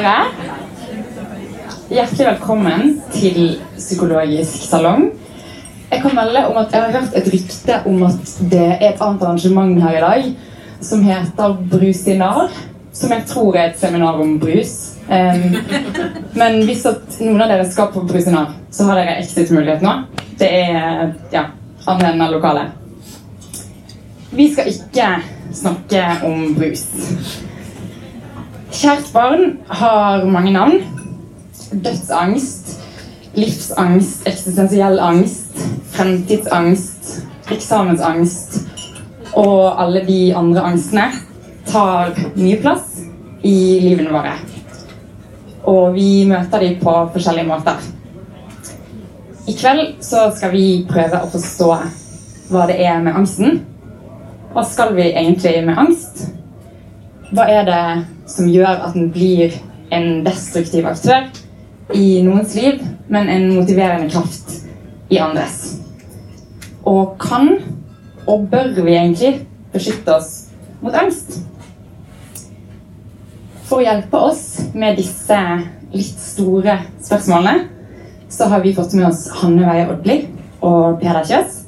er. 0.00 0.30
Hjertelig 1.92 2.24
velkommen 2.24 2.94
til 3.12 3.58
Psykologisk 3.76 4.64
salong. 4.70 5.10
Jeg 5.90 6.00
kan 6.00 6.14
melde 6.16 6.46
om 6.48 6.56
at 6.56 6.72
jeg 6.72 6.80
har 6.82 6.94
hørt 6.94 7.16
et 7.18 7.28
rykte 7.34 7.76
om 7.86 8.02
at 8.06 8.32
det 8.50 8.62
er 8.62 8.86
et 8.88 9.02
annet 9.04 9.22
arrangement 9.22 9.82
her 9.82 9.98
i 9.98 10.00
dag 10.00 10.30
som 10.80 11.04
heter 11.04 11.58
Brusinar. 11.70 12.48
Som 12.92 13.12
jeg 13.12 13.26
tror 13.28 13.56
er 13.56 13.70
et 13.70 13.78
seminar 13.80 14.20
om 14.20 14.38
brus. 14.40 14.96
Um, 15.08 15.56
men 16.40 16.64
hvis 16.64 16.86
noen 17.20 17.44
av 17.44 17.52
dere 17.52 17.68
skal 17.68 17.92
på 17.92 18.06
Brusinar, 18.08 18.56
så 18.72 18.88
har 18.88 19.00
dere 19.00 19.20
exit-mulighet 19.20 19.84
nå. 19.84 19.96
Det 20.40 20.48
er 20.48 21.14
ja, 21.32 21.46
enden 21.84 22.24
av 22.24 22.32
lokalet. 22.32 22.72
Vi 24.32 24.52
skal 24.52 24.72
ikke 24.72 25.14
snakke 25.52 26.04
om 26.24 26.54
brus. 26.56 26.86
Kjært 28.72 29.10
barn 29.12 29.58
har 29.68 30.22
mange 30.24 30.52
navn. 30.54 30.78
Dødsangst, 31.72 32.70
livsangst, 33.36 34.22
eksistensiell 34.28 34.96
angst, 35.00 35.58
fremtidsangst, 35.92 37.10
eksamensangst 37.52 38.56
og 39.36 39.80
alle 39.80 40.00
de 40.06 40.20
andre 40.36 40.64
angstene 40.70 41.10
tar 41.68 42.14
mye 42.36 42.56
plass 42.64 43.02
i 43.44 43.56
livene 43.84 44.14
våre. 44.14 44.32
Og 45.68 45.92
vi 45.98 46.24
møter 46.28 46.64
dem 46.64 46.80
på 46.80 46.94
forskjellige 47.12 47.50
måter. 47.50 47.76
I 49.48 49.56
kveld 49.58 50.00
så 50.00 50.30
skal 50.32 50.54
vi 50.56 50.64
prøve 50.88 51.20
å 51.20 51.28
forstå 51.28 51.68
hva 52.48 52.64
det 52.72 52.80
er 52.80 53.04
med 53.04 53.20
angsten. 53.20 53.60
Hva 54.56 54.64
skal 54.64 54.96
vi 54.96 55.10
egentlig 55.12 55.58
med 55.68 55.76
angst? 55.84 56.26
Hva 57.32 57.46
er 57.52 57.68
det 57.68 57.84
som 58.32 58.48
gjør 58.50 58.86
at 58.88 58.96
den 58.96 59.10
blir 59.14 59.54
en 59.92 60.22
destruktiv 60.24 60.86
aktør 60.88 61.28
i 61.94 62.22
noens 62.24 62.54
liv, 62.56 62.80
men 63.12 63.28
en 63.28 63.48
motiverende 63.54 64.10
kraft 64.12 64.58
i 65.12 65.20
andres? 65.20 65.78
Og 66.88 67.16
kan 67.20 67.54
og 68.26 68.48
bør 68.50 68.70
vi 68.84 68.94
egentlig 68.94 69.32
beskytte 69.72 70.16
oss 70.16 70.30
mot 70.82 70.94
angst? 70.94 71.40
For 73.68 73.80
å 73.80 73.86
hjelpe 73.86 74.20
oss 74.20 74.44
med 74.76 74.98
disse 75.00 75.38
litt 75.92 76.20
store 76.20 76.78
spørsmålene, 77.02 77.68
så 78.32 78.48
har 78.48 78.62
vi 78.64 78.74
fått 78.76 78.94
med 78.96 79.10
oss 79.10 79.26
Hanne 79.42 79.66
Weie 79.66 79.88
Odli 79.92 80.18
og 80.64 81.00
Peder 81.02 81.26
Kjøs. 81.28 81.58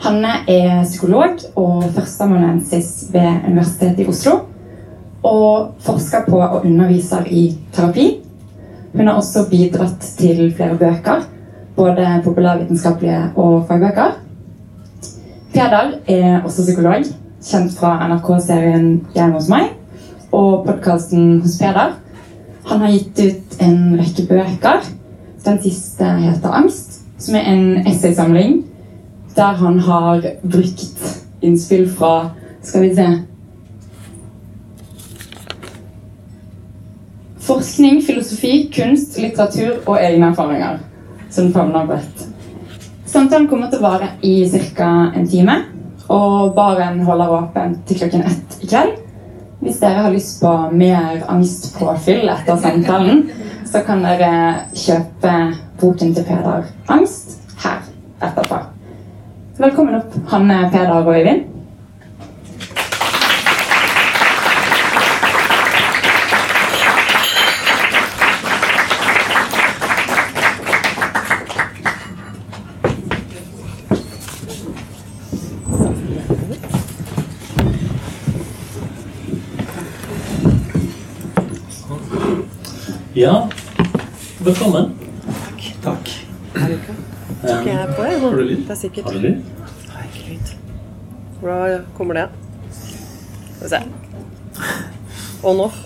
Hanne 0.00 0.36
er 0.48 0.84
psykolog 0.86 1.42
og 1.58 1.88
førsteamanuensis 1.96 3.10
ved 3.12 3.48
Universitetet 3.50 4.04
i 4.04 4.08
Oslo. 4.08 4.36
Og 5.22 5.74
forsker 5.84 6.24
på 6.28 6.40
og 6.40 6.64
underviser 6.64 7.26
i 7.28 7.58
terapi. 7.72 8.06
Hun 8.92 9.06
har 9.06 9.14
også 9.20 9.44
bidratt 9.50 10.00
til 10.18 10.54
flere 10.56 10.78
bøker, 10.78 11.26
både 11.76 12.20
populærvitenskapelige 12.24 13.30
og 13.36 13.66
fagbøker. 13.68 14.16
Peder 15.52 15.92
er 16.08 16.40
også 16.44 16.62
psykolog, 16.62 17.04
kjent 17.42 17.76
fra 17.78 18.08
NRK-serien 18.08 19.06
'Hjemme 19.14 19.34
hos 19.34 19.48
meg' 19.50 19.76
og 20.32 20.66
podkasten 20.66 21.40
Hos 21.40 21.58
Peder. 21.58 21.94
Han 22.64 22.80
har 22.80 22.90
gitt 22.90 23.20
ut 23.20 23.60
en 23.60 23.98
rekke 23.98 24.26
bøker. 24.28 24.84
Den 25.44 25.62
siste 25.62 26.04
heter 26.04 26.50
'Angst', 26.50 27.00
som 27.18 27.34
er 27.34 27.40
en 27.40 27.86
essaysamling 27.86 28.64
der 29.36 29.52
han 29.56 29.78
har 29.78 30.22
brukt 30.42 31.22
innspill 31.42 31.90
fra 31.90 32.30
Skal 32.62 32.82
vi 32.82 32.94
se 32.94 33.06
Forskning, 37.50 38.02
filosofi, 38.02 38.70
kunst, 38.74 39.16
litteratur 39.18 39.80
og 39.88 39.96
egne 39.98 40.28
erfaringer. 40.30 40.76
Som 41.34 41.48
favner 41.50 41.88
bredt. 41.88 42.20
Samtalen 43.10 43.48
kommer 43.50 43.72
til 43.72 43.80
å 43.80 43.88
vare 43.88 44.12
i 44.22 44.44
ca. 44.76 44.90
en 45.18 45.26
time. 45.26 45.56
Og 46.06 46.54
baren 46.54 47.00
holder 47.02 47.34
åpen 47.40 47.74
til 47.88 47.98
klokken 47.98 48.22
ett 48.30 48.54
i 48.62 48.70
kveld. 48.70 48.94
Hvis 49.64 49.82
dere 49.82 50.06
har 50.06 50.14
lyst 50.14 50.38
på 50.44 50.54
mer 50.70 51.24
angstpåfyll 51.26 52.30
etter 52.30 52.62
samtalen, 52.62 53.26
så 53.66 53.82
kan 53.82 54.06
dere 54.06 54.30
kjøpe 54.70 55.34
boken 55.82 56.14
til 56.14 56.30
Peder 56.30 56.70
'Angst' 56.86 57.38
her 57.66 57.82
etterpå. 58.22 58.62
Velkommen 59.58 59.98
opp, 59.98 60.14
Hanne, 60.30 60.68
Peder 60.70 61.02
og 61.02 61.16
Øyvind. 61.18 61.49
Ja, 83.20 83.48
velkommen. 84.38 84.94
Takk. 85.84 86.08
Skal 86.54 87.66
jeg 87.68 87.88
på, 87.96 88.04
jeg? 88.06 88.20
Har 88.22 88.36
du 88.38 88.44
lyd? 88.48 88.62
Det 88.64 88.72
er 88.72 88.78
sikkert. 88.80 89.04
Har 89.10 89.12
du 89.12 89.20
lyd? 89.20 89.42
Jeg 89.90 90.06
ikke 90.06 90.22
lyd. 90.30 90.52
Hvordan 91.42 91.84
kommer 91.98 92.16
det? 92.16 92.24
Skal 92.78 93.66
vi 93.66 93.68
se. 93.74 93.82
On-off. 95.52 95.82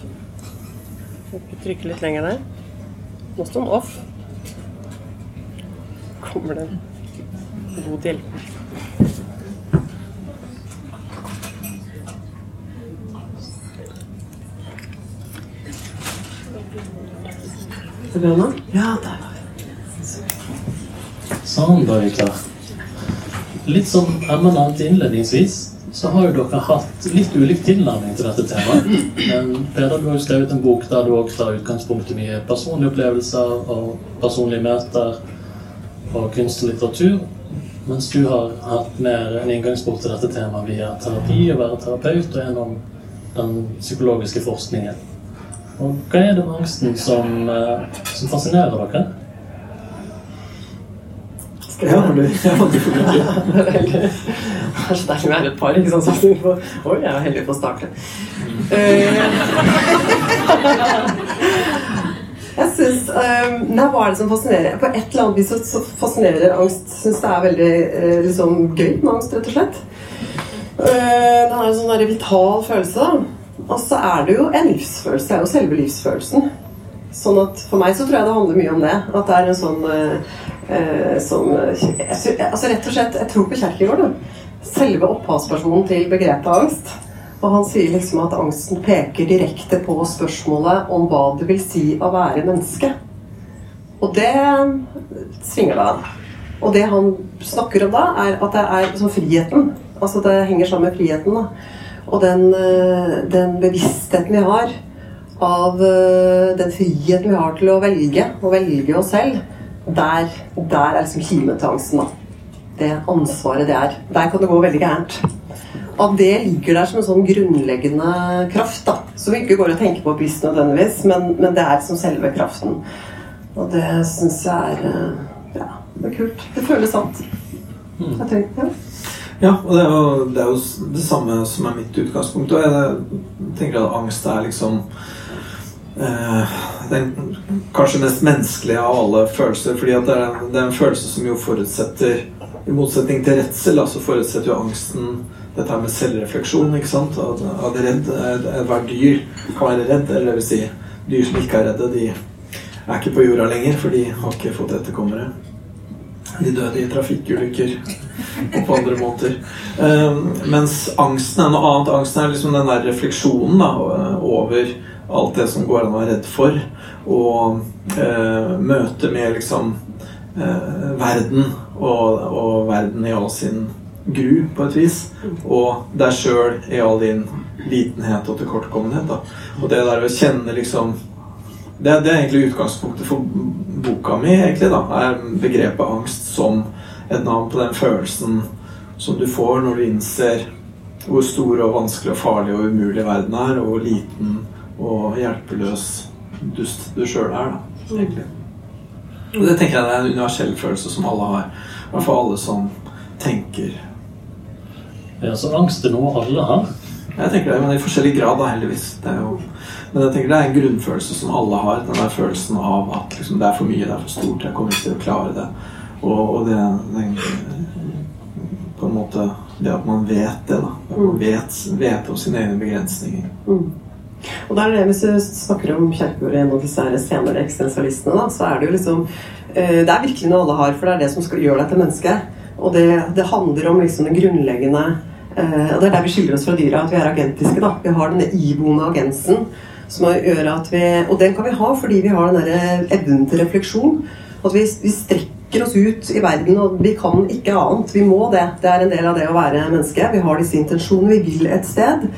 Trykke 1.64 1.90
litt 1.90 2.06
lenger 2.06 2.28
der. 2.28 2.38
Nå 3.34 3.48
står 3.50 3.66
den 3.66 3.74
off. 3.80 3.96
Kommer 6.28 6.60
det 6.60 6.68
en 6.70 6.78
god 7.88 8.12
hjelper. 8.12 8.53
Nå? 18.14 18.52
Ja, 18.72 18.96
der 19.02 19.16
var 19.20 19.30
vi. 19.34 19.64
Sånn, 21.44 21.80
da 21.86 21.96
er 21.98 22.04
vi 22.04 22.10
klar. 22.14 22.42
Litt 23.66 23.88
som 23.90 24.06
Emma 24.30 24.52
nevnte 24.54 24.86
innledningsvis, 24.86 25.56
så 25.94 26.10
har 26.14 26.28
jo 26.28 26.34
dere 26.36 26.60
hatt 26.68 27.08
litt 27.10 27.34
ulik 27.34 27.64
tilnærming 27.66 28.14
til 28.14 28.28
dette 28.28 28.44
temaet. 28.50 28.86
Men 29.18 29.66
Peder, 29.74 29.98
du 29.98 30.08
har 30.08 30.18
jo 30.18 30.22
skrevet 30.22 30.52
en 30.54 30.62
bok 30.62 30.86
der 30.90 31.06
du 31.08 31.14
også 31.16 31.40
tar 31.40 31.58
utgangspunkt 31.58 32.12
i 32.12 32.18
mye 32.18 32.38
personlige 32.48 32.92
opplevelser 32.92 33.54
og 33.74 33.96
personlige 34.22 34.62
møter 34.66 35.18
og 36.14 36.28
kunst 36.36 36.62
og 36.62 36.70
litteratur. 36.70 37.16
Mens 37.88 38.10
du 38.14 38.20
har 38.30 38.54
hatt 38.64 39.00
mer 39.02 39.40
en 39.40 39.50
inngangsport 39.56 40.04
til 40.04 40.14
dette 40.14 40.30
temaet 40.36 40.70
via 40.70 40.92
terapi, 41.02 41.40
å 41.50 41.58
være 41.58 41.80
terapeut 41.82 42.30
og 42.30 42.40
gjennom 42.44 42.78
den 43.34 43.58
psykologiske 43.80 44.44
forskningen. 44.46 45.02
Og 45.82 45.96
hva 46.10 46.20
er 46.22 46.34
det 46.36 46.44
med 46.46 46.54
angsten 46.60 46.96
som, 46.96 47.48
eh, 47.50 47.80
som 48.14 48.28
fascinerer 48.28 48.70
dere? 48.92 49.04
Ja, 51.82 51.96
du, 52.14 52.22
høre 52.22 52.66
du 52.70 52.78
det 54.94 55.14
er 55.14 55.28
med 55.28 55.46
et 55.50 55.58
par, 55.58 55.74
ikke 55.76 55.90
sant? 55.90 56.04
Så 56.04 56.28
jeg 56.28 56.38
får- 56.42 56.62
Oi, 56.84 57.00
jeg 57.02 57.10
er 57.10 57.20
heldig 57.26 57.42
på 57.46 57.52
å 57.52 57.58
starte. 57.58 57.88
Eh, 58.70 59.18
Jeg 62.54 62.68
syns 62.76 63.08
Nei, 63.68 63.86
hva 63.90 64.04
er 64.06 64.10
det 64.14 64.18
som 64.20 64.30
fascinerer? 64.30 64.78
På 64.78 64.86
et 64.86 65.10
eller 65.10 65.24
annet 65.24 65.36
vis 65.40 65.48
så, 65.50 65.58
så 65.66 65.82
fascinerer 66.00 66.54
angst. 66.54 66.86
Syns 67.02 67.20
det 67.20 67.30
er 67.34 67.46
veldig 67.48 67.70
eh, 67.82 68.18
liksom, 68.28 68.76
gøy 68.78 68.92
med 69.02 69.14
angst, 69.16 69.34
rett 69.34 69.48
og 69.50 69.56
slett. 69.56 69.80
Uh, 70.74 70.86
det 70.86 71.54
er 71.54 71.66
en 71.68 71.74
sånn 71.78 72.06
vital 72.08 72.62
følelse, 72.66 72.98
da. 73.00 73.43
Og 73.68 73.78
så 73.80 73.96
er 73.96 74.26
det 74.26 74.36
jo 74.36 74.50
en 74.50 74.68
livsfølelse. 74.68 75.28
Det 75.28 75.36
er 75.36 75.44
jo 75.44 75.52
selve 75.52 75.78
livsfølelsen. 75.78 76.50
Sånn 77.14 77.38
at 77.44 77.62
For 77.70 77.80
meg 77.80 77.94
så 77.96 78.04
tror 78.04 78.18
jeg 78.18 78.26
det 78.26 78.34
handler 78.36 78.58
mye 78.60 78.74
om 78.74 78.82
det. 78.84 78.96
At 79.14 79.30
det 79.30 79.36
er 79.36 79.48
en 79.48 79.58
sånn 79.60 79.86
eh, 79.94 80.34
eh, 80.68 81.16
som 81.22 81.48
jeg, 81.54 82.36
Altså 82.50 82.70
rett 82.72 82.88
og 82.90 82.96
slett, 82.96 83.18
jeg 83.20 83.30
tror 83.32 83.48
på 83.48 83.60
Kjerkegaard. 83.62 84.18
Selve 84.64 85.10
opphavspersonen 85.16 85.86
til 85.88 86.08
begrepet 86.12 86.50
angst. 86.52 86.92
Og 87.44 87.52
han 87.52 87.64
sier 87.68 87.92
liksom 87.92 88.22
at 88.24 88.36
angsten 88.36 88.80
peker 88.84 89.28
direkte 89.28 89.80
på 89.84 89.96
spørsmålet 90.08 90.92
om 90.92 91.08
hva 91.10 91.24
det 91.38 91.48
vil 91.50 91.60
si 91.60 91.86
å 92.00 92.08
være 92.12 92.44
menneske. 92.46 92.94
Og 94.00 94.14
det 94.16 94.32
svinger 95.44 95.80
da. 95.80 95.88
Og 96.64 96.72
det 96.72 96.86
han 96.88 97.12
snakker 97.44 97.86
om 97.86 97.92
da, 97.92 98.04
er 98.24 98.38
at 98.38 98.56
det 98.56 98.64
er 98.64 98.86
liksom 98.88 99.12
friheten. 99.12 99.72
Altså 100.00 100.22
det 100.24 100.46
henger 100.48 100.70
sammen 100.70 100.88
med 100.88 100.96
friheten. 100.98 101.36
da. 101.36 101.73
Og 102.10 102.20
den, 102.22 102.48
eh, 102.54 103.14
den 103.32 103.60
bevisstheten 103.62 104.36
vi 104.36 104.42
har 104.44 104.72
av 105.44 105.80
eh, 105.82 106.56
den 106.58 106.72
friheten 106.72 107.30
vi 107.30 107.38
har 107.38 107.56
til 107.58 107.70
å 107.72 107.80
velge, 107.82 108.26
å 108.42 108.52
velge 108.52 108.98
oss 108.98 109.12
selv, 109.14 109.40
der, 109.84 110.28
der 110.56 110.90
er 110.90 111.00
liksom 111.02 111.24
kimen 111.24 111.58
til 111.58 111.72
angsten. 111.74 112.04
da. 112.04 112.06
Det 112.78 112.90
ansvaret 113.08 113.68
det 113.68 113.74
er. 113.78 113.96
Der 114.12 114.30
kan 114.30 114.40
det 114.42 114.50
gå 114.50 114.60
veldig 114.60 114.80
gærent. 114.82 115.18
At 115.94 116.16
det 116.18 116.32
ligger 116.42 116.80
der 116.80 116.88
som 116.90 116.98
en 116.98 117.06
sånn 117.06 117.26
grunnleggende 117.26 118.14
kraft 118.50 118.82
da, 118.88 118.96
som 119.14 119.34
vi 119.34 119.44
ikke 119.44 119.60
går 119.60 119.76
og 119.76 119.78
tenker 119.78 120.02
på 120.02 120.16
bevisst 120.16 120.42
nødvendigvis, 120.42 121.04
men, 121.06 121.36
men 121.38 121.54
det 121.54 121.62
er 121.62 121.84
som 121.86 121.98
selve 122.00 122.32
kraften. 122.34 122.80
Og 123.54 123.70
det 123.70 123.86
syns 124.10 124.40
jeg 124.48 124.74
er 124.74 124.88
eh, 124.90 125.60
ja, 125.60 125.68
det 126.00 126.10
er 126.10 126.16
kult. 126.16 126.48
Det 126.56 126.66
føles 126.66 126.90
sant. 126.90 127.22
Jeg 128.00 128.26
tenker, 128.26 128.64
ja. 128.64 128.72
Ja, 129.44 129.58
og 129.66 129.74
det 129.76 129.82
er, 129.82 129.90
jo, 129.90 130.26
det 130.32 130.40
er 130.40 130.46
jo 130.48 130.90
det 130.94 131.02
samme 131.04 131.34
som 131.44 131.66
er 131.68 131.74
mitt 131.76 131.98
utgangspunkt. 132.00 132.52
Og 132.56 132.62
jeg 132.64 133.50
tenker 133.58 133.82
at 133.82 133.96
angst 133.98 134.24
er 134.30 134.46
liksom 134.46 134.78
eh, 136.00 136.54
den 136.88 137.10
kanskje 137.76 138.00
mest 138.06 138.22
menneskelige 138.24 138.80
av 138.80 139.00
alle 139.02 139.26
følelser. 139.28 139.76
fordi 139.76 139.98
det 140.06 140.14
er, 140.16 140.38
det 140.52 140.60
er 140.60 140.64
en 140.64 140.78
følelse 140.78 141.10
som 141.10 141.26
jo 141.28 141.36
forutsetter 141.36 142.22
I 142.64 142.72
motsetning 142.72 143.20
til 143.24 143.36
redsel, 143.36 143.82
så 143.84 144.00
forutsetter 144.00 144.48
jo 144.48 144.62
angsten 144.62 145.10
dette 145.56 145.68
her 145.68 145.82
med 145.82 145.92
selvrefleksjon. 145.92 146.78
ikke 146.78 146.88
sant? 146.94 147.20
At, 147.20 147.44
at 147.68 147.76
redd, 147.84 148.08
Ethvert 148.62 148.88
dyr 148.88 149.20
kan 149.58 149.74
være 149.74 149.90
redd. 149.90 150.08
Eller 150.08 150.30
det 150.30 150.38
vil 150.38 150.48
si, 150.48 150.62
dyr 151.10 151.28
som 151.28 151.42
ikke 151.42 151.60
er 151.60 151.68
redde, 151.68 151.90
de 151.92 152.06
er 152.14 152.96
ikke 152.96 153.12
på 153.18 153.28
jorda 153.28 153.50
lenger, 153.52 153.76
for 153.82 153.92
de 153.92 154.06
har 154.08 154.40
ikke 154.40 154.56
fått 154.56 154.72
etterkommere. 154.80 155.28
De 156.40 156.56
døde 156.56 156.80
i 156.80 156.88
trafikkulykker 156.88 157.76
på 158.66 158.74
andre 158.74 158.96
måter. 158.96 159.36
Eh, 159.78 160.18
mens 160.50 160.94
angsten 160.96 161.46
er 161.46 161.54
noe 161.54 161.70
annet. 161.70 161.92
Angsten 161.98 162.24
er 162.24 162.34
liksom 162.34 162.56
den 162.56 162.70
der 162.70 162.84
refleksjonen 162.88 163.62
da, 163.62 163.70
over 164.20 164.74
alt 165.08 165.36
det 165.36 165.48
som 165.52 165.66
går 165.68 165.84
an 165.84 165.92
å 165.92 166.00
være 166.00 166.10
redd 166.14 166.28
for. 166.28 166.58
Og 167.04 167.96
eh, 167.98 168.52
møte 168.58 169.10
med 169.12 169.38
liksom 169.38 169.74
eh, 170.36 170.92
verden 171.00 171.50
og, 171.76 172.20
og, 172.30 172.68
verden 172.70 173.06
i 173.06 173.14
all 173.14 173.30
sin 173.32 173.66
gru, 174.04 174.44
på 174.56 174.68
et 174.68 174.78
vis. 174.82 175.00
Og 175.44 175.90
deg 175.96 176.14
sjøl 176.16 176.60
i 176.72 176.80
all 176.84 177.00
din 177.02 177.24
litenhet 177.70 178.28
og 178.28 178.38
tilkortkommenhet. 178.40 179.08
Da. 179.08 179.20
Og 179.62 179.68
det 179.72 179.82
der 179.86 180.04
å 180.04 180.12
kjenne 180.12 180.56
liksom 180.56 180.96
det, 181.74 181.90
det, 182.04 182.10
er 182.10 182.20
egentlig 182.20 182.50
utgangspunktet 182.52 183.06
for 183.08 183.24
boka 183.84 184.16
mi, 184.22 184.30
egentlig, 184.30 184.70
da, 184.70 184.84
er 184.94 185.16
begrepet 185.42 185.82
angst 185.84 186.28
som 186.36 186.62
et 187.10 187.24
navn 187.24 187.50
på 187.50 187.60
den 187.60 187.74
følelsen 187.74 188.42
som 188.98 189.18
du 189.18 189.26
får 189.26 189.60
når 189.64 189.76
du 189.76 189.84
innser 189.86 190.46
hvor 191.04 191.24
stor 191.26 191.60
og 191.60 191.74
vanskelig 191.74 192.14
og 192.14 192.20
farlig 192.20 192.54
og 192.54 192.70
umulig 192.70 193.04
verden 193.04 193.34
er, 193.36 193.58
og 193.60 193.66
hvor 193.68 193.82
liten 193.84 194.38
og 194.78 195.18
hjelpeløs 195.20 195.88
dust 196.56 196.86
du 196.96 197.04
sjøl 197.06 197.32
er. 197.32 197.52
da, 197.52 197.96
egentlig. 197.98 198.24
Og 199.34 199.44
Det 199.46 199.58
tenker 199.58 199.78
jeg 199.78 199.90
er 199.90 199.98
en 199.98 200.12
universell 200.12 200.54
følelse 200.56 200.90
som 200.90 201.08
alle 201.10 201.28
har. 201.34 201.50
I 201.50 201.90
hvert 201.92 202.06
fall 202.06 202.22
alle 202.22 202.38
som 202.38 202.70
tenker. 203.20 203.74
Ja, 205.22 205.34
Så 205.34 205.52
angst 205.56 205.84
er 205.84 205.92
noe 205.92 206.14
alle 206.22 206.48
har? 206.48 206.72
Jeg 207.14 207.30
tenker 207.30 207.52
det, 207.52 207.60
men 207.62 207.76
i 207.76 207.82
forskjellig 207.82 208.16
grad, 208.16 208.38
da, 208.38 208.48
heldigvis. 208.54 208.86
Det 209.04 209.12
jo 209.20 209.36
men 209.94 210.02
jeg 210.02 210.12
tenker 210.14 210.30
det 210.32 210.38
er 210.38 210.48
en 210.48 210.56
grunnfølelse 210.56 211.14
som 211.14 211.34
alle 211.38 211.58
har. 211.62 211.82
Den 211.86 212.00
der 212.00 212.08
følelsen 212.10 212.56
av 212.58 212.88
at 212.98 213.14
liksom, 213.14 213.38
det 213.38 213.46
er 213.46 213.54
for 213.54 213.68
mye, 213.68 213.84
det 213.84 213.94
er 213.94 214.00
for 214.02 214.10
stort, 214.10 214.42
jeg 214.42 214.54
kommer 214.56 214.74
ikke 214.74 214.88
til 214.88 214.96
å 214.96 215.02
klare 215.04 215.34
det. 215.36 215.44
Og, 216.04 216.34
og 216.36 216.48
det, 216.48 216.58
det, 216.94 217.04
på 218.78 218.86
en 218.86 218.94
måte 218.94 219.30
Det 219.58 219.70
at 219.70 219.86
man 219.86 220.04
vet 220.08 220.48
det, 220.48 220.58
da. 220.60 220.72
At 220.90 220.96
man 220.98 221.14
mm. 221.14 221.18
vet, 221.20 221.58
vet 221.78 222.10
om 222.10 222.18
sine 222.18 222.40
egne 222.42 222.58
begrensninger. 222.60 223.28
Mm. 223.46 223.70
Og 224.48 224.56
det 224.56 224.66
det, 224.72 224.84
Hvis 224.88 225.02
du 225.04 225.20
snakker 225.20 225.76
om 225.76 225.92
Kjerkol 225.94 226.36
av 226.40 226.60
disse 226.60 226.84
senere 227.06 227.44
eksistensialistene, 227.44 228.16
da, 228.18 228.28
så 228.32 228.48
er 228.48 228.60
det 228.60 228.68
jo 228.68 228.76
liksom 228.76 229.02
eh, 229.54 229.80
Det 229.84 229.92
er 229.92 230.06
virkelig 230.06 230.30
noe 230.30 230.44
alle 230.44 230.58
har, 230.60 230.78
for 230.78 230.90
det 230.90 230.94
er 230.94 231.04
det 231.04 231.10
som 231.14 231.26
skal 231.26 231.42
gjøre 231.44 231.62
deg 231.62 231.72
til 231.72 231.82
menneske. 231.82 232.16
Og 232.58 232.74
det, 232.74 232.88
det 233.16 233.28
handler 233.30 233.70
om 233.70 233.80
liksom 233.82 234.08
det 234.08 234.16
grunnleggende 234.18 234.84
eh, 235.36 235.70
og 235.74 235.78
Det 235.80 235.88
er 235.88 235.94
der 235.94 236.06
vi 236.06 236.16
skiller 236.16 236.36
oss 236.36 236.48
fra 236.48 236.56
dyra, 236.58 236.84
at 236.84 236.92
vi 236.92 236.98
er 237.00 237.12
agentiske. 237.12 237.60
da. 237.62 237.76
Vi 237.84 237.94
har 237.94 238.12
denne 238.12 238.30
iboende 238.32 238.90
agensen 238.90 239.46
som 239.94 240.08
gjør 240.08 240.48
at 240.50 240.70
vi, 240.72 240.82
og 241.10 241.18
den 241.20 241.34
kan 241.36 241.46
vi 241.46 241.54
ha 241.54 241.70
fordi 241.78 242.00
vi 242.02 242.12
har 242.14 242.32
den 242.34 242.88
evnen 242.90 243.26
til 243.30 243.42
refleksjon. 243.44 243.98
At 244.44 244.54
vi, 244.54 244.64
vi, 244.82 244.90
strekker 244.92 245.30
oss 245.62 245.76
ut 245.76 246.10
i 246.10 246.22
verden, 246.24 246.58
og 246.58 246.78
vi 246.82 246.94
kan 246.98 247.28
ikke 247.30 247.54
annet. 247.54 247.92
Vi 247.94 248.02
må 248.06 248.30
det. 248.32 248.46
Det 248.62 248.70
er 248.70 248.84
en 248.84 248.90
del 248.92 249.06
av 249.10 249.18
det 249.18 249.28
å 249.30 249.36
være 249.36 249.68
menneske. 249.68 250.08
Vi 250.12 250.22
har 250.24 250.40
disse 250.40 250.58
intensjonene. 250.58 251.20
Vi 251.20 251.36
vil 251.38 251.52
et 251.54 251.68
sted. 251.68 252.08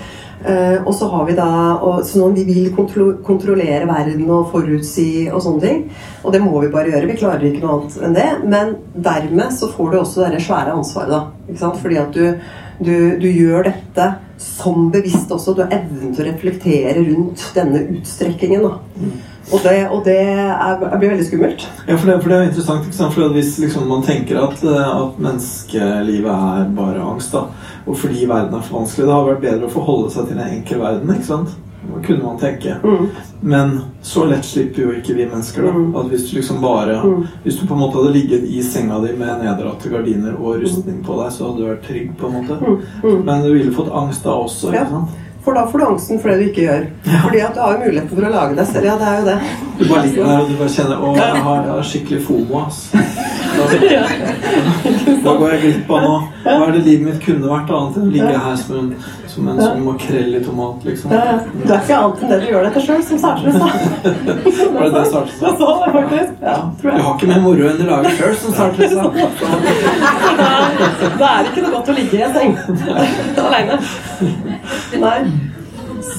Uh, 0.46 0.84
og 0.84 0.92
så 0.94 1.08
har 1.10 1.24
vi 1.26 1.34
da 1.34 1.48
og, 1.80 2.02
så 2.06 2.20
når 2.20 2.34
vi 2.36 2.42
vil 2.44 2.66
kontro 2.76 3.06
kontrollere 3.24 3.86
verden 3.88 4.28
og 4.30 4.50
forutsi 4.52 5.26
og 5.30 5.40
sånne 5.42 5.62
ting. 5.64 5.80
Og 6.22 6.34
det 6.34 6.42
må 6.44 6.60
vi 6.62 6.70
bare 6.74 6.92
gjøre. 6.92 7.08
Vi 7.10 7.18
klarer 7.18 7.48
ikke 7.48 7.64
noe 7.64 7.78
annet 7.78 7.96
enn 8.06 8.16
det. 8.16 8.28
Men 8.44 8.76
dermed 8.94 9.56
så 9.56 9.70
får 9.72 9.90
du 9.90 9.98
også 10.02 10.28
det 10.30 10.44
svære 10.44 10.76
ansvaret, 10.76 11.12
da. 11.12 11.48
Ikke 11.48 11.62
sant? 11.64 11.80
Fordi 11.82 12.00
at 12.02 12.14
du, 12.14 12.52
du, 12.78 12.96
du 13.22 13.28
gjør 13.30 13.66
dette 13.70 14.10
som 14.38 14.90
bevisst 14.92 15.32
også. 15.32 15.56
Du 15.56 15.64
har 15.64 15.72
evnen 15.80 16.12
til 16.14 16.26
å 16.26 16.28
reflektere 16.28 17.00
rundt 17.00 17.48
denne 17.56 17.82
utstrekkingen. 17.96 18.68
Da. 18.68 19.16
Og 19.52 19.60
det, 19.62 19.74
og 19.94 20.00
det 20.04 20.16
er, 20.18 20.80
blir 20.98 21.12
veldig 21.12 21.26
skummelt. 21.28 21.66
Ja, 21.86 21.94
for 21.94 22.10
det, 22.10 22.16
for 22.22 22.32
det 22.32 22.38
er 22.38 22.48
interessant. 22.48 22.88
For 23.14 23.34
Hvis 23.36 23.58
liksom 23.62 23.86
man 23.88 24.02
tenker 24.02 24.40
at, 24.42 24.64
at, 24.64 25.20
menneskelivet 25.22 26.32
er 26.32 26.72
bare 26.74 27.04
angst, 27.04 27.36
da, 27.36 27.46
og 27.86 27.98
fordi 28.00 28.26
verden 28.26 28.58
er 28.58 28.66
for 28.66 28.80
vanskelig, 28.80 29.06
det 29.06 29.14
har 29.14 29.28
vært 29.28 29.44
bedre 29.44 29.68
å 29.68 29.76
forholde 29.76 30.10
seg 30.14 30.26
til 30.26 30.40
en 30.40 30.58
enkel 30.58 30.82
verden. 30.82 31.14
ikke 31.14 31.30
sant? 31.30 31.54
kunne 32.06 32.24
man 32.24 32.38
tenke. 32.38 32.76
Mm. 32.84 33.06
Men 33.40 33.80
så 34.02 34.24
lett 34.24 34.44
slipper 34.44 34.82
jo 34.82 34.92
ikke 34.96 35.14
vi 35.14 35.26
mennesker, 35.26 35.62
da. 35.62 35.72
Mm. 35.74 35.96
At 35.96 36.08
hvis 36.10 36.30
du 36.30 36.36
liksom 36.36 36.60
bare 36.60 36.98
mm. 37.02 37.26
Hvis 37.42 37.60
du 37.60 37.66
på 37.66 37.74
en 37.74 37.80
måte 37.80 38.00
hadde 38.00 38.12
ligget 38.16 38.44
i 38.44 38.62
senga 38.62 38.98
di 39.04 39.12
med 39.16 39.44
neddratte 39.44 39.90
gardiner 39.92 40.34
og 40.38 40.62
rustning 40.62 41.02
på 41.06 41.18
deg, 41.20 41.32
så 41.32 41.48
hadde 41.48 41.62
du 41.62 41.68
vært 41.68 41.86
trygg, 41.86 42.10
på 42.18 42.30
en 42.30 42.36
måte. 42.40 42.58
Mm. 42.60 42.82
Mm. 43.04 43.22
Men 43.28 43.46
du 43.46 43.52
ville 43.52 43.76
fått 43.76 43.92
angst 43.92 44.26
da 44.26 44.34
også, 44.34 44.72
ikke 44.72 44.90
sant? 44.90 45.22
For 45.46 45.54
da 45.54 45.62
får 45.70 45.78
du 45.78 45.84
angsten 45.86 46.18
for 46.18 46.32
det 46.32 46.36
du 46.40 46.48
ikke 46.48 46.62
gjør. 46.64 46.86
Ja. 47.06 47.18
Fordi 47.22 47.40
at 47.46 47.54
du 47.54 47.60
har 47.62 47.76
jo 47.76 47.82
muligheten 47.84 48.10
for 48.18 48.26
å 48.26 48.30
lage 48.32 48.56
deg 48.58 48.66
selv. 48.66 48.86
Ja, 48.88 48.94
det 48.98 49.06
er 49.06 49.20
jo 49.20 49.26
det. 49.28 49.36
Du 49.78 49.84
bare 49.86 50.00
ligger 50.06 50.24
der 50.26 50.40
og 50.40 50.48
du 50.50 50.56
bare 50.58 50.72
kjenner 50.74 50.96
Å, 51.06 51.12
jeg 51.20 51.42
har, 51.44 51.60
jeg 51.60 51.70
har 51.76 51.86
skikkelig 51.90 52.18
fomo, 52.26 52.62
altså. 52.64 53.04
Hva 55.22 55.36
går 55.38 55.54
jeg 55.54 55.60
glipp 55.62 55.92
av 55.94 56.02
nå? 56.02 56.16
Hva 56.42 56.56
er 56.66 56.74
det 56.74 56.82
livet 56.88 57.06
mitt 57.06 57.22
kunne 57.22 57.52
vært 57.52 57.70
annet 57.78 58.00
enn 58.00 58.08
å 58.08 58.14
ligge 58.16 58.42
her 58.48 58.58
som 58.58 58.74
en 58.80 58.90
som 59.36 59.48
en 59.52 59.58
sånn 59.60 59.82
makrell 59.84 60.32
i 60.38 60.40
tomat, 60.44 60.84
liksom. 60.88 61.10
Ja, 61.12 61.18
ja. 61.28 61.34
Du 61.52 61.68
er 61.68 61.80
ikke 61.82 61.96
annet 62.00 62.20
enn 62.22 62.30
det 62.32 62.38
du 62.42 62.46
gjør 62.50 62.62
dette 62.66 62.80
sjøl, 62.86 63.02
som 63.08 63.16
Sartre 63.20 63.50
sa. 63.52 63.58
Var 64.76 64.82
det 64.86 64.92
det 64.94 65.02
Sartre 65.12 65.34
sa? 65.34 65.40
Jeg 65.46 65.54
sa 65.60 65.68
det 65.82 65.90
faktisk. 65.96 66.30
Ja, 66.46 66.56
du 66.80 66.84
har 66.90 66.96
ikke 67.12 67.28
mer 67.32 67.40
moro 67.44 67.62
enn 67.70 67.78
du 67.80 67.84
lager 67.90 68.10
sjøl, 68.20 68.34
som 68.42 68.50
Sartre 68.56 68.84
sa. 68.92 69.02
det 71.20 71.28
er 71.32 71.40
ikke 71.50 71.62
noe 71.66 71.74
godt 71.76 71.88
å 71.92 71.94
ligge 72.00 72.14
i 72.16 72.24
en 72.26 72.34
seng 72.36 72.52
aleine. 73.46 73.76
Nei. 75.04 75.20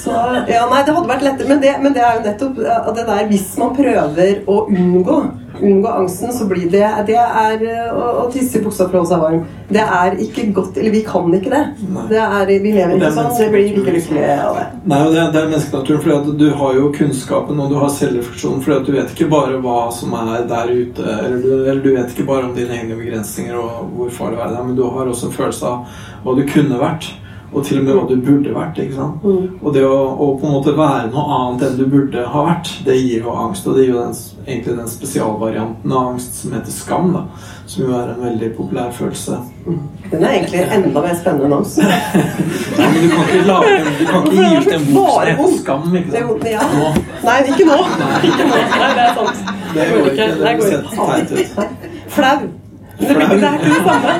Så, 0.08 0.22
ja, 0.54 0.64
nei, 0.72 0.84
det 0.86 0.96
hadde 0.96 1.10
vært 1.12 1.28
lettere, 1.28 1.50
men 1.52 1.64
det, 1.64 1.74
men 1.84 1.98
det 1.98 2.06
er 2.06 2.16
jo 2.18 2.24
nettopp 2.30 2.64
det 2.96 3.10
der 3.12 3.28
Hvis 3.32 3.50
man 3.60 3.76
prøver 3.76 4.42
å 4.48 4.62
unngå 4.72 5.20
unngå 5.62 5.88
angsten, 5.88 6.34
så 6.34 6.46
blir 6.46 6.70
det 6.72 6.88
Det 7.08 7.18
er 7.18 7.64
eh, 7.66 7.94
å, 7.94 8.04
å 8.24 8.26
tisse 8.32 8.60
i 8.60 8.64
buksa 8.64 8.88
for 8.88 9.00
å 9.00 9.02
holde 9.02 9.12
seg 9.12 9.24
varm. 9.24 9.44
Det 9.70 9.84
er 9.84 10.18
ikke 10.24 10.48
godt 10.56 10.78
Eller 10.80 10.94
vi 10.94 11.04
kan 11.08 11.34
ikke 11.34 11.52
det. 11.54 11.64
det 12.12 12.22
er, 12.24 12.52
vi 12.64 12.74
lever 12.76 12.96
ikke 12.98 13.12
sånn. 13.16 13.32
Det 13.38 13.50
blir 13.54 13.70
ikke 13.72 13.96
lykkelig 13.98 14.26
av 14.36 14.60
det. 14.60 14.66
Nei, 14.84 15.02
det 15.12 15.22
er, 15.22 15.32
det 15.34 15.42
er 15.42 15.52
menneskenaturen. 15.52 16.02
For 16.06 16.34
du 16.42 16.48
har 16.62 16.80
jo 16.80 16.90
kunnskapen, 16.96 17.62
og 17.64 17.72
du 17.74 17.78
har 17.82 17.94
selvrefleksjonen. 17.98 18.64
For 18.66 18.88
du 18.88 18.94
vet 18.96 19.14
ikke 19.14 19.30
bare 19.34 19.62
hva 19.64 19.78
som 19.96 20.16
er 20.22 20.48
der 20.50 20.74
ute, 20.74 21.06
eller 21.18 21.40
du, 21.44 21.52
eller 21.60 21.84
du 21.84 21.94
vet 21.96 22.14
ikke 22.14 22.28
bare 22.30 22.50
om 22.50 22.58
dine 22.58 22.78
egne 22.78 23.00
begrensninger 23.00 23.58
og 23.60 23.94
hvor 23.98 24.12
farlig 24.14 24.42
verden 24.42 24.60
er, 24.60 24.68
men 24.70 24.78
du 24.78 24.86
har 24.88 25.10
også 25.10 25.30
en 25.32 25.38
følelse 25.38 25.72
av 25.72 26.04
hva 26.24 26.38
du 26.38 26.46
kunne 26.50 26.82
vært. 26.82 27.10
Og 27.54 27.64
til 27.64 27.80
og 27.80 27.86
med 27.86 27.96
hva 27.96 28.04
du 28.10 28.16
burde 28.20 28.54
vært. 28.54 28.80
ikke 28.84 28.96
sant? 28.98 29.24
Mm. 29.24 29.60
Og 29.62 29.74
det 29.74 29.84
å, 29.88 29.96
å, 30.12 30.26
på 30.40 30.48
en 30.48 30.56
måte 30.58 30.74
være 30.76 31.12
noe 31.14 31.38
annet 31.38 31.64
enn 31.68 31.78
du 31.80 31.86
burde 31.90 32.26
ha 32.34 32.42
vært, 32.44 32.72
det 32.86 32.98
gir 33.00 33.24
jo 33.24 33.36
angst. 33.40 33.68
Og 33.68 33.78
det 33.78 33.86
gir 33.86 33.94
jo 33.94 34.02
den, 34.02 34.18
egentlig 34.46 34.76
den 34.82 34.92
spesialvarianten 34.92 35.94
av 35.94 36.10
angst 36.12 36.42
som 36.42 36.58
heter 36.58 36.76
skam. 36.76 37.14
da, 37.16 37.24
Som 37.66 37.88
jo 37.88 37.96
er 37.96 38.12
en 38.12 38.22
veldig 38.26 38.52
populær 38.58 38.92
følelse. 38.98 39.40
Mm. 39.66 39.80
Den 40.12 40.28
er 40.28 40.36
egentlig 40.36 40.66
enda 40.76 41.06
mer 41.08 41.18
spennende 41.22 41.48
enn 41.48 41.58
oss. 41.62 41.78
ja, 42.82 42.92
men 42.92 43.02
du 43.02 43.10
kan 43.16 43.24
ikke, 43.24 43.42
lage, 43.48 43.80
du 43.88 44.06
kan 44.12 44.28
ikke 44.28 44.38
gi 44.38 44.60
ut 44.60 44.72
en 44.76 44.88
bok 44.92 45.10
som 45.16 45.32
heter 45.32 45.58
Skam. 45.64 45.90
ikke 46.02 46.16
sant? 46.20 46.48
Ja. 46.52 46.70
Nå. 46.76 46.94
Nei, 47.24 47.40
ikke 47.56 47.72
nå. 47.72 47.82
Nei. 48.04 48.14
Ikke 48.28 48.52
nå. 48.52 48.62
Nei, 48.76 48.94
det 49.00 49.08
er 49.08 49.20
sant. 49.24 49.44
Det 49.74 49.92
går 49.96 50.14
ikke. 50.14 50.32
Det 50.44 50.56
går 50.62 51.20
ikke. 51.26 51.70
Flau. 52.20 52.40
Det 53.00 53.10
er 53.14 53.22
ikke 53.22 53.70
det 53.70 53.82
samme. 53.86 54.14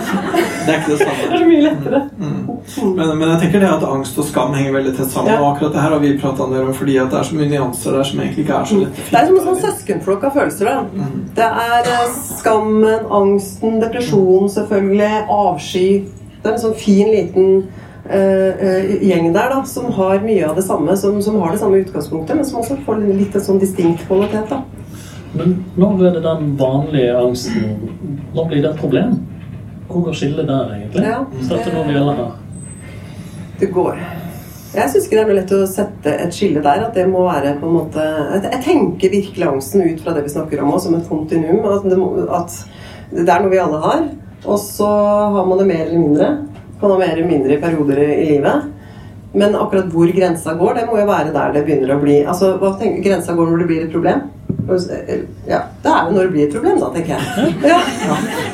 Det 0.66 0.74
er 0.74 0.78
ikke 0.78 0.92
det 0.92 1.00
samme. 1.00 1.22
Det 1.22 1.34
er 1.34 1.40
så 1.40 1.46
mye 1.48 1.62
lettere. 1.64 2.02
Mm. 2.18 2.34
Mm. 2.78 2.92
Men, 2.96 3.18
men, 3.18 3.30
jeg 3.30 3.40
tenker 3.42 3.64
det 3.64 3.70
at 3.72 3.86
angst 3.88 4.20
og 4.20 4.28
skam 4.28 4.54
henger 4.54 4.76
veldig 4.76 4.94
tett 4.98 5.10
sammen. 5.12 5.32
Ja. 5.34 5.40
Og 5.42 5.56
akkurat 5.56 5.74
det 5.74 5.82
her 5.82 5.96
har 5.96 6.04
vi 6.04 6.12
prata 6.22 6.46
en 6.46 6.54
del 6.54 6.68
om 6.68 6.76
fordi 6.78 7.00
det 7.00 7.20
er 7.20 7.30
så 7.30 7.40
mye 7.40 7.50
nyanser 7.54 7.98
der 7.98 8.10
som 8.10 8.22
egentlig 8.22 8.46
ikke 8.46 8.60
er 8.60 8.70
så 8.70 8.80
lett 8.82 8.94
å 8.94 9.00
finne. 9.00 9.10
Det 9.16 9.22
er 9.22 9.32
som 9.32 9.40
en 9.40 9.48
sånn 9.48 9.60
søskenflokk 9.66 10.28
av 10.30 10.38
følelser. 10.38 10.70
Da. 10.70 10.86
Mm. 10.94 11.26
Det 11.40 11.50
er 11.66 11.92
eh, 11.96 12.22
skammen, 12.38 13.10
angsten, 13.22 13.82
depresjon 13.82 14.54
selvfølgelig, 14.54 15.12
avsky. 15.40 15.88
Det 16.38 16.52
er 16.52 16.56
en 16.56 16.64
sånn 16.68 16.80
fin, 16.80 17.12
liten 17.12 17.52
uh, 18.08 18.98
gjeng 19.04 19.32
der 19.36 19.54
da, 19.56 19.62
som 19.68 19.90
har 19.98 20.22
mye 20.24 20.46
av 20.48 20.58
det 20.60 20.66
samme, 20.68 20.96
som, 21.00 21.18
som, 21.24 21.40
har 21.42 21.56
det 21.56 21.62
samme 21.64 21.82
utgangspunktet, 21.82 22.38
men 22.38 22.48
som 22.48 22.62
også 22.62 22.78
får 22.86 23.02
litt 23.08 23.36
en 23.36 23.48
sånn 23.50 23.64
distinkt 23.64 24.06
kvalitet. 24.08 24.52
da. 24.52 24.62
Men 25.38 25.56
når 25.78 26.06
er 26.08 26.16
det 26.18 26.24
den 26.26 26.54
vanlige 26.60 27.16
angsten 27.18 27.74
Når 28.36 28.48
blir 28.50 28.62
det 28.64 28.72
et 28.72 28.80
problem? 28.82 29.18
Hvor 29.88 30.04
går 30.08 30.18
skillet 30.20 30.48
der, 30.50 30.72
egentlig? 30.76 31.04
Ja, 31.06 31.20
når 31.24 32.18
vi. 32.18 32.26
Det 33.62 33.70
går 33.74 34.00
Jeg 34.76 34.92
syns 34.92 35.08
ikke 35.08 35.16
det 35.16 35.24
er 35.24 35.38
lett 35.40 35.54
å 35.56 35.62
sette 35.70 36.16
et 36.26 36.36
skille 36.36 36.62
der. 36.66 36.84
At 36.90 36.98
det 36.98 37.08
må 37.10 37.24
være 37.28 37.56
på 37.62 37.70
en 37.70 37.78
måte 37.80 38.08
Jeg 38.44 38.64
tenker 38.66 39.14
virkelig 39.14 39.48
angsten 39.48 39.86
ut 39.88 40.04
fra 40.04 40.16
det 40.18 40.26
vi 40.28 40.34
snakker 40.36 40.64
om, 40.64 40.74
også, 40.76 40.90
som 40.90 41.00
et 41.00 41.10
kontinuum. 41.10 41.64
At 41.72 41.88
det, 41.88 42.00
må, 42.00 42.12
at 42.28 42.58
det 43.14 43.30
er 43.30 43.44
noe 43.44 43.54
vi 43.54 43.62
alle 43.64 43.84
har. 43.86 44.08
Og 44.46 44.60
så 44.62 44.90
har 45.38 45.46
man 45.48 45.62
det 45.62 45.70
mer 45.72 45.86
eller 45.86 46.04
mindre. 46.04 46.32
Kan 46.82 46.94
ha 46.94 46.98
mer 47.00 47.14
eller 47.16 47.30
mindre 47.30 47.56
i 47.56 47.62
perioder 47.62 48.04
i, 48.04 48.10
i 48.26 48.28
livet. 48.36 48.74
Men 49.38 49.56
akkurat 49.56 49.90
hvor 49.92 50.10
grensa 50.14 50.54
går, 50.58 50.78
det 50.78 50.86
må 50.88 50.98
jo 51.00 51.08
være 51.08 51.34
der 51.36 51.54
det 51.54 51.64
begynner 51.68 51.94
å 51.94 52.00
bli 52.02 52.22
Altså, 52.24 52.54
hva 52.62 52.72
tenker 52.80 53.04
Grensa 53.06 53.36
går 53.38 53.50
når 53.52 53.62
det 53.62 53.68
blir 53.70 53.86
et 53.86 53.94
problem? 53.94 54.24
Ja, 54.68 55.62
Det 55.84 55.92
er 55.92 56.08
jo 56.08 56.12
når 56.16 56.22
det 56.28 56.32
blir 56.34 56.44
et 56.48 56.54
problem, 56.54 56.80
da, 56.82 56.90
tenker 56.96 57.14
jeg. 57.16 57.54
Ja, 57.64 57.78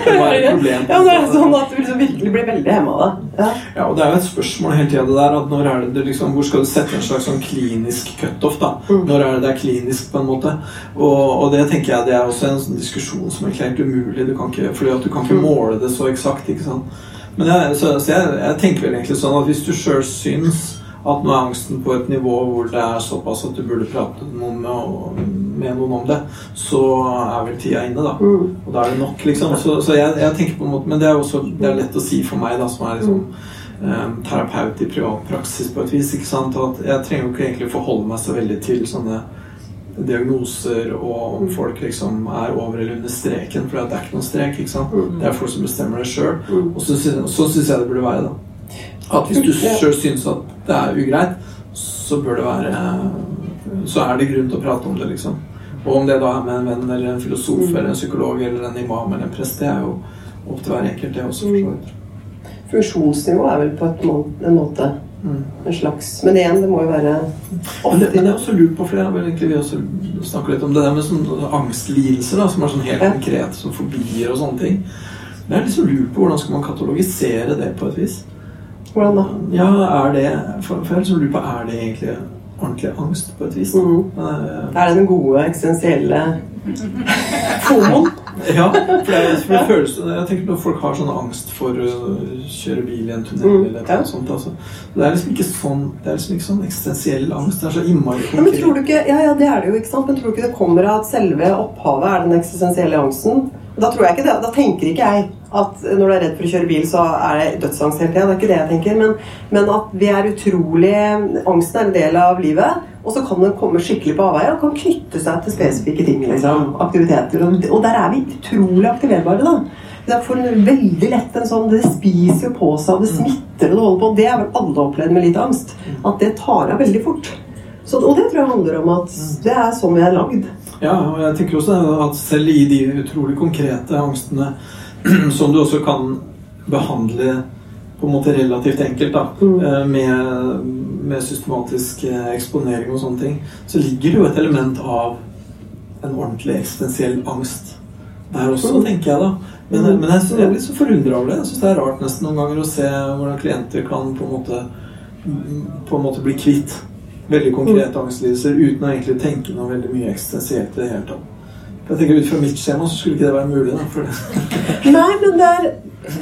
Det 0.06 0.14
var 0.20 0.34
et 0.34 0.46
problem. 0.52 0.86
ja 0.90 1.00
det 1.04 1.14
er 1.14 1.28
sånn 1.34 1.56
at 1.58 1.70
du 1.72 1.76
liksom 1.80 2.00
virkelig 2.00 2.32
blir 2.36 2.46
veldig 2.50 2.72
hemma 2.76 2.92
av 2.94 3.16
det. 3.16 3.40
Ja. 3.40 3.48
Ja, 3.76 3.86
og 3.90 3.96
Det 3.98 4.04
er 4.06 4.12
jo 4.12 4.18
et 4.20 4.28
spørsmål 4.28 4.76
hele 4.78 4.90
tida. 4.90 5.06
det 5.08 5.16
der, 5.18 5.38
at 5.40 5.50
når 5.50 5.66
er 5.72 5.80
det, 5.82 5.94
det 5.96 6.06
liksom, 6.06 6.34
Hvor 6.36 6.44
skal 6.44 6.60
du 6.60 6.66
sette 6.66 6.96
en 6.96 7.02
slags 7.02 7.26
sånn 7.30 7.42
klinisk 7.42 8.12
cutoff? 8.20 8.60
da? 8.60 8.72
Mm. 8.90 9.06
Når 9.08 9.20
er 9.26 9.32
det 9.34 9.42
det 9.42 9.50
er 9.56 9.60
klinisk, 9.64 10.12
på 10.12 10.20
en 10.20 10.28
måte? 10.28 10.54
Og, 10.96 11.44
og 11.44 11.52
det 11.52 11.70
tenker 11.72 11.94
jeg 11.98 12.06
det 12.06 12.14
er 12.14 12.28
også 12.28 12.52
en 12.52 12.60
sånn 12.60 12.78
diskusjon 12.78 13.32
som 13.32 13.48
er 13.48 13.58
helt 13.64 13.80
umulig. 13.80 14.28
Du 14.28 14.36
kan 14.38 14.52
ikke, 14.54 14.74
fordi 14.76 14.92
at 14.96 15.04
du 15.04 15.10
kan 15.10 15.24
ikke 15.26 15.34
Mm. 15.40 15.42
måle 15.50 15.80
det 15.82 15.90
så 15.92 16.08
eksakt. 16.12 16.48
ikke 16.50 16.64
sant? 16.64 16.84
Men 17.38 17.48
jeg, 17.48 17.76
så, 17.78 17.98
så 18.00 18.12
jeg, 18.14 18.40
jeg 18.44 18.58
tenker 18.62 18.82
vel 18.86 18.94
egentlig 19.00 19.18
sånn 19.18 19.40
at 19.42 19.48
hvis 19.48 19.66
du 19.66 19.72
sjøl 19.74 20.04
syns 20.06 20.80
at 21.04 21.24
nå 21.26 21.32
er 21.34 21.40
angsten 21.50 21.82
på 21.84 21.94
et 21.98 22.10
nivå 22.10 22.36
hvor 22.48 22.70
det 22.72 22.80
er 22.80 23.00
såpass 23.04 23.42
at 23.46 23.58
du 23.58 23.64
burde 23.68 23.86
prate 23.92 24.24
noen 24.32 24.62
med, 24.64 25.34
med 25.60 25.76
noen 25.76 25.96
om 25.98 26.06
det, 26.08 26.20
så 26.56 26.80
er 27.12 27.42
vel 27.50 27.58
tida 27.60 27.82
inne, 27.90 28.06
da. 28.06 28.14
Mm. 28.22 28.54
Og 28.66 28.70
da 28.72 28.86
er 28.86 28.94
det 28.94 29.02
nok, 29.02 29.26
liksom. 29.28 29.58
Så, 29.60 29.76
så 29.84 29.98
jeg, 30.00 30.14
jeg 30.22 30.38
tenker 30.40 30.56
på 30.62 30.64
en 30.70 30.72
måte 30.78 30.88
Men 30.94 31.02
det 31.02 31.10
er 31.10 31.20
også 31.20 31.42
det 31.60 31.68
er 31.68 31.76
lett 31.82 32.00
å 32.00 32.04
si 32.04 32.22
for 32.24 32.40
meg, 32.40 32.56
da, 32.62 32.70
som 32.72 32.88
er 32.88 33.02
liksom 33.02 33.20
eh, 33.84 34.10
terapeut 34.30 34.80
i 34.86 34.88
privat 34.96 35.28
praksis 35.28 35.74
på 35.76 35.84
et 35.84 35.92
vis. 35.98 36.14
ikke 36.16 36.30
sant? 36.32 36.56
At 36.56 36.80
jeg 36.88 37.06
trenger 37.10 37.28
jo 37.28 37.34
ikke 37.36 37.48
egentlig 37.50 37.72
forholde 37.76 38.08
meg 38.14 38.24
så 38.24 38.38
veldig 38.40 38.62
til 38.64 38.86
sånne 38.88 39.20
diagnoser 39.94 40.94
og 40.96 41.42
om 41.42 41.50
folk 41.54 41.82
liksom 41.84 42.24
er 42.32 42.56
over 42.56 42.80
eller 42.80 42.96
under 42.96 43.12
streken, 43.14 43.68
for 43.70 43.78
det 43.84 43.94
er 44.00 44.08
ikke 44.08 44.16
noen 44.18 44.26
strek. 44.26 44.56
ikke 44.60 44.72
sant? 44.72 44.94
Mm. 44.96 45.20
Det 45.20 45.28
er 45.30 45.36
folk 45.38 45.52
som 45.54 45.68
bestemmer 45.68 46.02
det 46.02 46.10
sjøl. 46.10 46.40
Mm. 46.48 46.72
Og 46.74 46.82
så, 46.82 46.98
sy- 46.98 47.20
så 47.36 47.48
syns 47.52 47.70
jeg 47.70 47.84
det 47.84 47.90
burde 47.92 48.06
være, 48.08 48.24
da. 48.32 48.80
At 49.14 49.28
hvis 49.30 49.44
du 49.46 49.52
sjøl 49.54 49.94
syns 50.00 50.26
at 50.32 50.53
det 50.68 50.76
er 50.76 51.00
ugreit, 51.04 51.36
så 51.74 52.22
bør 52.24 52.36
det 52.36 52.46
være 52.46 53.12
Så 53.86 54.00
er 54.06 54.18
det 54.18 54.28
grunn 54.30 54.50
til 54.50 54.58
å 54.60 54.62
prate 54.62 54.86
om 54.88 54.96
det, 55.00 55.08
liksom. 55.10 55.36
Og 55.86 55.96
om 55.96 56.06
det 56.08 56.20
da 56.22 56.30
er 56.38 56.44
med 56.46 56.56
en 56.56 56.68
venn 56.68 56.90
eller 56.92 57.14
en 57.14 57.22
filosof 57.22 57.60
Mm. 57.70 57.76
eller 57.76 57.90
en 57.90 57.96
psykolog 57.96 58.42
eller 58.42 58.64
en 58.70 58.78
imam 58.78 59.14
eller 59.14 59.24
en 59.26 59.30
prest, 59.34 59.60
det 59.60 59.68
er 59.68 59.82
jo 59.82 59.98
opp 60.50 60.62
til 60.64 60.72
hver 60.74 60.86
enkelt, 60.92 61.14
det 61.14 61.24
også, 61.24 61.48
for 61.48 61.58
så 61.58 61.72
vidt. 61.72 61.94
Funksjonsnivå 62.72 63.48
er 63.52 63.58
vel 63.60 63.74
på 63.78 63.90
en 64.46 64.56
måte 64.56 64.92
Mm. 65.24 65.44
en 65.66 65.74
slags 65.74 66.24
Men 66.24 66.36
igjen, 66.36 66.62
det 66.62 66.70
må 66.70 66.82
jo 66.82 66.88
være 66.90 67.20
Men 67.84 68.00
det, 68.00 68.16
men 68.16 68.28
er 68.28 68.34
også 68.34 68.52
lurt 68.58 68.76
på, 68.78 68.88
for 68.88 68.96
det 68.98 69.14
vil 69.14 69.24
egentlig 69.24 69.50
vi 69.50 69.56
også 69.56 69.78
snakker 70.24 70.54
litt 70.54 70.64
om 70.64 70.74
det 70.74 70.84
der 70.84 70.94
med 70.94 71.04
sånn 71.04 71.54
angstlidelser, 71.54 72.38
da, 72.38 72.48
som 72.48 72.64
er 72.64 72.68
sånn 72.68 72.82
helt 72.84 73.02
Ja. 73.02 73.12
konkret, 73.12 73.54
som 73.56 73.72
fobier 73.72 74.32
og 74.32 74.38
sånne 74.38 74.60
ting. 74.60 74.84
Det 75.48 75.58
er 75.58 75.64
liksom 75.64 75.88
lurt 75.88 76.14
på 76.14 76.20
hvordan 76.22 76.40
skal 76.40 76.52
man 76.52 76.64
katalogisere 76.64 77.56
det 77.58 77.76
på 77.78 77.88
et 77.88 77.98
vis. 77.98 78.24
Hvordan 78.94 79.16
da? 79.18 79.24
Ja, 79.58 79.68
er 80.08 80.14
det 80.14 80.64
For, 80.64 80.84
for 80.84 80.96
jeg 81.02 81.10
lurer 81.10 81.32
på, 81.32 81.38
er 81.38 81.66
det 81.70 81.80
egentlig 81.82 82.18
ordentlig 82.62 82.92
angst 83.00 83.34
på 83.38 83.46
et 83.50 83.56
vis? 83.58 83.72
Da? 83.74 83.80
Uh, 83.80 84.76
Er 84.76 84.88
det 84.90 84.98
den 84.98 85.08
gode 85.10 85.46
eksistensielle 85.48 86.20
fomoen? 87.68 88.12
Ja, 88.56 88.66
for 88.74 89.12
det, 89.12 89.18
er- 89.18 89.42
for 89.46 89.54
det 89.54 89.60
føles 89.68 89.98
Jeg 89.98 90.28
tenker 90.30 90.46
når 90.48 90.58
folk 90.64 90.80
har 90.82 90.94
sånn 90.98 91.10
angst 91.14 91.52
for 91.54 91.70
å 91.78 91.90
kjøre 92.50 92.86
bil 92.88 93.10
i 93.10 93.14
en 93.14 93.24
tunnel 93.28 93.44
Mm, 93.50 93.66
eller 93.68 93.82
noe 93.84 93.98
ja. 94.00 94.04
sånt. 94.10 94.30
Altså. 94.34 94.54
Det 94.96 95.04
er 95.06 95.12
liksom 95.14 95.34
ikke 95.36 95.46
sånn 95.50 95.84
Det 96.04 96.10
er 96.10 96.18
liksom 96.18 96.36
ikke 96.38 96.48
sånn 96.48 96.64
eksistensiell 96.66 97.28
angst. 97.38 97.62
Det 97.62 97.68
er 97.70 97.76
så 97.78 97.84
innmari 97.86 98.24
Ja, 98.34 98.42
men 98.42 98.54
tror 98.54 98.74
konkret. 98.74 98.76
du 98.76 98.82
ikke, 98.88 99.04
ja, 99.12 99.20
ja, 99.28 99.34
det 99.38 99.48
er 99.48 99.62
det 99.62 99.70
jo, 99.70 99.76
ikke 99.82 99.92
sant? 99.92 100.08
Men 100.08 100.16
tror 100.18 100.32
du 100.32 100.34
ikke 100.38 100.48
det 100.48 100.56
kommer 100.58 100.84
av 100.90 101.00
at 101.02 101.12
selve 101.12 101.52
opphavet 101.54 102.10
er 102.10 102.26
den 102.28 102.40
eksistensielle 102.40 102.98
angsten? 103.04 103.52
Da 103.78 103.90
tror 103.92 104.06
jeg 104.08 104.18
ikke 104.18 104.28
det. 104.30 104.36
Da 104.44 104.52
tenker 104.54 104.88
ikke 104.88 105.06
jeg 105.14 105.30
at 105.54 105.84
når 105.86 106.02
du 106.02 106.14
er 106.14 106.24
redd 106.24 106.34
for 106.38 106.48
å 106.48 106.52
kjøre 106.54 106.70
bil, 106.70 106.88
så 106.90 107.04
er 107.18 107.40
det 107.40 107.62
dødsangst 107.64 108.02
hele 108.02 108.14
tida. 108.14 108.26
Det 108.26 108.34
er 108.34 108.40
ikke 108.40 108.50
det 108.50 108.58
jeg 108.58 108.72
tenker. 108.72 108.98
Men, 109.00 109.14
men 109.54 109.72
at 109.76 109.94
vi 110.02 110.10
er 110.10 110.32
utrolig 110.32 110.96
Angsten 111.44 111.80
er 111.80 111.86
en 111.86 111.96
del 111.96 112.20
av 112.24 112.42
livet. 112.42 112.90
Og 113.04 113.12
så 113.12 113.24
kan 113.28 113.42
den 113.44 113.56
komme 113.60 113.82
skikkelig 113.84 114.16
på 114.18 114.26
avveie 114.30 114.54
og 114.54 114.62
kan 114.62 114.76
knytte 114.80 115.20
seg 115.22 115.42
til 115.44 115.56
spesifikke 115.58 116.06
ting. 116.08 116.24
Liksom, 116.30 116.70
aktiviteter. 116.84 117.44
Og, 117.70 117.80
der 117.84 118.00
er 118.00 118.14
vi 118.14 118.24
utrolig 118.38 118.88
aktiverbare, 118.90 119.44
da. 119.44 119.90
Det 120.04 120.20
får 120.26 120.42
veldig 120.68 121.10
lett 121.14 121.36
en 121.40 121.46
sånn 121.48 121.70
Det 121.72 121.80
spiser 121.86 122.50
jo 122.50 122.56
på 122.58 122.74
seg, 122.76 122.98
og 122.98 123.06
det 123.06 123.12
smitter, 123.14 123.72
og 123.72 123.76
det 123.76 123.84
holder 123.86 124.02
på. 124.02 124.12
Det 124.18 124.28
er 124.28 124.42
vel 124.42 124.60
alle 124.60 124.86
opplevd 124.88 125.16
med 125.16 125.28
litt 125.28 125.40
angst. 125.40 125.76
At 126.04 126.20
det 126.24 126.36
tar 126.40 126.74
av 126.74 126.84
veldig 126.84 127.04
fort. 127.06 127.32
Så, 127.84 128.00
og 128.00 128.16
det 128.16 128.30
tror 128.32 128.42
jeg 128.42 128.52
handler 128.54 128.80
om 128.80 128.92
at 128.96 129.16
det 129.44 129.56
er 129.56 129.74
sånn 129.76 129.98
vi 129.98 130.04
er 130.04 130.16
lagd. 130.16 130.48
Ja, 130.84 130.96
og 130.96 131.20
jeg 131.22 131.36
tenker 131.40 131.60
også 131.60 131.76
at 132.08 132.16
selv 132.20 132.52
i 132.52 132.64
de 132.68 132.80
utrolig 133.04 133.36
konkrete 133.40 134.00
angstene 134.00 134.54
som 135.38 135.54
du 135.54 135.60
også 135.62 135.80
kan 135.86 136.20
behandle 136.66 137.44
på 138.00 138.08
en 138.08 138.14
måte 138.14 138.34
relativt 138.36 138.82
enkelt 138.82 139.14
da, 139.14 139.28
Mm. 139.42 139.60
eh, 139.66 139.86
med, 139.88 140.66
med 141.04 141.24
systematisk 141.24 142.04
eh, 142.04 142.34
eksponering 142.36 142.92
og 142.92 143.00
sånne 143.00 143.20
ting, 143.20 143.38
så 143.68 143.80
ligger 143.80 144.12
det 144.12 144.20
jo 144.20 144.26
et 144.26 144.38
element 144.38 144.80
av 144.80 145.18
en 146.04 146.16
ordentlig 146.16 146.56
eksistensiell 146.60 147.22
angst 147.28 147.76
der 148.34 148.50
også, 148.52 148.74
Mm. 148.80 148.86
tenker 148.86 149.12
jeg 149.12 149.20
da. 149.20 149.36
Men, 149.70 149.82
Mm. 149.84 150.00
men 150.02 150.10
jeg, 150.10 150.22
jeg 150.38 150.46
er 150.48 150.52
litt 150.52 150.62
så 150.62 150.74
forundra 150.76 151.16
over 151.18 151.30
det. 151.30 151.38
Jeg 151.38 151.46
syns 151.46 151.62
det 151.62 151.70
er 151.70 151.80
rart 151.82 152.02
nesten 152.02 152.24
noen 152.28 152.36
ganger 152.42 152.62
å 152.62 152.66
se 152.66 152.88
hvordan 152.90 153.40
klienter 153.40 153.88
kan 153.88 154.16
på 154.18 154.24
en 154.26 154.32
måte, 154.32 154.64
på 155.90 155.96
en 155.98 156.04
måte 156.04 156.22
bli 156.24 156.34
kvitt 156.34 156.74
veldig 157.30 157.54
konkrete 157.56 157.96
angstlidelser 158.00 158.58
uten 158.60 158.84
å 158.84 158.92
egentlig 158.92 159.22
tenke 159.22 159.54
noe 159.56 159.70
veldig 159.72 159.94
mye 159.94 160.12
eksistensielt 160.12 160.76
i 160.78 160.82
det 160.82 160.90
hele 160.90 161.06
tatt. 161.08 161.30
Jeg 161.90 161.98
tenker 162.00 162.20
Ut 162.22 162.28
fra 162.30 162.40
mitt 162.42 162.60
skjema 162.60 162.86
så 162.88 162.96
skulle 162.96 163.16
ikke 163.18 163.26
det 163.28 163.34
være 163.36 163.48
mulig. 163.52 163.74
da, 163.78 163.86
for 163.92 164.02
det 164.08 164.92
Nei, 164.98 165.14
men 165.22 165.38
det 165.40 165.48
er 165.50 165.66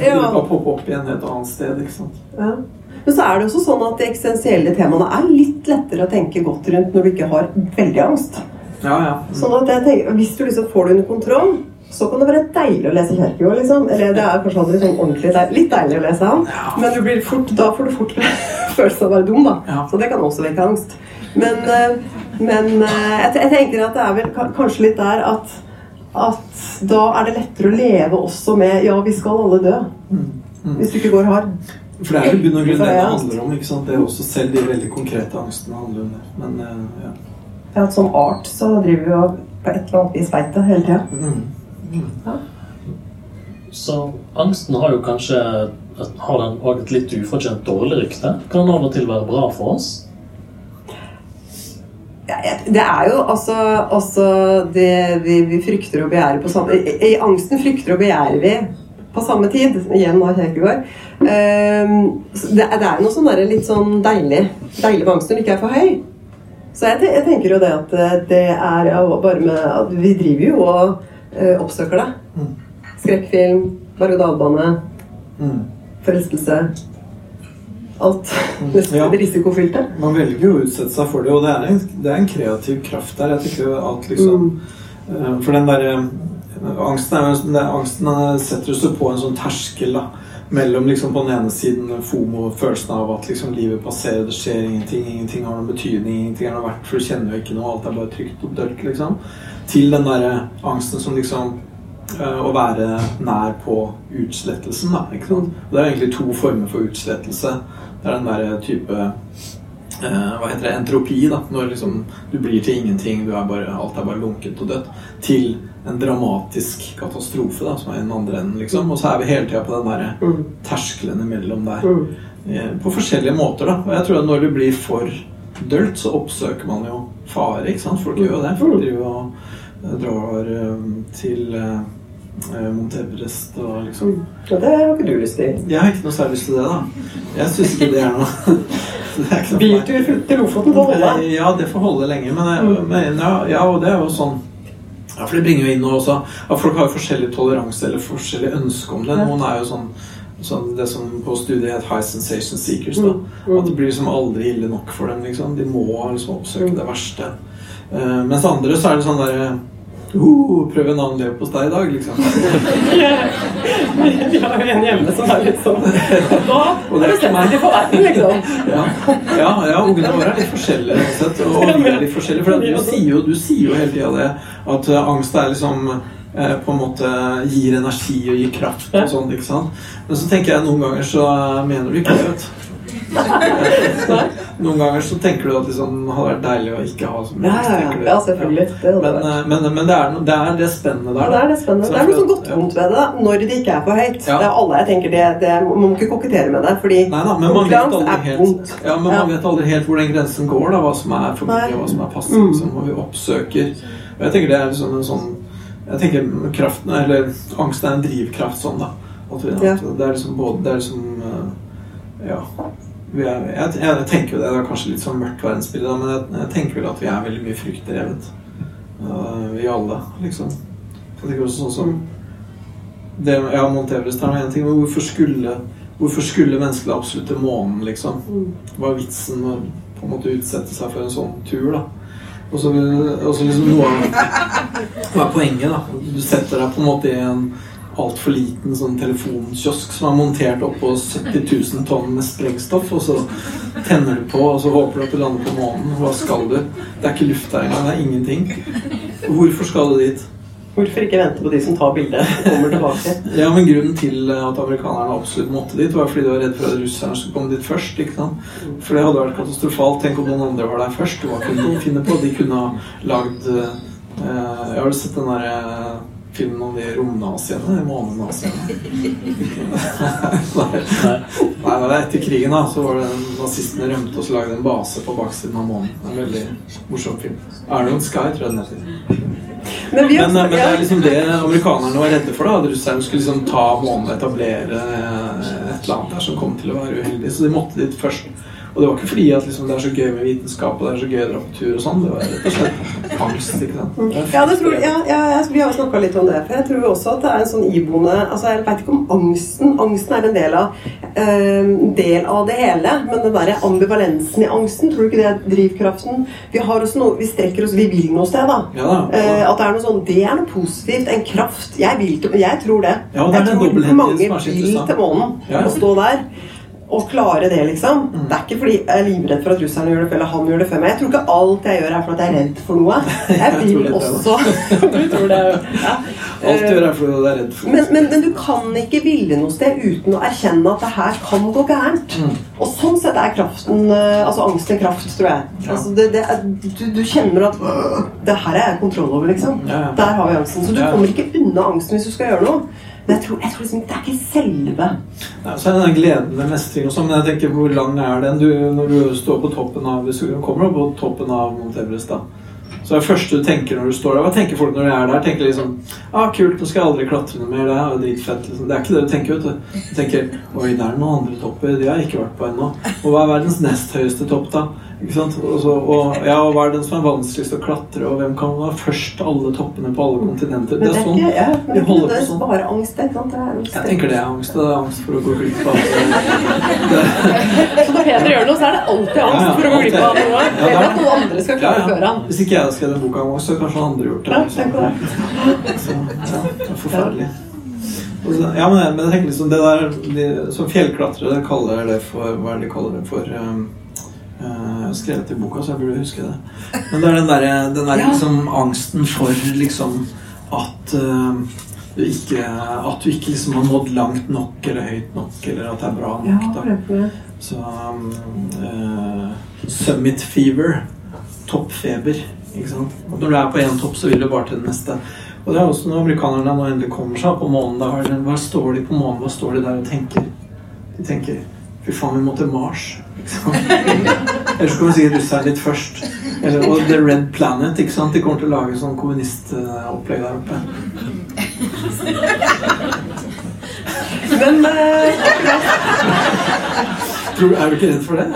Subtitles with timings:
[0.07, 0.15] ja.
[0.21, 1.81] bare poppe opp igjen et annet sted.
[1.83, 2.21] ikke sant?
[2.37, 2.53] ja.
[3.01, 6.43] Men så er det også sånn at de eksistensielle temaene er litt lettere å tenke
[6.45, 8.37] godt rundt når du ikke har veldig angst.
[8.83, 9.13] Ja, ja.
[9.37, 11.51] Sånn at jeg tenker, Hvis du liksom får det under kontroll,
[11.91, 13.57] så kan det være deilig å lese Kjerkegaard.
[13.57, 13.87] Liksom.
[13.95, 16.75] Eller det er kanskje aldri sånn ordentlig deil, litt deilig å lese han, Ja.
[16.77, 18.13] men du blir fort, da får du fort
[18.77, 19.43] følelsen av å være dum.
[19.49, 19.85] da.
[19.91, 20.93] Så det kan også vekke angst.
[21.33, 21.97] Men, eh,
[22.41, 25.53] men eh, jeg, tenker at det er vel kanskje litt der at,
[26.27, 29.77] at da er det lettere å leve også med Ja, vi skal alle dø.
[30.11, 30.27] Mm.
[30.61, 30.75] Mm.
[30.77, 31.51] Hvis du ikke går hard.
[32.01, 33.53] For det er jo bunn og grunn det det handler om.
[33.55, 33.85] ikke sant?
[33.87, 36.23] Det er også Selv de veldig konkrete angstene handler om det.
[36.41, 37.11] Men eh, ja.
[37.75, 39.21] Ja, som art så driver vi jo
[39.63, 41.03] på et eller annet vis veit det hele tida.
[41.11, 41.41] Mm.
[43.71, 43.97] Så
[44.35, 45.39] angsten har jo kanskje
[46.01, 48.33] har den også et litt ufortjent dårlig rykte.
[48.51, 49.89] Kan den av og til være bra for oss?
[52.71, 53.55] Det er jo altså,
[53.91, 54.27] altså
[54.73, 58.53] det vi, vi frykter og begjærer på samme i, I angsten frykter og begjærer vi
[59.11, 59.75] på samme tid.
[59.91, 60.85] Igjen av Kjerkegaard.
[61.21, 61.97] Um,
[62.33, 64.45] så det, det er noe sånn der, litt sånn deilig
[64.79, 65.91] Deilig med angsten når den ikke er for høy.
[66.73, 70.45] Så jeg, jeg tenker jo det at eh, det er bare med at Vi driver
[70.45, 70.93] jo og
[71.35, 72.07] uh, oppsøker det.
[72.39, 72.53] Mm.
[73.03, 73.65] Skrekkfilm,
[73.99, 74.69] berg-og-dal-bane,
[75.41, 75.61] Mm.
[76.05, 76.57] forelskelse.
[78.01, 78.33] Alt.
[78.73, 79.09] Nesten Ja.
[79.11, 79.85] risikofylte.
[80.01, 82.27] Man velger jo å utsette seg for det, og det er en, det er en
[82.27, 83.35] kreativ kraft der.
[83.35, 84.45] Jeg tenker at liksom
[85.09, 85.41] mm.
[85.43, 85.95] For den derre
[86.79, 90.05] angsten, er, den angsten eh, setter seg på en sånn terskel da,
[90.51, 94.61] mellom liksom på den ene siden FOMO, følelsen av at liksom livet passerer, det skjer
[94.67, 97.73] ingenting, ingenting har noen betydning, ingenting er noe verdt, for du kjenner jo ikke noe,
[97.73, 99.19] alt er bare trygt og dølt, liksom.
[99.71, 100.31] Til den derre
[100.73, 101.53] angsten som liksom
[102.19, 102.89] eh, å være
[103.23, 103.77] nær på
[104.25, 105.05] utslettelsen, da.
[105.27, 105.55] Sant?
[105.71, 107.55] Det er egentlig to former for utslettelse.
[108.01, 108.99] Det er den der type
[110.01, 111.99] eh, hva heter det, entropi, da, når liksom
[112.31, 114.87] du blir til ingenting, du er bare, alt er bare lunkent og dødt,
[115.21, 118.89] til en dramatisk katastrofe, da, som er i den andre enden, liksom.
[118.93, 120.43] Og så er vi hele tida på den der Mm.
[120.63, 121.81] terskelen imellom der.
[121.85, 122.07] Mm.
[122.49, 123.75] Eh, På forskjellige måter, da.
[123.85, 125.09] Og jeg tror at når det blir for
[125.69, 127.99] dølt, så oppsøker man jo fare, ikke sant.
[128.01, 128.57] Folk gjør jo det.
[128.59, 129.33] Folk driver og
[129.83, 131.79] eh, drar eh, til eh,
[132.53, 134.25] eh, Mount Everest og liksom Mm.
[134.51, 135.59] Og det har ikke du lyst til.
[135.69, 136.83] Jeg har ikke noe særlig lyst til det, da.
[137.37, 138.27] Jeg syns ikke det er noe.
[139.61, 141.11] Biltur til Lofoten får holde.
[141.25, 142.87] Eh, Ja, det får holde lenge, men, jeg, Mm.
[142.89, 144.39] men ja, ja, og det er jo sånn
[145.17, 148.53] ja, for Det bringer jo inn også at folk har jo forskjellig toleranse eller forskjellig
[148.61, 149.17] ønske om det.
[149.17, 149.87] Noen er jo sånn,
[150.41, 152.95] sånn det som på studiet het high sensation seekers.
[152.97, 153.11] da
[153.47, 153.59] Mm.
[153.59, 155.23] At det blir liksom aldri ille nok for dem.
[155.23, 157.23] liksom De må liksom oppsøke det verste.
[157.93, 159.59] Uh, mens andre så er det sånn derre
[160.15, 162.13] uh, Prøv en annen leverpostei i dag, liksom.
[164.31, 165.83] Vi har jo en hjemme som er litt sånn
[166.47, 167.55] Da Og det er ikke meg.
[167.61, 168.41] verden liksom.
[168.71, 168.85] Ja,
[169.37, 171.09] ja, ja ungene våre er litt forskjellige.
[171.19, 174.11] Sett, og vi er litt forskjellige, for du sier jo, du sier jo hele tida
[174.15, 174.29] det
[174.75, 177.11] at eh, angst er liksom eh, på en måte
[177.51, 179.31] gir energi og gir kraft og sånn.
[179.35, 179.85] ikke sant?
[180.07, 182.27] Men så tenker jeg noen ganger så eh, mener du ikke det.
[182.31, 182.57] vet du.
[184.61, 187.35] Noen ganger så tenker du at liksom, det hadde vært deilig å ikke ha så
[187.37, 188.65] mye Ja, ja, ja, selvfølgelig.
[188.81, 191.57] Det Men, eh, men, men det, er, det er det spennet Ja, det er det
[191.63, 191.89] spennende.
[191.91, 194.19] Det er noe sånn godt vondt ved det når det ikke er for høyt.
[194.27, 194.37] Ja.
[194.41, 197.23] Det er alle jeg tenker det, det Man må ikke kokettere med det, fordi Nei
[197.27, 198.75] da, men man vet konkurranse aldri er helt, vondt.
[198.85, 201.51] ja, men man vet aldri helt hvor den grensen går, da, hva som er for
[201.51, 202.33] mye, og hva som er passe.
[202.35, 202.47] Mm.
[202.51, 205.27] Liksom, hva vi oppsøker Og jeg tenker det er liksom en sånn
[205.87, 207.31] Jeg tenker kraften, eller
[207.65, 208.91] angst er en drivkraft sånn, da.
[209.31, 209.61] At at
[209.97, 212.41] det er liksom både Det er liksom eh, Ja.
[213.11, 216.23] Vi jeg, jeg tenker jo det, det er kanskje litt sånn mørkt verdensbilde, men jeg,
[216.37, 218.31] jeg tenker vel at vi er veldig mye fryktdrevet.
[219.01, 220.51] Uh, vi alle, liksom.
[221.17, 221.93] Jeg tenker også sånn som
[223.21, 225.59] det, Ja, Mount Everest er én ting, men hvorfor skulle
[226.01, 228.23] Hvorfor skulle mennesket absolutt til månen, liksom?
[228.25, 228.45] Mm.
[228.77, 231.83] Hva er vitsen med å på en måte utsette seg for en sånn tur, da?
[232.49, 234.07] Og så liksom noe av
[235.13, 235.83] Hva er poenget, da?
[236.01, 237.43] Du setter deg på en måte i en
[237.99, 243.17] altfor liten sånn telefonkiosk som er montert oppå 70 000 tonn med sprengstoff, og så
[243.87, 245.95] tenner du på, og så håper du at du lander på månen.
[245.99, 246.59] Hva skal du?
[247.01, 247.89] Det er ikke luft der engang.
[247.89, 248.45] Det er ingenting.
[249.27, 250.23] Hvorfor skal du dit?
[250.71, 253.13] Hvorfor ikke vente på de som tar bildet og kommer tilbake?
[253.41, 256.69] Ja, men Grunnen til at amerikanerne absolutt måtte dit, var fordi de var redd for
[256.69, 257.99] at russerne skulle komme dit først.
[257.99, 258.53] ikke sant?
[258.79, 259.99] For det hadde vært katastrofalt.
[260.05, 261.27] Tenk om noen andre var der først.
[261.27, 262.15] Hva kunne de finne på?
[262.23, 262.71] De kunne ha
[263.11, 263.75] lagd eh,
[264.21, 265.99] Jeg har sett den der
[266.41, 267.75] eh, filmen om de romnaziene?
[267.77, 268.55] De månenaziene.
[270.55, 270.81] Nei,
[271.63, 271.89] Nei.
[271.89, 272.67] Det etter krigen, da.
[272.73, 273.07] Så var det
[273.39, 275.89] nazistene rømte og så lagde en base på baksiden av månen.
[276.09, 276.43] En veldig
[276.89, 277.37] morsom film.
[277.69, 278.77] Iron Sky, tror jeg den heter.
[279.91, 282.43] Men vi Men, men det er liksom det amerikanerne var redde for.
[282.45, 286.39] da At russerne skulle liksom ta månen og etablere eh, et eller annet der som
[286.39, 287.31] kom til å være uheldig.
[287.31, 288.31] Så de måtte dit først.
[288.73, 290.91] Og det var ikke fordi at liksom, det er så gøy med vitenskap og det
[290.91, 292.03] er så gøy å dra på tur og sånn.
[292.05, 293.55] Det var rett og slett angst.
[293.65, 293.97] ikke sant?
[294.31, 296.37] Ja, det tror, ja, ja, ja, vi har snakka litt om det.
[296.47, 299.01] For jeg tror også at det er en sånn iboende altså Jeg vet ikke om
[299.17, 300.85] angsten Angsten er en del av,
[301.23, 302.93] øh, del av det hele.
[303.09, 306.23] Men den der ambivalensen i angsten, tror du ikke det er drivkraften?
[306.53, 308.61] Vi har også noe, vi strekker oss Vi vil noe sted, da.
[308.77, 309.01] Ja da.
[309.11, 311.11] Uh, at det er noe sånn Det er noe positivt.
[311.11, 311.75] En kraft.
[311.81, 312.95] Jeg vil til Jeg tror det.
[313.17, 315.65] Ja, det er jeg tror mange vil til månen Ja, ja.
[315.65, 316.25] og stå der.
[316.91, 318.01] Og klare det, liksom.
[318.11, 318.23] Mm.
[318.27, 320.59] Det er ikke fordi jeg er livredd for at russerne gjør det eller han gjør
[320.63, 320.89] det før meg.
[320.91, 322.97] Jeg tror ikke alt jeg gjør, er fordi jeg er redd for noe.
[323.31, 324.33] Jeg Jeg vil det, også
[324.81, 325.39] Du tror det,
[325.85, 325.93] ja.
[326.51, 329.01] Alt du gjør, er fordi du er redd for Men, men, men du kan ikke
[329.05, 332.17] ville noe sted uten å erkjenne at det her kan gå gærent.
[332.19, 332.35] Mm.
[332.61, 335.49] Og sånn sett er kraften eh, Altså angsten kraft, tror jeg.
[335.65, 335.71] Ja.
[335.77, 337.59] Altså det, det er, du, du kjenner at
[338.25, 339.61] Det her har jeg kontroll over, liksom.
[339.69, 339.91] Ja.
[339.97, 340.65] Der har vi angsten.
[340.65, 342.87] Så du kommer ikke unna angsten hvis du skal gjøre noe.
[343.11, 344.85] Men jeg tror, jeg tror liksom, det er ikke selve
[345.43, 347.97] Ja, så er det den gleden ved mestring og sånn, men jeg tenker hvor lang
[347.99, 348.37] er den?
[348.39, 348.45] Du,
[348.77, 352.21] når du står på toppen av Hvis du kommer på toppen av Mount Everest, da.
[352.87, 355.11] Så det første du tenker når du står der Hva tenker folk når de er
[355.11, 355.25] der?
[355.25, 355.73] Tenker liksom
[356.13, 357.67] ah, kult, nå skal jeg aldri klatre noe mer.
[357.67, 358.47] Det er dritfett.
[358.47, 358.69] Liksom.
[358.69, 359.75] Det er ikke det du tenker, vet du.
[359.89, 361.75] Du tenker oi, det er noen andre topper.
[361.75, 362.71] De har jeg ikke vært på ennå.
[362.93, 364.65] Og hva er verdens nest høyeste topp, da?
[365.01, 365.33] Ikke sant?
[365.41, 368.35] Og, så, og, ja, og hva er den som er vanskeligst å klatre, og hvem
[368.37, 370.75] kan være først til alle toppene på alle kontinenter?
[370.77, 372.39] Men Det er sånn ikke, ja, men vi det er holder på sånn.
[372.43, 372.93] bare angst.
[373.01, 373.29] Det, sant?
[373.31, 374.51] det er angst, Jeg tenker det er angst.
[374.53, 375.73] Det er angst for å gå glipp av
[377.81, 379.77] Så når Peder gjør noe, så er det alltid angst Ja, ja, for å gå
[379.81, 380.21] glipp av noe.
[380.21, 382.17] Ja, det er Eller at noen andre skal klare før han.
[382.29, 384.31] Hvis ikke jeg hadde skrevet en bok om oss, så kanskje kanskje andre gjort det.
[384.31, 384.67] Ja, liksom.
[385.65, 385.75] det.
[385.81, 385.91] Så,
[386.35, 387.27] ja, det er forferdelig.
[388.21, 391.99] Så- Ja, men, jeg- men jeg tenker liksom det der de, Som fjellklatrere kaller det
[392.05, 393.23] for Hva er det de kaller det for?
[393.25, 393.69] Um,
[394.39, 396.35] eh, har skrevet i boka, så jeg burde huske det.
[396.91, 399.99] Men det er den der, den der liksom angsten for liksom
[400.51, 401.41] at uh,
[401.95, 405.81] du ikke, at du ikke liksom har nådd langt nok eller høyt nok, eller at
[405.81, 406.87] det er bra nok.
[406.89, 407.09] da.
[407.41, 408.11] Så um,
[408.61, 409.31] uh,
[409.67, 410.85] Summit fever.
[411.47, 412.21] Toppfeber.
[412.55, 412.95] Ikke sant?
[413.11, 414.97] Og når du er på én topp, så vil du bare til den neste.
[415.45, 418.21] Og det er også når amerikanerne nå endelig kommer seg på månen.
[418.25, 419.21] Hva står de på månen?
[419.23, 420.29] Hva står de der og tenker?
[420.97, 421.41] De tenker
[421.81, 422.91] Fy faen, vi må til Mars.
[423.17, 424.50] Ikke sant?
[424.61, 426.03] Eller så kan vi si russeren litt først.
[426.43, 427.79] Eller, og The Red Planet.
[427.81, 428.13] ikke sant?
[428.13, 430.55] De kommer til å lage sånn kommunistopplegg der oppe.
[434.41, 434.61] Men
[437.41, 438.27] Tror, er du ikke redd for det?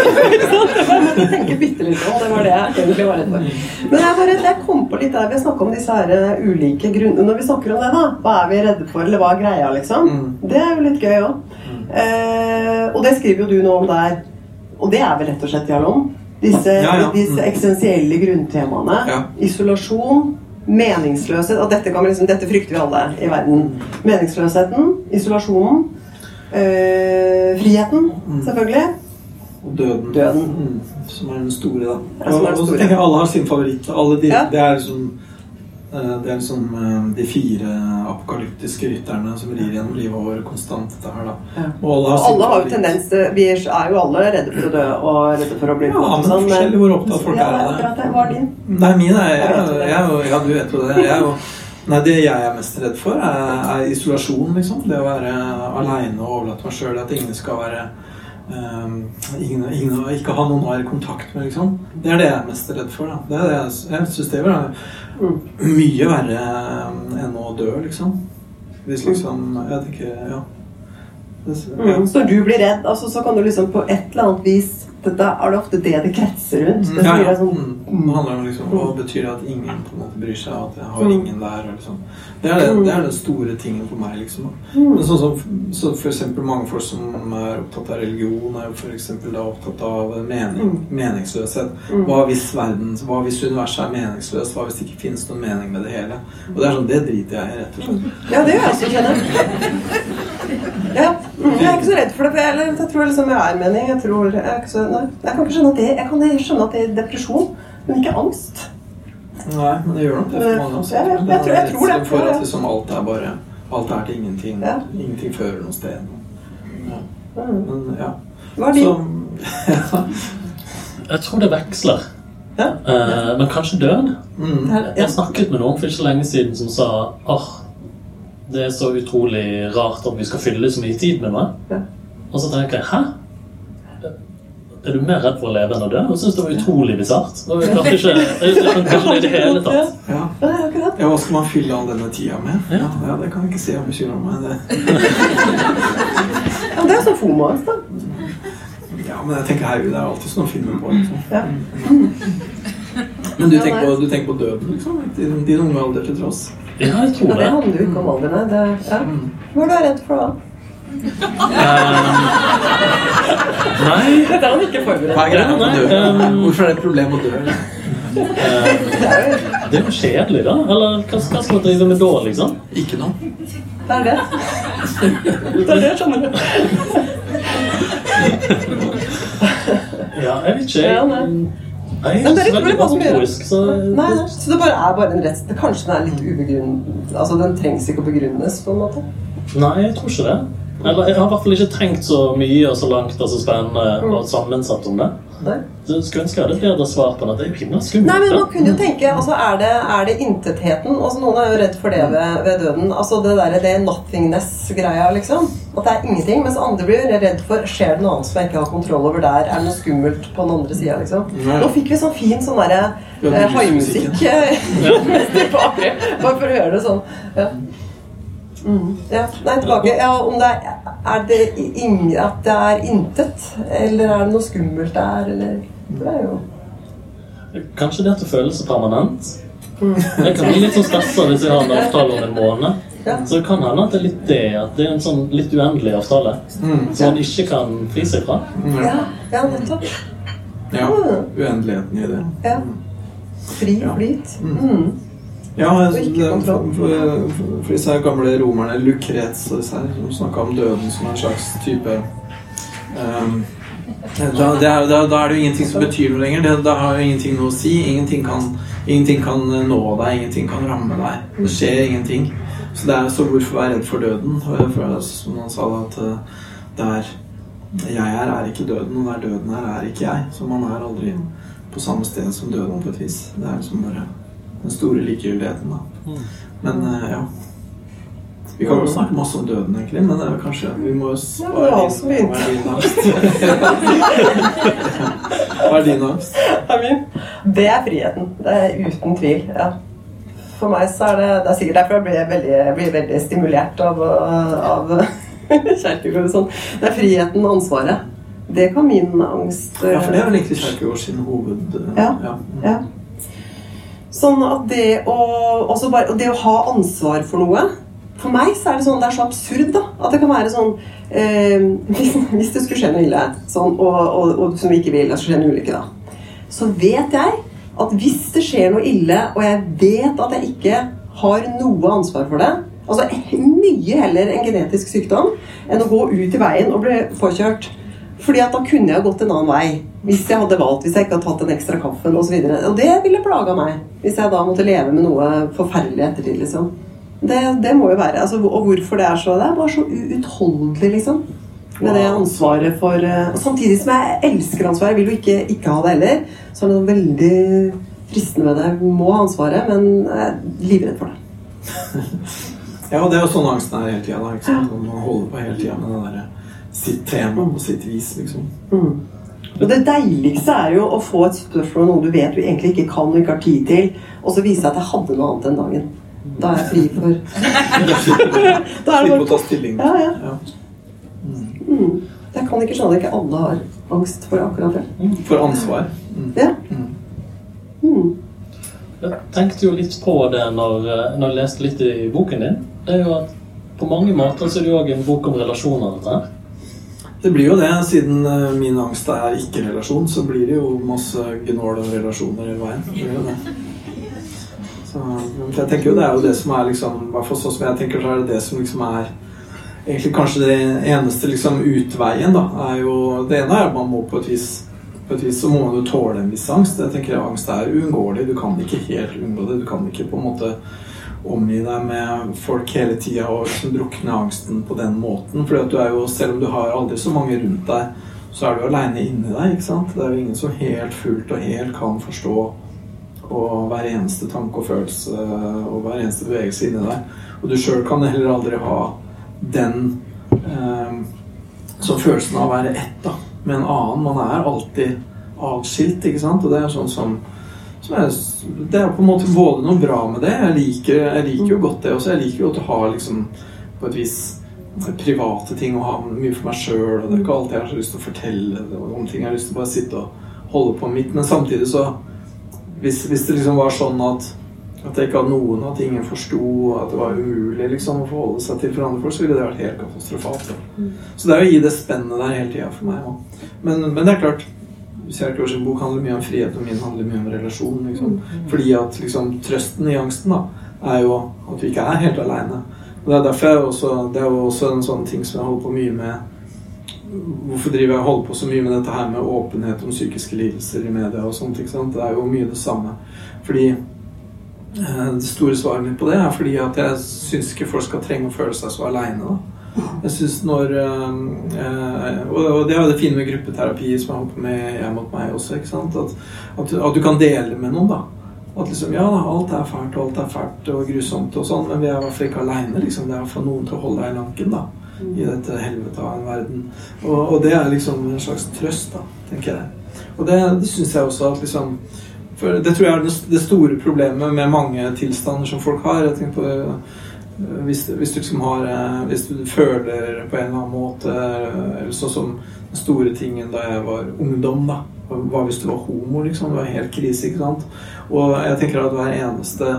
[0.90, 3.44] jeg måtte tenke bitte litt om det var det jeg egentlig var redd for.
[3.92, 6.90] Men jeg, bare, jeg kom på litt der vi snakka om disse her eh, ulike
[6.96, 9.44] grunnene Når vi snakker om det, da, hva er vi redde for, eller hva er
[9.44, 10.10] greia, liksom?
[10.10, 10.26] Mm.
[10.50, 11.62] Det er jo litt gøy òg.
[11.90, 14.18] Eh, og det skriver jo du nå om der.
[14.80, 16.10] Og det er vel rett og slett, dialog?
[16.42, 17.10] Disse, Ja, ja.
[17.14, 17.44] disse Mm.
[17.44, 18.98] eksistensielle grunntemaene.
[19.08, 19.18] Ja.
[19.38, 23.70] Isolasjon, meningsløshet Og dette, kan liksom, dette frykter vi alle i verden.
[24.04, 25.84] Meningsløsheten, isolasjonen,
[26.54, 28.42] øh, friheten, Mm.
[28.44, 28.82] selvfølgelig.
[29.64, 30.12] Og døden.
[30.14, 30.42] Døden.
[30.42, 31.96] Mm, som er den store, da.
[32.24, 33.90] Ja, som er den og, og så tenker jeg alle har sin favoritt.
[33.96, 34.46] Alle de, Ja.
[34.50, 35.29] Det er liksom eh,
[35.90, 37.70] det er liksom eh, de fire
[38.08, 40.92] apokalyptiske rytterne som rir gjennom livet over konstant.
[40.94, 41.34] Dette her, da.
[41.56, 41.64] Ja.
[41.82, 44.68] Og alle har Og alle har jo tendens til Vi er jo alle redde for
[44.68, 47.48] å dø og redde for å bli Ja, men sånn, forskjellig hvor opptatt folk ja,
[47.48, 48.10] er av det.
[48.14, 48.46] Hva er din?
[48.68, 51.00] Nei, min er jeg, Jeg jeg, Ja, du vet jo det.
[51.00, 51.34] Jeg er jo
[51.90, 54.54] Nei, Det jeg er mest redd for, er, er isolasjon.
[54.54, 54.84] liksom.
[54.86, 55.34] Det å være
[55.80, 56.98] aleine og overlate meg sjøl.
[57.02, 57.88] At ingen skal være
[58.50, 61.76] Um, ingen, ingen, Ikke ha noen å være i kontakt med, liksom.
[62.02, 63.06] Det er det jeg er mest redd for.
[63.06, 63.18] da.
[63.28, 64.74] Det er det jeg jeg synes det er Mm.
[65.20, 68.14] Mye verre eh, enn å dø, liksom.
[68.86, 70.40] Hvis liksom Jeg tenker Ja.
[71.46, 71.96] Ja.
[71.96, 72.06] Mm.
[72.08, 74.86] Så når du blir redd, altså, så kan du liksom på et eller annet vis
[75.04, 76.90] dette Er det ofte det det kretser rundt?
[76.96, 77.34] Det Ja, ja.
[77.36, 78.06] sånn, Mm.
[78.06, 80.76] Det handler om liksom, hva betyr det at ingen på en måte bryr seg, at
[80.76, 81.12] jeg har Mm.
[81.12, 81.64] ingen der.
[81.66, 81.96] Og liksom.
[82.42, 84.16] Det, er det, det er den store tingen for meg.
[84.22, 84.46] liksom.
[84.74, 84.94] Mm.
[84.94, 88.94] Men sånn som så for eksempel mange folk som er opptatt av religion, er for
[88.94, 91.74] eksempel da opptatt av mening, meningsløshet.
[91.90, 92.06] Mm.
[92.08, 94.56] Hva hvis verden, hva hvis universet er meningsløst?
[94.56, 96.20] Hva hvis det ikke finnes noen mening med det hele?
[96.54, 98.32] Og det er sånn, det driter jeg i, rett og slett.
[98.32, 99.14] Ja, det gjør jeg også, kjenner.
[100.96, 101.12] Ja.
[101.38, 101.54] Mm.
[101.60, 102.32] Jeg er ikke så redd for det.
[102.34, 103.88] For jeg, jeg tror liksom jeg er mening.
[103.92, 106.76] Jeg, tror, jeg, er så, jeg kan ikke skjønne at det Jeg kan skjønne at
[106.76, 107.48] det er depresjon,
[107.86, 108.68] men ikke angst.
[109.56, 110.76] Nei, men det gjør nok det for mange.
[110.76, 110.94] Altså.
[110.94, 112.06] jeg, ja, jeg tror- jeg tror det.
[112.06, 113.30] For at liksom alt er bare
[113.72, 114.60] Alt er til ingenting.
[114.62, 114.74] Ja.
[114.94, 115.98] Ingenting fører noe sted.
[116.88, 116.96] Ja.
[117.36, 118.08] Men ja.
[118.56, 118.84] Hva er din?
[118.84, 120.04] Så,
[121.10, 121.98] Jeg tror det veksler.
[122.58, 122.66] Ja.
[122.86, 124.14] Eh, men kanskje død?
[124.38, 124.70] mm.
[124.96, 126.88] Jeg snakket med noen for ikke så lenge siden som sa
[127.26, 127.46] åh,
[128.52, 131.46] det er så utrolig rart at vi skal fylle så mye tid med noe.
[131.70, 131.78] Ja.
[132.32, 133.00] Og så tenker jeg hæ?
[134.80, 136.00] Er du mer redd for å leve enn å dø?
[136.08, 137.40] Jeg synes det var utrolig bisart.
[137.50, 139.74] Jeg klarte ikke, jeg skjønte ikke det i det hele tatt.
[140.08, 140.20] Ja.
[140.40, 140.52] Ja,
[141.02, 142.56] ja, hva skal man fylle all denne tida med?
[142.72, 142.88] Ja.
[143.10, 144.36] Ja, Det kan jeg ikke si jeg bekymrer meg.
[144.46, 144.54] Det.
[146.70, 147.76] Ja, det er sånn FOMO-angst, da.
[149.10, 150.96] Ja, men jeg tenker herregud, det er alltid sånn å finne på.
[150.96, 151.16] Liksom.
[151.28, 151.42] Ja.
[153.40, 155.00] Men du tenker, på, du tenker på døden, liksom?
[155.16, 156.40] Din, din unge alder til tross?
[156.80, 157.50] Ja, jeg tror det Ja, det.
[157.56, 158.48] handler jo ikke om alderen.
[158.48, 159.00] Det, ja.
[159.54, 160.28] Hva er du redd for da?
[163.80, 165.82] Nei, Dette er han ikke forberedt Hva er greia med å dø?
[165.90, 167.30] Um, Hvorfor er det et problem å dø?
[168.10, 168.66] eh,
[169.70, 170.54] det er jo kjedelig, da.
[170.66, 172.50] Eller hva, hva skal man drive med da, liksom?
[172.82, 173.12] Ikke noe.
[173.86, 174.16] Det er det.
[175.54, 176.28] Det er det, skjønner du.
[180.20, 180.82] Ja, jeg vet ikke.
[180.82, 182.10] Ja, Jeg, nei.
[182.10, 182.76] er det ikke er gjør det.
[182.80, 185.44] motorisk, så Nei, nei, så det bare er bare en rest.
[185.60, 189.00] Kanskje den er litt ubegrunnet Altså, den trengs ikke å begrunnes, på en måte.
[189.58, 190.38] Nei, jeg tror ikke det.
[190.84, 193.40] Eller jeg har i hvert fall ikke tenkt så mye og så langt og så
[193.42, 194.14] spennende Mm.
[194.16, 195.10] og sammensatt om det.
[195.40, 195.54] Nei.
[195.88, 197.34] Så skulle ønske jeg hadde et bedre svar på det.
[197.38, 198.20] Det er jo himla Nei, skummelt.
[198.20, 200.96] men man kunne jo tenke altså, Er det, er det intetheten?
[201.00, 202.92] Altså, noen er jo redd for det ved, ved døden.
[202.92, 205.48] Altså det der, det nothingness-greia, liksom.
[205.76, 206.42] At det er ingenting.
[206.44, 209.20] Mens andre blir redd for Skjer det noe annet som jeg ikke har kontroll over
[209.24, 209.48] der?
[209.48, 211.28] Er det noe skummelt på den andre sida, liksom?
[211.46, 211.58] Nei.
[211.64, 212.82] Nå fikk vi sånn fin sånn derre
[213.22, 214.56] Ja, eh, haimusikk eh,
[215.08, 215.52] med.
[216.22, 217.00] Bare for å høre det sånn.
[217.36, 217.48] Ja.
[218.64, 218.96] Mm.
[219.10, 219.26] ja.
[219.44, 219.92] Nei, tilbake.
[219.96, 223.46] Ja, om det er, er det ing, at det er intet,
[223.80, 226.38] eller er det noe skummelt der, eller Det er jo
[227.76, 229.30] Kanskje det at det føles så permanent.
[229.80, 229.96] Mm.
[230.24, 232.86] Jeg kan bli litt sånn stressa hvis jeg har en avtale om en måned.
[233.04, 233.16] Ja.
[233.26, 234.42] Så det kan hende at det er litt det.
[234.60, 236.36] At det er en sånn litt uendelig avtale.
[236.60, 236.84] Mm.
[236.94, 238.38] Som man ikke kan fri seg fra.
[238.76, 238.96] Ja,
[239.32, 239.86] ja nettopp.
[240.76, 240.86] Ja.
[240.92, 242.20] Uendeligheten i det.
[242.44, 242.58] Ja.
[243.56, 243.94] Fri Ja.
[243.96, 244.36] flyt.
[244.44, 244.99] Mm.
[245.60, 245.70] Ja,
[246.46, 251.18] for, for, disse gamle romerne, Lucrets og disse her, som snakka om døden som en
[251.20, 251.96] slags type
[252.96, 253.42] um,
[254.16, 256.42] da, er, da, da er det jo ingenting som betyr noe lenger.
[256.44, 257.72] Det, da har jo ingenting noe å si.
[257.90, 258.52] Ingenting kan,
[258.86, 261.24] ingenting kan nå deg, ingenting kan ramme deg.
[261.40, 262.30] Det skjer ingenting.
[262.72, 264.38] Så, det er, så hvorfor være redd for døden?
[264.44, 266.38] For, som han sa, at eh,
[266.78, 267.10] det er
[267.70, 270.24] jeg er, er ikke døden, og der døden er, er ikke jeg.
[270.34, 271.14] Så man er aldri
[271.72, 273.20] på samme sted som døden på et vis.
[273.36, 274.06] Det er liksom bare
[274.62, 275.76] den store likegyldigheten, da.
[276.06, 276.18] Mm.
[276.62, 277.24] Men eh, ja.
[278.58, 281.66] Vi kan jo snakke masse om døden, egentlig, men det er kanskje vi må spare
[281.70, 282.38] Ja, begynte.
[282.40, 282.98] Hva er din angst?
[285.60, 286.32] Hva er din angst?
[287.56, 288.24] Det er friheten.
[288.44, 289.40] Det er uten tvil.
[289.54, 289.68] ja.
[290.60, 293.80] For meg så er det Det er sikkert derfor jeg blir veldig, blir veldig stimulert
[293.80, 294.92] av, av
[295.82, 296.48] Kjerkegård og sånn.
[296.82, 297.98] Det er friheten og ansvaret.
[298.50, 301.60] Det kan min angst Ja, for det er vel egentlig Kjerkegård sin hoved...
[301.96, 302.10] Ja.
[302.26, 302.34] ja.
[302.64, 302.74] Ja.
[304.20, 305.18] Sånn at det å,
[305.92, 307.62] bare, det å ha ansvar for noe
[308.20, 310.52] For meg så er det sånn, det er så absurd da, at det kan være
[310.52, 310.74] sånn
[311.08, 311.62] eh,
[311.94, 315.14] hvis, hvis det skulle skje noe ille, sånn, og, og, og som vi ikke vil,
[315.14, 316.18] at en ulykke, da,
[316.52, 317.38] så vet jeg
[317.80, 320.82] at hvis det skjer noe ille, og jeg vet at jeg ikke
[321.22, 322.50] har noe ansvar for det
[322.90, 323.06] Altså
[323.62, 325.34] mye heller en genetisk sykdom
[325.70, 327.68] enn å gå ut i veien og bli påkjørt.
[328.20, 329.66] Fordi at da kunne jeg gått en annen vei.
[330.04, 332.36] Hvis jeg hadde valgt, hvis jeg ikke hadde tatt den ekstra kaffen osv.
[332.36, 333.80] Og, så og det ville plaga meg.
[334.04, 336.40] Hvis jeg da måtte leve med noe forferdelig ettertid.
[336.42, 336.70] liksom.
[337.20, 338.22] Det, det må jo være.
[338.22, 341.22] Altså, og hvorfor det er så Det er bare så uutholdelig, liksom.
[341.80, 344.92] Med det ansvaret for uh, Samtidig som jeg elsker ansvaret.
[344.92, 346.22] Jeg vil jo ikke, ikke ha det heller.
[346.52, 347.34] Så er det noe veldig
[348.10, 348.68] fristende med det.
[348.68, 350.40] Jeg må ha ansvaret, men jeg er
[350.72, 351.18] livredd for det.
[352.90, 354.18] Ja, det er jo sånn angsten er hele tida.
[354.66, 356.24] Man holder på hele tida med det der,
[356.80, 358.46] sitt tema på sitt vis, liksom.
[358.72, 359.00] Mm.
[359.60, 362.72] Og Det deiligste er jo å få et spørsmål om noe du vet du egentlig
[362.72, 363.90] ikke kan og ikke har tid til,
[364.22, 365.90] og så vise at jeg hadde noe annet den dagen.
[366.40, 367.12] Da er jeg fri for
[368.86, 369.78] Da er det det å ta stilling.
[369.80, 370.10] Ja, ja.
[370.24, 370.38] Ja.
[371.66, 372.00] mm.
[372.30, 373.60] Jeg kan ikke skjønne at ikke alle har
[373.96, 375.12] angst for akkurat det.
[375.28, 375.88] For ansvar.
[376.14, 376.32] Mm.
[376.36, 376.50] Ja.
[376.70, 376.88] Mm.
[377.82, 378.10] Mm.
[379.00, 382.58] Jeg tenkte jo litt på det når, eh, når jeg leste litt i boken din.
[382.86, 383.32] Det er jo at
[383.80, 385.96] på mange måter så er det jo òg en bok om relasjoner.
[385.96, 386.28] dette her.
[387.22, 391.20] Det blir jo det, siden eh, min angst er ikke-relasjon, så blir det jo masse
[391.46, 392.86] gnål og relasjoner hele veien.
[392.86, 393.34] Det blir jo det.
[394.90, 395.02] Så,
[395.56, 397.66] jeg tenker jo det er jo det som er liksom I hvert fall sånn som
[397.68, 399.12] jeg tenker, så er det det som liksom er
[399.84, 400.56] egentlig kanskje det
[400.94, 402.46] eneste liksom utveien, da.
[402.70, 402.96] Er jo,
[403.28, 404.48] det ene er at man må på et vis
[405.10, 406.78] på et vis så må man jo tåle en viss angst.
[406.78, 408.28] Jeg tenker Angst er uunngåelig.
[408.28, 409.56] Du kan ikke helt unngå det.
[409.62, 410.50] Du kan ikke på en måte
[411.24, 415.46] omgi deg med folk hele tida og liksom drukne angsten på den måten.
[415.46, 417.86] For Selv om du har aldri så mange rundt deg,
[418.32, 419.52] så er du aleine inni deg.
[419.52, 419.94] ikke sant?
[419.94, 422.52] Det er jo ingen som helt fullt og helt kan forstå
[423.30, 425.14] og hver eneste tanke og følelse
[425.70, 427.18] og hver eneste bevegelse inni deg.
[427.42, 428.78] Og du sjøl kan heller aldri ha
[429.40, 430.96] den eh,
[431.80, 434.02] som følelsen av å være ett da, med en annen.
[434.04, 434.98] Man er alltid
[435.40, 436.44] atskilt, ikke sant?
[436.44, 437.18] Og det er sånn som,
[437.96, 438.10] er,
[438.70, 440.34] Det er på en måte både noe bra med det.
[440.34, 442.12] Jeg liker, jeg liker jo godt det også.
[442.14, 443.24] Jeg liker jo godt å ha liksom
[443.80, 444.18] på et vis
[445.00, 447.06] private ting å ha mye for meg sjøl.
[447.06, 449.22] Det er ikke alltid jeg har så lyst til å fortelle om ting.
[449.22, 451.14] Jeg har lyst til å bare sitte og holde på mitt.
[451.14, 451.88] Men samtidig så
[452.80, 454.30] Hvis, hvis det liksom var sånn at
[454.80, 456.38] at jeg ikke hadde noen, at ingen forsto,
[456.80, 459.42] at det var umulig liksom, å forholde seg til for andre folk, så ville det
[459.44, 460.52] vært helt katastrofalt.
[461.16, 463.42] Så det er å gi det spennet der hele tida for meg òg.
[463.66, 464.46] Men, men det er klart
[465.10, 467.86] Kjerkegård sin bok handler mye om frihet, og min handler mye om relasjon.
[467.88, 468.18] Liksom.
[468.48, 470.44] Fordi at liksom, trøsten i angsten da,
[470.92, 471.16] er jo
[471.50, 472.62] at vi ikke er helt aleine.
[473.06, 475.64] Det er derfor jeg også, det er jo også en sånn ting som jeg holder
[475.64, 476.36] på mye med
[477.10, 480.84] Hvorfor driver jeg holder på så mye med dette her med åpenhet om psykiske lidelser
[480.86, 481.58] i media og sånt?
[481.58, 481.96] ikke sant?
[481.96, 482.92] Det er jo mye det samme.
[483.42, 487.88] Fordi eh, det store svaret mitt på det er fordi at jeg syns ikke folk
[487.88, 489.40] skal trenge å føle seg så aleine.
[489.76, 491.18] Jeg synes når eh,
[491.62, 494.94] eh, Og det er jo det fine med gruppeterapi som jeg holder på med jeg
[494.94, 495.60] mot meg også.
[495.60, 495.96] ikke sant?
[495.96, 496.16] At,
[496.58, 497.92] at, at du kan dele med noen.
[497.92, 498.00] da
[498.56, 501.82] at liksom, ja, alt er fælt, og alt er fælt og grusomt, og sånn, men
[501.82, 502.82] vi er i hvert fall ikke aleine.
[502.82, 503.06] Liksom.
[503.08, 504.62] Det er i hvert noen til å holde deg i lanken da,
[505.06, 506.64] i dette helvete av en verden.
[507.04, 510.02] Og, og det er liksom en slags trøst, da, tenker jeg.
[510.16, 511.76] Og det, det syns jeg også at liksom
[512.40, 516.06] For det tror jeg er det, store problemet med mange tilstander som folk har.
[516.06, 516.44] Jeg tenker på
[517.40, 521.92] hvis, hvis, du liksom har øh, Hvis du føler på en eller annen måte Eller
[521.92, 522.32] sånn som
[522.70, 524.82] den store tingen da jeg var ungdom, da.
[525.10, 526.52] Hva hvis du var homo, liksom?
[526.52, 527.64] Det var helt krise, ikke sant?
[528.10, 529.72] Og jeg tenker at hver eneste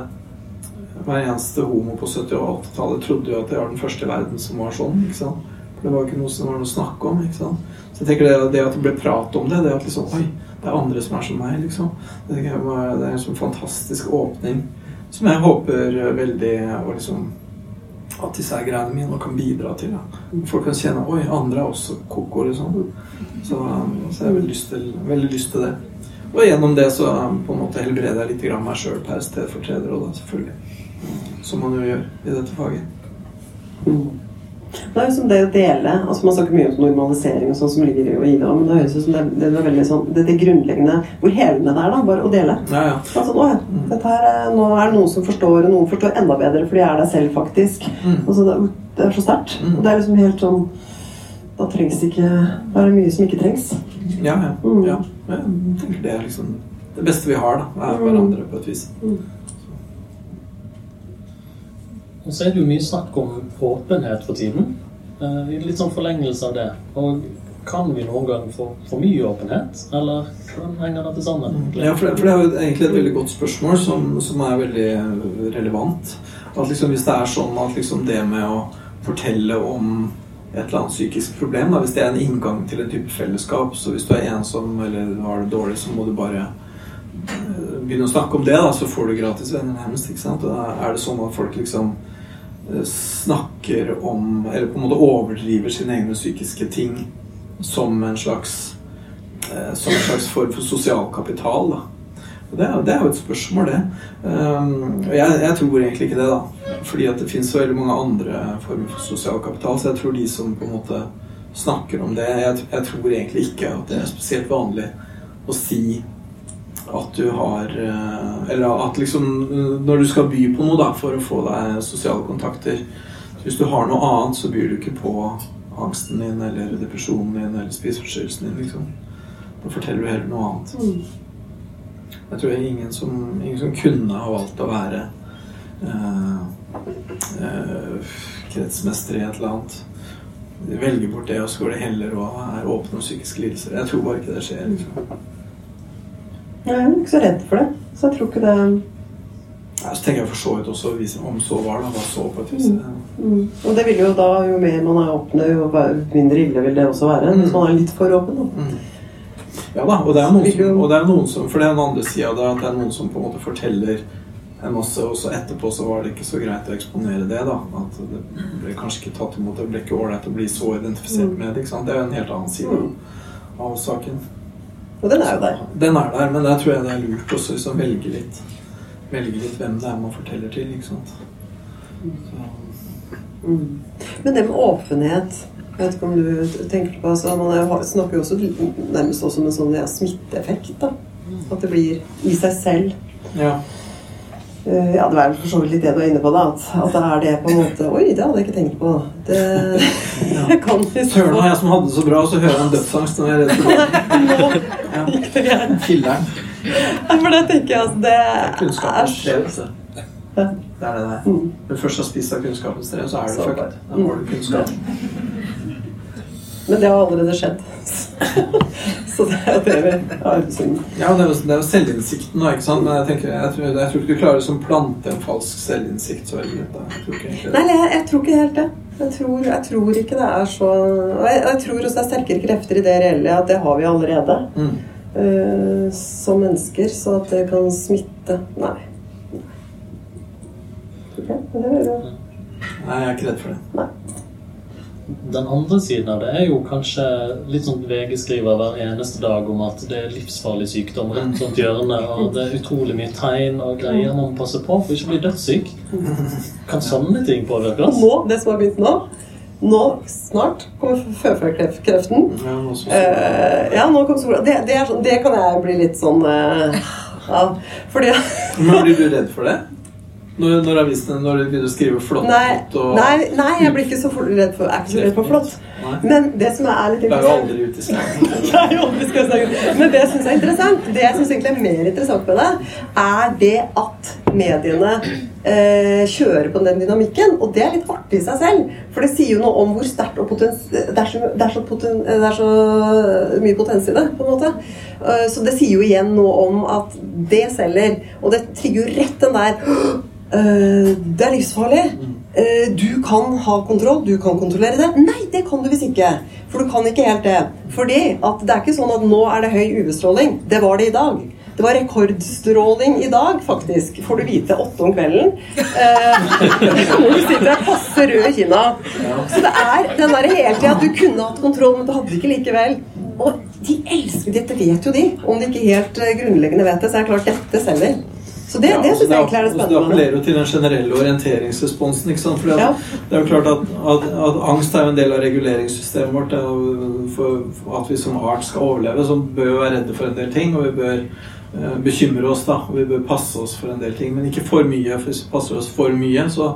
[1.06, 4.10] hver eneste homo på 70- og 80-tallet trodde jo at det var den første i
[4.10, 5.00] verden som var sånn.
[5.06, 5.48] ikke sant?
[5.78, 7.24] For Det var ikke noe som var noe å snakke om.
[7.24, 7.80] ikke sant?
[7.94, 10.26] Så jeg tenker det, det at det ble prat om det, det at liksom Oi,
[10.62, 11.90] det er andre som er som meg, liksom.
[12.28, 14.66] Det, jeg det er en sånn fantastisk åpning
[15.12, 17.32] som jeg håper veldig å liksom
[18.24, 19.96] at disse her greiene mine kan bidra til.
[19.96, 20.22] Da.
[20.50, 22.78] Folk kan kjenne Oi, andre er også koko, liksom.
[23.44, 23.58] Så,
[24.12, 25.74] så jeg har veldig lyst, til, veldig lyst til det.
[26.32, 29.20] Og gjennom det så um, på en måte helbreder jeg litt grann meg sjøl per
[29.26, 30.56] stedfortreder, og da selvfølgelig.
[31.44, 32.86] Som man jo gjør i dette faget.
[34.72, 37.70] Det er jo som det å dele altså Man snakker mye om normalisering og sånn
[37.74, 40.24] som ligger i det, men det høres ut som det, det er veldig sånn det,
[40.30, 42.56] det grunnleggende Hvor helende det er, da, bare å dele.
[42.72, 42.94] Ja, ja.
[43.02, 43.48] Altså, nå.
[43.92, 46.76] Dette her, er- nå er det noen som forstår, og noen forstår enda bedre, for
[46.80, 47.84] de er deg selv, faktisk.
[48.06, 48.18] Mm.
[48.28, 48.56] Altså, det,
[48.98, 49.58] det er så sterkt.
[49.64, 49.76] Mm.
[49.82, 50.70] Det er liksom helt sånn
[51.60, 52.30] Da trengs ikke
[52.74, 53.68] Da er det mye som ikke trengs.
[54.24, 54.54] Ja, ja.
[54.64, 54.84] Mm.
[54.88, 54.98] ja.
[55.28, 55.44] Jeg
[55.82, 56.56] tenker det er liksom
[56.96, 57.86] det beste vi har, da.
[57.92, 58.02] Er Mm.
[58.08, 58.88] hverandre på et vis.
[62.26, 64.76] Og så er det jo mye snakk om åpenhet for tiden.
[65.22, 66.68] Eh, i litt sånn forlengelse av det.
[66.98, 67.24] Og
[67.66, 71.60] kan vi noen gang få for mye åpenhet, eller hvordan henger dette sammen?
[71.78, 74.62] Ja, for det, for det er jo egentlig et veldig godt spørsmål som, som er
[74.64, 74.88] veldig
[75.58, 76.16] relevant.
[76.56, 78.64] At liksom Hvis det er sånn at liksom det med å
[79.06, 80.10] fortelle om
[80.52, 83.78] et eller annet psykisk problem, da, hvis det er en inngang til en type fellesskap,
[83.78, 86.48] så hvis du er ensom eller har det dårlig, så må du bare
[87.30, 90.10] eh, begynne å snakke om det, da, så får du gratis venner nærmest.
[90.10, 90.44] ikke sant?
[90.44, 91.94] Og da er det sånn at folk liksom
[92.86, 97.08] snakker om Eller på en måte overdriver sine egne psykiske ting
[97.62, 98.76] som en slags
[99.52, 101.70] eh, som en slags form for sosial kapital.
[101.70, 101.82] Da.
[102.52, 103.82] Og det, er, det er jo et spørsmål, det.
[104.24, 106.78] Um, og jeg, jeg tror egentlig ikke det, da.
[106.84, 109.80] Fordi at det finnes så veldig mange andre former for sosial kapital.
[109.80, 111.04] Så jeg tror de som på en måte
[111.54, 114.88] snakker om det Jeg, jeg tror egentlig ikke at det er spesielt vanlig
[115.48, 116.02] å si
[116.94, 119.26] at du har eh, Eller at liksom
[119.86, 122.84] Når du skal by på noe da for å få deg sosiale kontakter
[123.44, 125.14] Hvis du har noe annet, så byr du ikke på
[125.82, 128.58] angsten din eller depresjonen din eller spiseforstyrrelsen din.
[128.64, 128.86] liksom.
[129.64, 130.76] Da forteller du heller noe annet.
[132.32, 135.02] Jeg tror ingen som, ingen som kunne ha valgt å være
[135.88, 136.38] eh,
[137.48, 138.14] eh,
[138.52, 139.80] kretsmester i et eller annet.
[140.68, 143.80] De velger bort det, og så går det heller og er åpne om psykiske lidelser.
[143.80, 144.68] Jeg tror bare ikke det skjer.
[144.76, 145.41] liksom.
[146.66, 147.68] Jeg er ikke så redd for det.
[147.98, 148.56] Så jeg tror ikke det
[149.82, 150.92] Ja, så tenker jeg for så vidt også,
[151.26, 152.68] om så var det, hva så på et vis.
[153.18, 153.50] mm.
[153.66, 155.70] Og det vil jo da, jo mer man er åpne, jo
[156.14, 157.36] mindre ille vil det også være.
[157.40, 158.36] Hvis man er litt for åpen.
[158.36, 158.44] Da.
[158.62, 158.78] Mm.
[159.76, 161.74] Ja da, og det er noen som, og det er noen som For det er
[161.74, 164.04] den andre sida av det, at det er noen som på en måte forteller
[164.62, 167.56] en masse, og så etterpå så var det ikke så greit å eksponere det, da.
[167.80, 168.22] At det
[168.62, 171.64] ble kanskje ikke tatt imot, det ble ikke ålreit å bli så identifisert med det.
[171.64, 171.88] ikke sant?
[171.88, 172.78] Det er jo en helt annen side
[173.58, 174.22] av saken.
[175.02, 175.62] Og den er jo der.
[175.82, 178.42] Den er der, men der tror jeg det er lurt også liksom velge litt
[179.12, 181.10] Velge litt hvem det er man forteller til, ikke sant.
[183.44, 183.80] Mm.
[184.24, 187.84] Men det med åpenhet jeg vet ikke om du tenker på altså, Man er, jo-
[187.84, 188.36] snakker jo også
[188.94, 190.74] nærmest også om en sånn ja, smitteeffekt.
[190.82, 190.92] da
[191.52, 192.92] At det blir i seg selv.
[193.36, 193.56] ja.
[194.66, 196.44] Eh, Ja, det vel for så vidt litt det du er inne på, da.
[196.52, 198.92] At, at det er det på en måte Oi, det hadde jeg ikke tenkt på.
[199.28, 202.66] Det kan vi Søren og jeg som hadde det så bra, og så hører jeg
[202.68, 203.48] en dødsangst når jeg er.
[204.30, 204.52] Nå
[204.92, 205.04] Ja.
[205.50, 205.82] gærent.
[205.88, 206.26] Filleren.
[207.10, 209.38] For det tenker jeg altså Det det er tre.
[209.42, 209.64] vet du.
[210.36, 211.22] Det er det det er.
[211.26, 213.74] Når du først har spist av kunnskapens tre, så er du fucked.
[213.90, 214.70] Da får du kunnskap.
[216.70, 217.58] Men det har allerede skjedd.
[219.22, 219.92] Så det er det vi
[220.24, 220.44] har.
[221.00, 222.86] Ja, det er, jo, det er jo selvinnsikten nå, ikke sant?
[222.86, 225.64] Men jeg, tenker, jeg, tror, jeg tror ikke du klarer å liksom plante en falsk
[225.66, 226.78] selvinnsikt så veldig lett.
[226.96, 228.68] Jeg tror ikke egentlig Nei, jeg, jeg tror ikke helt det.
[229.02, 232.46] Jeg tror, jeg tror ikke det er så og jeg, tror også det er sterkere
[232.46, 234.40] krefter i det reelle at det har vi allerede.
[234.56, 234.74] Mm.
[235.12, 238.78] Uh, som mennesker, så at det kan smitte Nei.
[241.22, 242.12] Er
[242.86, 244.21] Nei, jeg er ikke redd for det.
[245.32, 247.06] Den andre siden av det er jo kanskje
[247.52, 251.60] litt sånn VG skriver hver eneste dag om at det er livsfarlig sykdom rett rundt
[251.60, 255.10] hjørnet, og det er utrolig mye tegn og greier man må passe på for ikke
[255.10, 255.74] å bli dødssyk.
[256.72, 258.00] Kan sånne ting påvirke oss?
[258.02, 258.96] nå, det som har begynt nå
[259.62, 262.32] Nå, snart, kommer føflekkreften.
[262.42, 264.40] Ja, nå Eh, ja, nå kom sola.
[264.42, 266.80] Det, det, er sånn, det kan jeg bli litt sånn eh,
[267.28, 267.44] Ja,
[267.94, 268.10] fordi
[268.58, 269.60] Men blir du redd for det?
[270.42, 273.86] Når, når avisene når de begynner å skrive flott Nei, og nei, nei, jeg blir
[273.88, 275.52] ikke så redd for, jeg er ikke så redd for flott.
[275.82, 275.96] Nei.
[276.06, 279.76] Men det som er litt Det er jo interessant aldri ute i jeg.
[279.80, 282.76] Men det jeg syns er interessant, det jeg synes egentlig er mer interessant med det,
[283.04, 287.36] er det at mediene eh, kjører på den dynamikken.
[287.42, 288.78] Og det er litt artig i seg selv.
[288.94, 290.68] For det sier jo noe om hvor sterkt og potens...
[290.72, 292.52] Det er så, det er så, poten, det er så
[293.42, 294.54] mye potens i det, på en måte.
[295.02, 296.96] Eh, så det sier jo igjen noe om at
[297.32, 298.00] det selger.
[298.22, 300.00] Og det trigger jo rett den der «Øh,
[300.32, 301.84] Det er livsfarlig.
[302.34, 304.92] Eh, Du kan ha kontroll, du kan kontrollere det.
[305.04, 306.14] Nei, det kan du visst ikke.
[306.52, 307.42] For du kan ikke helt det.
[307.76, 310.40] Fordi at det er ikke sånn at nå er det høy UV-stråling.
[310.48, 311.20] Det var det i dag.
[311.58, 314.00] Det var rekordstråling i dag, faktisk.
[314.08, 315.34] Får du vite åtte om kvelden.
[315.60, 316.32] Eh,
[317.02, 318.62] Når du sitter der passe rød i kinna.
[319.28, 322.08] Så det er den der hele tida at du kunne hatt kontroll, men du hadde
[322.10, 322.80] det ikke likevel.
[323.22, 325.04] Og de elsker Dette vet jo de.
[325.28, 328.00] Om de ikke helt eh, grunnleggende vet det, så er det klart dette selger.
[328.52, 329.82] Så det, det syns jeg egentlig er det Det spennende.
[329.86, 332.10] appellerer jo til den generelle orienteringsresponsen.
[332.12, 332.42] ikke sant?
[332.44, 332.70] At Ja.
[333.10, 333.62] Det er jo klart at,
[333.94, 336.30] at, at angst er jo en del av reguleringssystemet vårt.
[336.36, 336.42] Det
[337.16, 340.18] for, for at vi som art skal overleve, så bør vi være redde for en
[340.20, 340.56] del ting.
[340.58, 342.60] Og vi bør eh, bekymre oss, da.
[342.68, 344.14] Og vi bør passe oss for en del ting.
[344.16, 345.00] Men ikke for mye.
[345.00, 346.52] For hvis vi passer oss for mye, så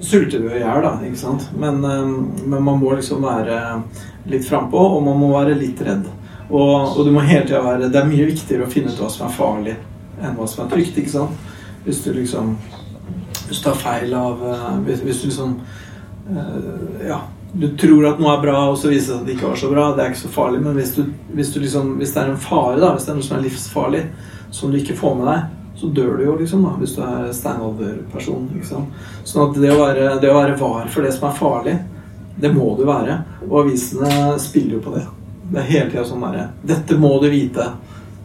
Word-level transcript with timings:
sulter 0.00 0.38
vi 0.46 0.54
i 0.54 0.62
hjel, 0.62 0.82
da. 0.86 0.94
Ikke 1.08 1.18
sant? 1.24 1.48
Men, 1.58 1.82
eh, 1.84 2.06
men 2.46 2.62
man 2.62 2.78
må 2.78 2.94
liksom 2.94 3.22
være 3.26 3.82
litt 4.30 4.46
frampå, 4.46 4.78
og 4.78 5.02
man 5.02 5.18
må 5.18 5.32
være 5.34 5.58
litt 5.58 5.82
redd. 5.82 6.06
Og, 6.48 6.94
og 6.96 7.04
du 7.04 7.10
må 7.12 7.20
hele 7.20 7.44
tida 7.44 7.58
være 7.60 7.90
Det 7.92 7.98
er 8.00 8.06
mye 8.08 8.24
viktigere 8.30 8.64
å 8.64 8.70
finne 8.72 8.88
ut 8.88 9.00
hva 9.02 9.10
som 9.12 9.26
er 9.26 9.34
farlig, 9.36 9.74
enn 10.22 10.36
hva 10.36 10.46
som 10.48 10.64
er 10.64 10.70
trygt. 10.74 10.98
ikke 10.98 11.14
sant? 11.14 11.48
Hvis 11.84 12.04
du 12.04 12.12
liksom 12.12 12.56
Hvis 13.48 13.58
du 13.58 13.64
tar 13.64 13.76
feil 13.80 14.14
av 14.14 14.40
eh, 14.44 14.78
Hvis, 14.86 15.02
hvis 15.06 15.20
du 15.22 15.28
liksom 15.30 15.60
eh, 16.30 17.06
Ja. 17.08 17.20
Du 17.52 17.70
tror 17.80 18.04
at 18.10 18.18
noe 18.20 18.34
er 18.34 18.42
bra, 18.42 18.56
og 18.68 18.74
så 18.76 18.90
viser 18.92 18.98
det 18.98 19.06
seg 19.06 19.20
at 19.20 19.26
det 19.26 19.34
ikke 19.38 19.48
var 19.48 19.56
så 19.56 19.68
bra. 19.72 19.84
Det 19.96 20.02
er 20.04 20.10
ikke 20.12 20.20
så 20.20 20.32
farlig. 20.34 20.58
Men 20.66 20.74
hvis, 20.76 20.90
du, 20.98 21.06
hvis, 21.32 21.52
du 21.54 21.62
liksom, 21.62 21.94
hvis 21.96 22.12
det 22.12 22.20
er 22.20 22.32
en 22.34 22.42
fare, 22.42 22.74
da, 22.76 22.90
hvis 22.92 23.06
det 23.06 23.14
er 23.14 23.16
noe 23.16 23.24
som 23.24 23.38
er 23.38 23.46
livsfarlig, 23.46 24.02
som 24.52 24.72
du 24.72 24.76
ikke 24.76 24.96
får 24.98 25.14
med 25.16 25.30
deg, 25.30 25.46
så 25.80 25.88
dør 25.96 26.18
du 26.18 26.24
jo, 26.26 26.34
liksom, 26.42 26.66
da, 26.66 26.74
hvis 26.82 26.92
du 26.98 27.00
er 27.06 27.30
steinalderperson. 27.32 28.50
sant? 28.68 29.00
Sånn 29.24 29.46
at 29.46 29.60
det 29.62 29.72
å, 29.72 29.78
være, 29.80 30.10
det 30.20 30.28
å 30.28 30.36
være 30.36 30.58
var 30.60 30.92
for 30.92 31.08
det 31.08 31.14
som 31.16 31.30
er 31.30 31.38
farlig, 31.40 31.76
det 32.38 32.52
må 32.52 32.68
du 32.76 32.84
være. 32.88 33.16
Og 33.48 33.62
avisene 33.62 34.36
spiller 34.42 34.76
jo 34.76 34.84
på 34.84 34.94
det. 34.98 35.06
Det 35.48 35.62
er 35.62 35.70
hele 35.70 35.90
tida 35.90 36.04
sånn 36.04 36.24
derre 36.26 36.50
Dette 36.68 36.98
må 37.00 37.14
du 37.22 37.30
vite. 37.32 37.70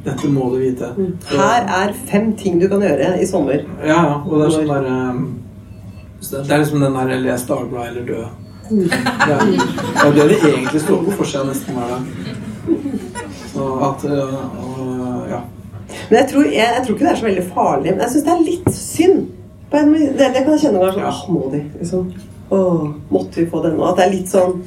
Dette 0.03 0.27
må 0.27 0.49
du 0.51 0.57
vite. 0.59 0.89
Her 1.31 1.67
er 1.79 1.93
fem 2.09 2.33
ting 2.35 2.59
du 2.61 2.67
kan 2.71 2.81
gjøre 2.83 3.13
i 3.21 3.27
sommer. 3.27 3.63
Ja, 3.83 3.99
ja. 4.03 4.15
Og 4.27 4.39
det 4.39 4.47
er 4.47 4.55
sånn 4.57 4.71
der 4.71 4.87
um, 4.91 5.21
Det 6.19 6.41
er 6.49 6.63
liksom 6.63 6.83
den 6.83 6.97
der 6.97 7.13
'les 7.21 7.45
Dagbladet 7.47 7.91
eller 7.91 8.05
dø'. 8.07 8.25
Det 8.69 8.79
er 8.83 9.45
det 9.45 10.05
er 10.05 10.13
det 10.17 10.27
det 10.29 10.53
egentlig 10.53 10.81
står 10.81 11.03
på 11.03 11.15
forsida 11.21 11.43
nesten 11.43 11.75
hver 11.75 11.87
dag. 11.93 12.01
Så 13.53 13.69
at 13.89 14.05
uh, 14.11 14.35
uh, 14.59 15.29
Ja. 15.29 15.41
Men 16.09 16.19
jeg 16.19 16.29
tror, 16.31 16.43
jeg, 16.43 16.67
jeg 16.77 16.83
tror 16.85 16.95
ikke 16.95 17.05
det 17.05 17.11
er 17.11 17.15
så 17.15 17.25
veldig 17.25 17.47
farlig. 17.53 17.91
Men 17.91 18.01
jeg 18.01 18.11
syns 18.11 18.23
det 18.23 18.33
er 18.33 18.45
litt 18.51 18.71
synd. 18.73 19.27
Det, 19.73 20.17
det 20.19 20.43
kan 20.43 20.53
jeg 20.53 20.61
kjenne 20.61 20.79
ganger 20.79 20.93
sånn 20.93 21.09
Åh, 21.09 21.21
må 21.33 21.49
de? 21.51 21.61
Liksom. 21.79 22.11
Åh, 22.53 22.89
måtte 23.09 23.39
vi 23.39 23.49
få 23.49 23.61
den 23.63 23.77
nå? 23.77 23.85
At 23.89 23.97
det 23.97 24.05
er 24.05 24.11
litt 24.13 24.29
sånn 24.29 24.59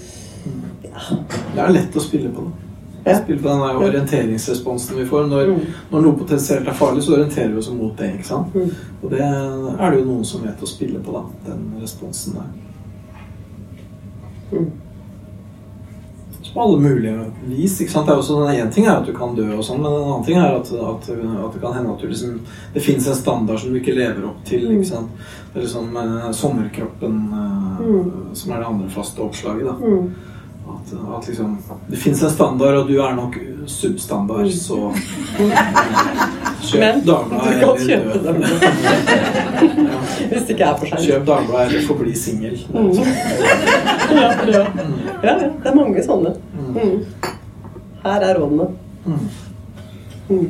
Det 1.54 1.60
er 1.62 1.74
lett 1.76 1.96
å 1.96 2.02
spille 2.02 2.32
på 2.34 2.46
det. 2.48 2.65
Ja. 3.06 3.14
Spille 3.22 3.38
på 3.42 3.48
den 3.48 3.60
orienteringsresponsen 3.86 4.96
vi 4.98 5.04
får. 5.06 5.26
Når, 5.30 5.46
Mm. 5.46 5.60
når 5.92 6.00
noe 6.02 6.16
potensielt 6.18 6.66
er 6.68 6.72
farlig, 6.74 7.02
så 7.06 7.12
orienterer 7.14 7.52
vi 7.52 7.58
oss 7.58 7.70
mot 7.70 7.96
det. 7.96 8.08
ikke 8.16 8.24
sant? 8.26 8.54
Mm. 8.54 8.70
Og 9.02 9.10
det 9.10 9.20
er 9.20 9.90
det 9.90 10.00
jo 10.00 10.04
noen 10.08 10.24
som 10.24 10.42
vet 10.42 10.60
å 10.62 10.66
spille 10.66 10.98
på, 10.98 11.12
da. 11.12 11.22
Den 11.46 11.68
responsen 11.80 12.34
der. 12.34 12.48
Mm. 14.58 14.70
På 16.54 16.62
alle 16.62 16.78
mulige 16.80 17.24
vis. 17.46 17.80
ikke 17.80 17.92
sant? 17.92 18.06
Det 18.06 18.12
er 18.14 18.18
også 18.18 18.36
Én 18.48 18.70
ting 18.72 18.86
er 18.86 18.96
at 18.96 19.06
du 19.06 19.12
kan 19.12 19.34
dø, 19.36 19.44
og 19.58 19.64
sånn, 19.64 19.82
men 19.82 19.92
en 19.92 20.02
annen 20.06 20.24
ting 20.24 20.38
er 20.38 20.54
at, 20.56 20.70
at, 20.72 21.08
at 21.10 21.52
det 21.52 21.60
kan 21.60 21.74
hende 21.74 21.92
at 21.92 22.00
du 22.00 22.06
liksom 22.08 22.40
Det 22.74 22.82
fins 22.82 23.06
en 23.08 23.14
standard 23.14 23.60
som 23.60 23.72
du 23.72 23.78
ikke 23.80 23.94
lever 23.94 24.24
opp 24.24 24.42
til. 24.44 24.64
Mm. 24.66 24.78
ikke 24.80 24.88
sant? 24.88 25.10
Det 25.52 25.60
er 25.60 25.66
liksom 25.66 25.96
eh, 25.96 26.30
sommerkroppen 26.32 27.20
eh, 27.32 27.62
Mm. 27.86 28.34
som 28.34 28.52
er 28.52 28.58
det 28.58 28.66
andre 28.66 28.88
faste 28.90 29.20
oppslaget. 29.20 29.64
da. 29.64 29.74
Mm. 30.92 31.12
At, 31.12 31.18
at 31.18 31.28
liksom 31.28 31.58
Det 31.88 31.96
fins 31.96 32.22
en 32.22 32.30
standard, 32.30 32.74
og 32.74 32.88
du 32.88 32.98
er 33.00 33.14
nok 33.14 33.38
substandard, 33.66 34.50
så 34.52 34.92
Kjøp 36.66 36.80
Men 36.80 37.00
Dagbladet 37.06 37.90
eller 37.90 38.22
dø. 38.22 38.32
hvis 40.30 40.46
det 40.46 40.54
ikke 40.54 40.64
er 40.64 40.78
for 40.78 40.90
seint. 40.90 41.02
Kjøp 41.04 41.26
Dagbladet 41.26 41.72
eller 41.72 41.86
forbli 41.86 42.14
singel. 42.18 42.58
Mm. 42.74 42.92
Ja, 44.06 44.28
det, 44.46 44.52
ja. 44.54 44.66
ja. 45.22 45.32
Det 45.34 45.66
er 45.66 45.74
mange 45.74 46.02
sånne. 46.06 46.30
Mm. 46.54 47.00
Her 48.04 48.22
er 48.22 48.38
rådene. 48.38 48.68
Mm. 49.06 49.24
Mm. 50.28 50.44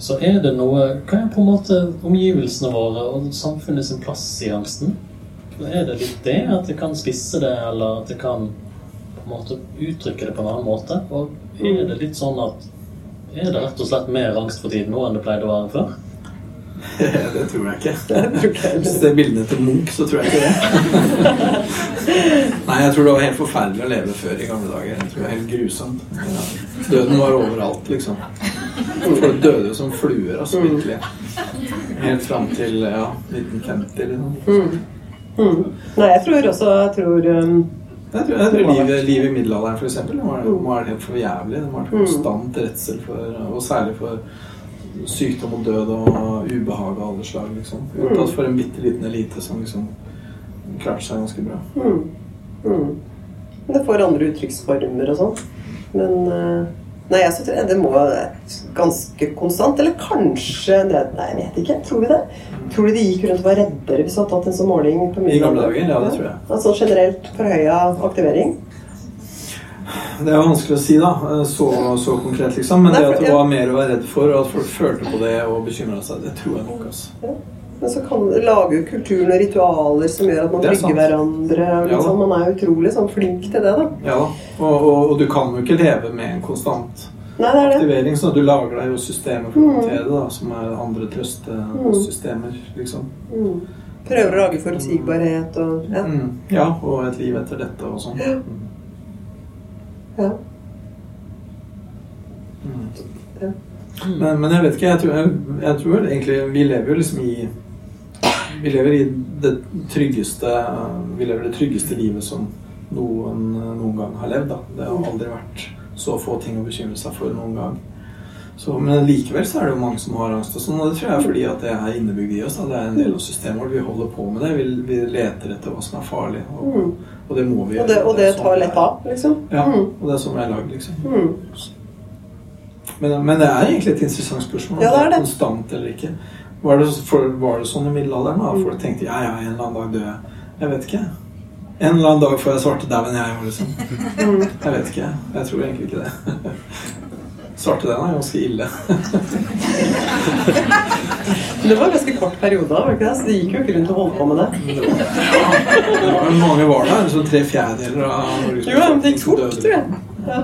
Så 0.00 0.16
er 0.20 0.42
det 0.44 0.52
noe 0.56 0.82
Hva 1.08 1.22
er 1.22 1.30
på 1.32 1.40
en 1.40 1.48
måte 1.48 1.78
omgivelsene 2.04 2.72
våre 2.72 3.06
og 3.14 3.30
samfunnet 3.36 3.88
sin 3.88 4.00
plass 4.04 4.24
i 4.44 4.52
angsten? 4.52 4.96
Er 5.60 5.88
det 5.88 5.98
litt 6.00 6.20
det 6.24 6.38
at 6.52 6.68
det 6.68 6.76
kan 6.80 6.94
spisse 6.96 7.40
det, 7.40 7.52
eller 7.68 8.02
at 8.02 8.12
det 8.12 8.16
kan 8.20 8.48
måte 9.30 9.58
uttrykke 9.78 10.28
det 10.28 10.36
på 10.36 10.44
en 10.44 10.52
annen 10.52 10.68
måte? 10.68 11.00
Og 11.10 11.32
er 11.60 11.82
det 11.88 11.98
litt 12.02 12.18
sånn 12.18 12.38
at 12.42 12.68
Er 13.30 13.52
det 13.52 13.60
rett 13.62 13.80
og 13.80 13.86
slett 13.86 14.08
mer 14.10 14.38
angst 14.40 14.62
for 14.62 14.72
tiden 14.72 14.90
nå 14.90 15.04
enn 15.06 15.18
det 15.18 15.24
pleide 15.24 15.46
å 15.46 15.52
være 15.52 15.74
før? 15.74 15.98
det 17.34 17.46
tror 17.52 17.66
jeg 17.68 17.76
ikke. 17.76 18.20
Hvis 18.82 18.96
det 19.00 19.10
er 19.10 19.14
bildene 19.14 19.46
til 19.46 19.62
Munch, 19.62 19.92
så 19.94 20.06
tror 20.08 20.22
jeg 20.22 20.32
ikke 20.32 20.40
det. 20.46 20.52
Nei, 22.68 22.78
jeg 22.84 22.94
tror 22.94 23.04
det 23.04 23.12
var 23.12 23.24
helt 23.24 23.38
forferdelig 23.38 23.84
å 23.84 23.90
leve 23.90 24.14
før 24.16 24.38
i 24.38 24.48
gamle 24.48 24.70
dager. 24.72 24.94
Jeg 24.94 25.10
tror 25.10 25.18
det 25.18 25.26
var 25.26 25.34
helt 25.34 25.50
grusomt. 25.54 26.06
Ja. 26.20 26.46
Døden 26.90 27.20
var 27.20 27.36
overalt, 27.36 27.90
liksom. 27.92 28.22
Folk 29.02 29.42
døde 29.42 29.66
jo 29.68 29.74
som 29.76 29.92
fluer, 29.92 30.38
altså, 30.40 30.62
virkelig. 30.64 30.96
Helt 32.00 32.24
fram 32.24 32.48
til 32.56 32.80
ja, 32.86 33.10
1950, 33.30 34.14
liksom. 34.14 34.32
Mm. 34.46 34.80
Mm. 35.40 35.60
Nei, 35.96 36.08
jeg 36.10 36.22
tror 36.26 36.46
også 36.50 36.70
Jeg 36.74 36.88
tror 36.96 37.26
um, 37.38 37.60
Jeg 38.12 38.26
tror, 38.26 38.38
jeg 38.38 38.50
tror 38.50 38.72
livet, 38.72 39.04
livet 39.06 39.28
i 39.28 39.32
middelalderen 39.32 39.76
for 39.78 39.86
eksempel, 39.86 40.16
det 40.18 40.24
var, 40.26 40.40
det 40.42 40.54
var 40.64 40.84
helt 40.84 41.02
for 41.02 41.16
jævlig. 41.16 41.60
Det 41.62 41.72
var 41.72 41.84
Mm. 41.84 41.90
konstant 41.98 42.56
redsel 42.58 43.00
for, 43.06 43.36
og 43.54 43.62
særlig 43.62 43.94
for 43.96 44.18
sykdom 45.06 45.52
og 45.54 45.64
død 45.64 45.88
og 45.94 46.48
ubehag 46.50 46.96
av 47.00 47.08
alle 47.08 47.24
slag. 47.24 47.50
liksom. 47.56 47.78
Mm. 47.94 48.06
Unntatt 48.06 48.30
for 48.34 48.44
en 48.44 48.56
bitte 48.56 48.82
liten 48.82 49.04
elite 49.04 49.40
som 49.40 49.60
liksom 49.60 49.86
klarte 50.80 51.02
seg 51.04 51.18
ganske 51.18 51.42
bra. 51.42 51.58
mm. 51.76 52.02
Mm. 52.64 52.96
Det 53.70 53.84
får 53.86 54.02
andre 54.02 54.26
uttrykksformer 54.32 55.10
og 55.10 55.16
sånn. 55.16 55.36
Men 55.94 56.12
uh, 56.32 56.66
Nei, 57.10 57.20
jeg 57.24 57.32
så 57.34 57.44
tror 57.44 57.64
det 57.66 57.76
må 57.80 57.90
være 57.90 58.20
ganske 58.76 59.26
konstant. 59.34 59.80
Eller 59.82 59.96
kanskje 59.98 60.76
det, 60.90 61.00
Nei, 61.18 61.28
jeg 61.32 61.38
vet 61.40 61.60
ikke. 61.64 61.78
Tror 61.88 62.00
vi 62.04 62.10
det? 62.12 62.20
Tror 62.70 62.86
du 62.86 62.94
de 62.94 63.02
gikk 63.08 63.24
rundt 63.28 63.40
og 63.42 63.48
var 63.48 63.56
reddere 63.58 64.04
hvis 64.06 64.14
du 64.14 64.20
hadde 64.20 64.30
tatt 64.36 64.46
en 64.46 64.58
sånn 64.60 64.68
måling 64.70 65.00
på 65.14 65.24
mye? 65.24 65.34
I 65.34 65.40
gamle 65.42 65.64
dager? 65.66 65.88
Ja, 65.90 66.00
det 66.04 66.12
tror 66.14 66.28
jeg. 66.28 66.36
Altså 66.54 66.74
generelt 66.78 67.30
forhøya 67.36 67.78
aktivering? 68.10 68.52
Det 70.20 70.28
er 70.30 70.36
jo 70.36 70.42
vanskelig 70.52 70.76
å 70.76 70.80
si, 70.84 70.96
da. 71.02 71.10
Så, 71.48 71.66
så 71.98 72.14
konkret, 72.22 72.54
liksom. 72.60 72.82
Men 72.84 72.92
Nei, 72.94 73.00
det 73.00 73.06
for- 73.08 73.16
at 73.16 73.26
det 73.26 73.32
var 73.34 73.48
mer 73.50 73.72
å 73.72 73.78
være 73.80 73.94
redd 73.96 74.04
for, 74.06 74.30
og 74.30 74.44
at 74.44 74.52
folk 74.52 74.68
følte 74.70 75.10
på 75.10 75.18
det 75.24 75.34
og 75.48 75.64
bekymra 75.66 75.98
seg, 76.06 76.20
det 76.22 76.36
tror 76.38 76.60
jeg 76.60 76.66
nok. 76.68 76.84
altså. 76.86 77.34
Men 77.80 77.90
så 77.90 78.00
kan 78.04 78.26
lage 78.44 78.76
jo 78.76 78.82
kulturen 78.90 79.30
og 79.32 79.38
ritualer 79.40 80.08
som 80.12 80.26
gjør 80.28 80.42
at 80.44 80.52
man 80.52 80.60
Det 80.60 80.70
er 80.70 80.74
trygger 80.82 80.98
hverandre. 80.98 81.68
Ja 81.70 81.78
Liksom. 81.88 82.18
da. 82.20 82.26
man 82.26 82.42
er 82.42 82.50
utrolig 82.54 82.92
sånn 82.92 83.08
flink 83.08 83.42
til 83.46 83.62
det, 83.64 83.72
da. 83.78 83.86
Ja. 84.04 84.18
Og, 84.58 84.74
og, 84.74 85.10
og 85.10 85.18
du 85.18 85.26
kan 85.32 85.54
jo 85.56 85.62
ikke 85.64 85.78
leve 85.80 86.10
med 86.12 86.34
en 86.34 86.42
konstant 86.44 87.06
Nei, 87.40 87.48
det 87.54 87.62
det. 87.62 87.76
aktivering, 87.78 88.16
så 88.20 88.34
du 88.36 88.42
lager 88.44 88.76
deg 88.82 88.90
jo 88.92 88.98
systemer 89.00 89.50
for 89.54 89.60
å 89.60 89.64
Mm. 89.64 89.74
håndtere 89.78 90.02
det, 90.04 90.10
da, 90.12 90.28
som 90.28 90.50
er 90.52 90.74
andre 90.82 91.06
trøstesystemer, 91.14 92.58
liksom. 92.76 93.06
Mm. 93.32 93.60
Prøver 94.10 94.34
å 94.36 94.42
lage 94.42 94.60
forutsigbarhet 94.60 95.56
og 95.62 95.86
ja. 95.94 96.02
Mm. 96.04 96.30
Ja, 96.50 96.66
og 96.82 97.06
et 97.08 97.18
liv 97.18 97.36
etter 97.40 97.56
dette 97.64 97.84
og 97.88 97.96
sånn. 98.00 98.18
Mm. 98.20 98.60
ja. 100.18 100.30
Mm. 102.64 102.86
Ja. 103.40 103.50
Men, 104.18 104.40
men 104.40 104.50
jeg 104.52 104.62
vet 104.62 104.74
ikke. 104.76 104.86
Jeg 104.90 105.00
tror, 105.02 105.14
jeg, 105.16 105.32
jeg 105.62 105.76
tror 105.82 106.06
egentlig 106.06 106.36
Vi 106.54 106.64
lever 106.68 106.88
jo 106.92 106.94
liksom 107.00 107.20
i 107.24 107.48
Vi 108.62 108.70
lever 108.70 108.92
i 108.92 109.04
det 109.40 109.54
tryggeste 109.92 110.50
Vi 111.18 111.24
lever 111.26 111.44
det 111.48 111.54
tryggeste 111.56 111.96
livet 111.96 112.24
som 112.24 112.48
noen 112.90 113.44
noen 113.54 113.96
gang 113.96 114.14
har 114.18 114.28
levd. 114.32 114.48
Da. 114.50 114.58
Det 114.76 114.88
har 114.88 115.04
aldri 115.12 115.28
vært 115.30 115.68
så 116.00 116.16
få 116.18 116.40
ting 116.42 116.56
å 116.58 116.64
bekymre 116.66 116.96
seg 116.98 117.12
for 117.14 117.30
noen 117.36 117.54
gang. 117.54 117.76
Så, 118.60 118.74
men 118.82 119.06
likevel 119.08 119.46
så 119.46 119.60
er 119.60 119.68
det 119.68 119.74
jo 119.76 119.80
mange 119.80 120.00
som 120.02 120.16
har 120.20 120.34
angst, 120.36 120.56
og 120.58 120.60
sånn, 120.64 120.80
og 120.82 120.90
det 120.90 120.98
tror 120.98 121.08
jeg 121.08 121.16
er 121.16 121.22
fordi 121.28 121.44
at 121.48 121.62
det 121.64 121.70
er 121.72 121.94
innebygd 121.96 122.32
i 122.36 122.42
oss. 122.44 122.58
Da. 122.58 122.66
Det 122.68 122.76
er 122.80 122.88
en 122.90 122.98
del 122.98 123.14
av 123.16 123.22
systemet 123.24 123.62
vårt. 123.62 123.72
Vi 123.72 123.84
holder 123.86 124.10
på 124.16 124.26
med 124.34 124.42
det. 124.44 124.50
Vi, 124.58 124.64
vi 124.90 124.98
leter 125.14 125.54
etter 125.54 125.72
hva 125.72 125.80
som 125.86 126.00
er 126.00 126.08
farlig, 126.10 126.42
og, 126.58 126.66
Mm. 126.74 126.90
og 127.30 127.36
det 127.38 127.44
må 127.48 127.64
vi 127.70 127.78
Og 127.80 127.88
det, 127.88 128.02
og 128.04 128.16
det 128.16 128.26
det 128.26 128.34
sånn 128.34 128.42
tar 128.44 128.56
lett 128.58 128.76
av, 128.76 128.98
liksom. 129.06 129.36
Ja, 129.52 129.64
Mm. 129.66 129.86
og 130.00 130.04
det 130.08 130.14
er 130.14 130.18
sånn 130.24 130.36
vi 130.36 130.42
er 130.42 130.50
lagd, 130.50 130.70
liksom. 130.72 130.94
Mm. 131.04 131.34
Men, 133.00 133.24
men 133.24 133.38
det 133.40 133.48
er 133.48 133.64
egentlig 133.70 133.92
et 133.94 134.02
interessant 134.02 134.42
spørsmål. 134.42 134.82
Ja, 134.82 134.90
det 134.90 135.00
er 135.06 135.10
det. 135.10 135.16
Konstant 135.22 135.72
eller 135.72 135.88
ikke. 135.94 136.10
Var 136.62 136.78
det, 136.78 136.86
for, 137.08 137.28
var 137.40 137.58
det 137.58 137.66
sånn 137.70 137.88
i 137.88 137.94
middelalderen? 137.94 138.40
da? 138.42 138.52
Mm. 138.52 138.64
Folk 138.66 138.80
tenkte 138.82 139.04
ja, 139.08 139.22
ja, 139.24 139.32
en 139.40 139.52
eller 139.54 139.64
annen 139.64 139.78
dag 139.80 139.92
dør 139.94 140.06
jeg. 140.06 140.18
Jeg 140.60 140.68
vet 140.74 140.88
ikke. 140.88 141.02
En 141.80 141.94
eller 141.96 142.08
annen 142.10 142.24
dag 142.26 142.34
får 142.40 142.52
jeg 142.52 142.62
svartedauden, 142.66 143.16
jeg 143.16 143.36
òg, 143.36 143.44
liksom. 143.48 143.66
Mm. 144.20 144.42
Jeg 144.44 144.72
vet 144.74 144.90
ikke. 144.92 145.08
Jeg 145.36 145.44
tror 145.48 145.62
egentlig 145.64 145.86
ikke 145.88 146.02
det. 146.04 146.10
Svartedauden 147.60 148.08
er 148.10 148.14
ganske 148.18 148.38
ille. 148.40 148.66
Det 151.62 151.74
var 151.76 151.84
en 151.84 151.90
ganske 151.90 152.16
kort 152.16 152.40
periode, 152.40 152.68
var 152.68 152.86
det 152.86 152.92
ikke 152.92 153.04
det? 153.04 153.16
Så 153.16 153.24
det 153.26 153.34
gikk 153.36 153.52
jo 153.52 153.60
ikke 153.62 153.74
rundt 153.76 153.90
og 153.90 153.96
holdt 153.98 154.14
på 154.16 154.24
med 154.30 154.36
det. 154.40 154.48
Det 154.66 156.12
var, 156.12 156.30
mange 156.40 156.68
var 156.68 156.84
der. 156.88 157.08
Så 157.12 157.24
tre 157.28 157.42
fjerdedeler 157.44 158.04
av 158.06 158.30
Norges 158.46 158.68
Jo, 158.70 158.78
men 158.80 159.02
det 159.02 159.12
gikk 159.12 159.24
fort, 159.24 159.42
tror 159.60 159.74
jeg. 159.74 159.84
Ja. 160.26 160.38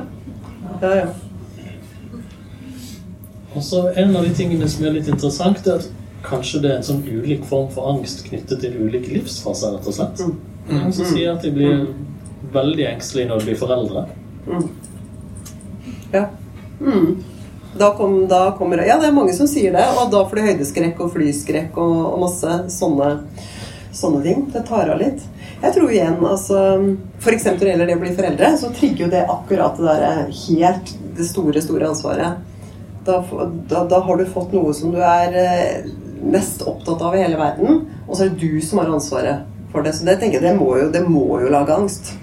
Ja, 0.83 0.91
ja. 1.01 1.07
Og 3.57 3.65
så 3.65 3.87
En 3.97 4.17
av 4.17 4.25
de 4.25 4.35
tingene 4.37 4.69
som 4.69 4.85
er 4.85 4.99
litt 4.99 5.09
interessant, 5.09 5.67
er 5.67 5.81
at 5.81 5.89
kanskje 6.27 6.63
det 6.65 6.73
er 6.73 6.81
en 6.81 6.87
sånn 6.87 7.05
ulik 7.07 7.47
form 7.49 7.71
for 7.75 7.93
angst 7.95 8.25
knyttet 8.27 8.61
til 8.63 8.77
ulike 8.83 9.13
livsfaser, 9.15 9.77
rett 9.77 9.87
og 9.87 9.97
slett. 9.97 10.23
Mm. 10.23 10.35
Noen 10.73 10.95
som 10.95 11.09
sier 11.09 11.33
at 11.33 11.47
de 11.47 11.53
blir 11.55 11.87
veldig 12.55 12.89
engstelige 12.91 13.31
når 13.31 13.43
de 13.43 13.51
blir 13.51 13.61
foreldre. 13.61 14.07
Ja. 16.13 16.27
Mm. 16.81 17.17
Da, 17.77 17.91
kom, 17.97 18.29
da 18.29 18.57
kommer 18.59 18.83
Ja, 18.87 18.99
det 19.01 19.11
er 19.11 19.17
mange 19.17 19.35
som 19.37 19.49
sier 19.51 19.75
det. 19.75 19.85
Og 20.01 20.11
da 20.13 20.25
får 20.27 20.41
de 20.41 20.49
høydeskrekk 20.51 21.01
og 21.05 21.13
flyskrekk 21.15 21.79
og, 21.81 21.97
og 22.15 22.21
masse 22.25 22.59
sånne, 22.73 23.11
sånne 23.95 24.23
ting. 24.25 24.47
Det 24.55 24.65
tar 24.69 24.93
av 24.95 25.03
litt. 25.03 25.25
Jeg 25.63 25.73
tror 25.73 25.93
igjen, 25.93 26.19
altså 26.25 26.63
F.eks. 27.21 27.47
når 27.49 27.61
det 27.63 27.71
gjelder 27.71 27.89
det 27.91 27.97
å 27.97 28.03
bli 28.03 28.17
foreldre, 28.17 28.51
så 28.61 28.71
trigger 28.77 29.07
jo 29.07 29.13
det 29.15 29.23
akkurat 29.33 29.79
det 29.81 29.95
der 30.03 30.35
helt 30.43 30.93
det 31.17 31.29
store, 31.29 31.63
store 31.65 31.89
ansvaret. 31.93 32.43
Da, 33.07 33.21
da, 33.71 33.85
da 33.89 34.01
har 34.03 34.19
du 34.19 34.27
fått 34.29 34.53
noe 34.57 34.75
som 34.77 34.93
du 34.93 34.99
er 35.01 35.37
eh, 35.41 35.87
mest 36.33 36.63
opptatt 36.67 37.03
av 37.03 37.17
i 37.17 37.23
hele 37.23 37.39
verden, 37.41 37.83
og 38.07 38.17
så 38.17 38.27
er 38.27 38.33
det 38.35 38.41
du 38.43 38.61
som 38.65 38.81
har 38.83 38.93
ansvaret 38.93 39.45
for 39.73 39.87
det. 39.87 39.95
Så 39.97 40.07
det 40.07 40.19
tenker 40.21 40.41
jeg, 40.41 40.47
det 40.49 40.57
må 40.59 40.77
jo, 40.79 40.91
det 40.93 41.03
må 41.09 41.41
jo 41.43 41.51
lage 41.53 41.75
angst. 41.75 42.15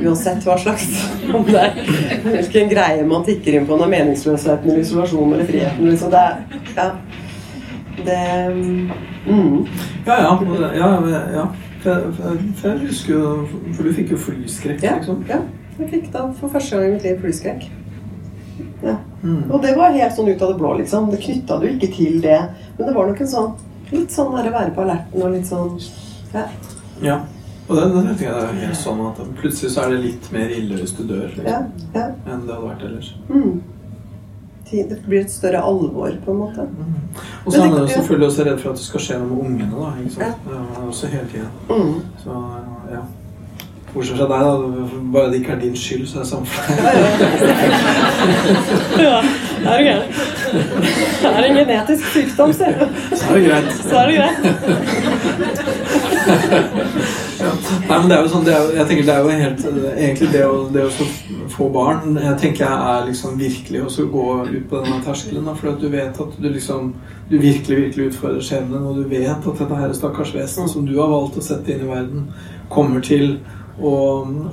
Uansett 0.00 0.44
hva 0.46 0.54
slags 0.60 0.84
Om 1.36 1.44
det 1.48 1.60
er 1.60 2.20
hvilken 2.24 2.68
greie 2.70 3.04
man 3.08 3.24
tikker 3.26 3.56
inn 3.56 3.66
på, 3.68 3.76
når 3.80 3.90
meningsløsheten 3.94 4.70
eller 4.70 4.84
isolasjonen 4.84 5.34
eller 5.36 5.48
friheten. 5.48 5.90
Liksom. 5.90 6.12
Det 6.14 6.20
er 6.20 6.36
Ja. 6.76 6.90
Det 8.00 8.20
mm. 9.26 9.66
Ja, 10.06 10.14
ja. 10.22 10.38
ja, 10.74 11.20
ja. 11.34 11.46
For, 11.82 12.12
for, 12.16 12.38
for 12.56 12.68
jeg 12.68 12.78
husker 12.86 13.12
jo 13.14 13.48
For 13.74 13.82
du 13.82 13.92
fikk 13.92 14.14
jo 14.14 14.16
flyskrekk, 14.20 14.82
Ja, 14.84 14.94
liksom. 14.96 15.24
ja. 15.28 15.40
Jeg 15.80 15.88
fikk 15.90 16.08
da 16.12 16.26
for 16.36 16.48
første 16.52 16.76
gang 16.76 16.88
i 16.88 16.92
mitt 16.94 17.04
liv 17.08 17.20
flyskrekk. 17.20 17.66
Ja. 18.84 18.96
Mm. 19.22 19.50
Og 19.50 19.58
det 19.62 19.74
var 19.76 19.96
helt 19.96 20.16
sånn 20.16 20.30
ut 20.30 20.42
av 20.42 20.52
det 20.52 20.60
blå, 20.60 20.76
liksom. 20.78 21.10
Det 21.12 21.20
knytta 21.24 21.58
du 21.60 21.66
ikke 21.70 21.90
til 21.94 22.20
det. 22.24 22.38
Men 22.78 22.86
det 22.88 22.94
var 22.96 23.10
nok 23.10 23.20
en 23.20 23.34
sånn 23.34 23.50
litt 23.90 24.14
sånn 24.14 24.32
der, 24.36 24.52
være 24.54 24.72
på 24.74 24.84
alerten 24.84 25.24
og 25.24 25.34
litt 25.34 25.48
sånn 25.48 25.74
ja. 26.30 26.46
Ja. 27.02 27.18
Og 27.70 27.76
den 27.78 27.92
tenker 27.96 28.24
jeg 28.26 28.34
det 28.34 28.46
er 28.46 28.62
helt 28.64 28.78
sånn 28.78 29.02
at 29.06 29.18
plutselig 29.38 29.72
så 29.74 29.84
er 29.84 29.92
det 29.94 30.00
litt 30.04 30.30
mer 30.34 30.54
ille 30.54 30.78
hvis 30.80 30.94
du 30.98 31.04
dør 31.06 31.28
liksom, 31.28 31.46
ja, 31.46 31.60
ja. 31.94 32.06
enn 32.26 32.46
det 32.46 32.54
hadde 32.54 32.64
vært 32.64 32.88
ellers. 32.88 33.12
Mm. 33.30 33.60
Det 34.70 35.00
blir 35.02 35.24
et 35.24 35.32
større 35.34 35.58
alvor, 35.66 36.12
på 36.24 36.30
en 36.30 36.36
måte. 36.44 36.64
Og 37.42 37.48
så 37.50 37.62
er 37.64 37.72
man 37.72 37.88
selvfølgelig 37.90 38.26
også 38.28 38.44
redd 38.46 38.60
for 38.60 38.70
at 38.70 38.78
det 38.78 38.84
skal 38.86 39.02
skje 39.02 39.16
noe 39.18 39.30
med 39.30 39.40
ungene. 39.48 39.70
da, 39.74 39.88
ikke 39.98 40.12
sant? 40.14 40.44
Ja. 40.46 40.60
også 40.84 41.10
hele 41.10 41.30
tiden. 41.32 41.48
Mm. 41.66 41.96
Så 42.22 42.36
ja. 42.92 43.00
Bortsett 43.94 44.16
fra 44.16 44.26
deg, 44.30 44.40
da. 44.46 44.52
Bare 45.12 45.30
det 45.30 45.36
ikke 45.40 45.52
er 45.52 45.60
din 45.64 45.76
skyld, 45.76 46.06
så 46.06 46.14
er 46.18 46.22
det 46.22 46.30
samme 46.30 46.46
for 46.46 46.62
deg. 46.70 46.76
Ja, 49.00 49.18
det 49.62 49.70
er 49.72 49.82
gærent. 49.88 50.14
Det 51.22 51.30
er 51.30 51.42
en 51.48 51.56
genetisk 51.56 52.04
sykdom, 52.14 52.52
ser 52.52 52.72
du. 52.78 52.84
Så 53.16 53.24
er 53.28 53.34
det 53.34 53.44
greit. 53.48 53.72
Så 53.82 53.94
er 53.98 54.04
det 54.06 54.14
greit. 54.16 54.38
Nei, 57.88 57.98
men 57.98 58.08
det 58.10 58.16
er 58.16 58.22
jo 58.22 58.30
sånn, 58.30 58.44
det 58.46 58.54
er, 58.54 58.66
jeg 58.76 58.86
tenker 58.90 59.06
det 59.08 59.14
er 59.14 59.20
jo 59.24 59.28
helt 59.40 59.62
Egentlig 59.90 60.28
det 60.34 60.42
å, 60.44 60.56
det 60.72 60.82
å 60.84 60.90
få 61.50 61.68
barn 61.72 62.18
jeg 62.20 62.36
tenker 62.42 62.66
jeg 62.66 62.90
er 62.92 63.06
liksom 63.08 63.38
virkelig 63.40 63.80
å 63.86 64.06
gå 64.12 64.26
ut 64.44 64.66
på 64.70 64.82
denne 64.84 65.00
terskelen. 65.06 65.46
Da, 65.48 65.54
for 65.58 65.72
at 65.72 65.80
du 65.80 65.88
vet 65.92 66.20
at 66.20 66.36
du 66.36 66.48
liksom 66.48 66.92
Du 67.30 67.38
virkelig 67.38 67.76
virkelig 67.86 68.10
utfordrer 68.10 68.44
skjebnen, 68.44 68.84
og 68.84 69.00
du 69.00 69.04
vet 69.10 69.30
at 69.30 69.46
dette 69.62 69.80
her 69.80 69.94
stakkars 69.96 70.34
vesen 70.34 70.68
som 70.68 70.86
du 70.86 70.94
har 70.98 71.10
valgt 71.10 71.38
å 71.40 71.44
sette 71.44 71.72
inn 71.72 71.84
i 71.86 71.90
verden, 71.90 72.28
kommer 72.70 73.02
til 73.06 73.38
å 73.80 73.96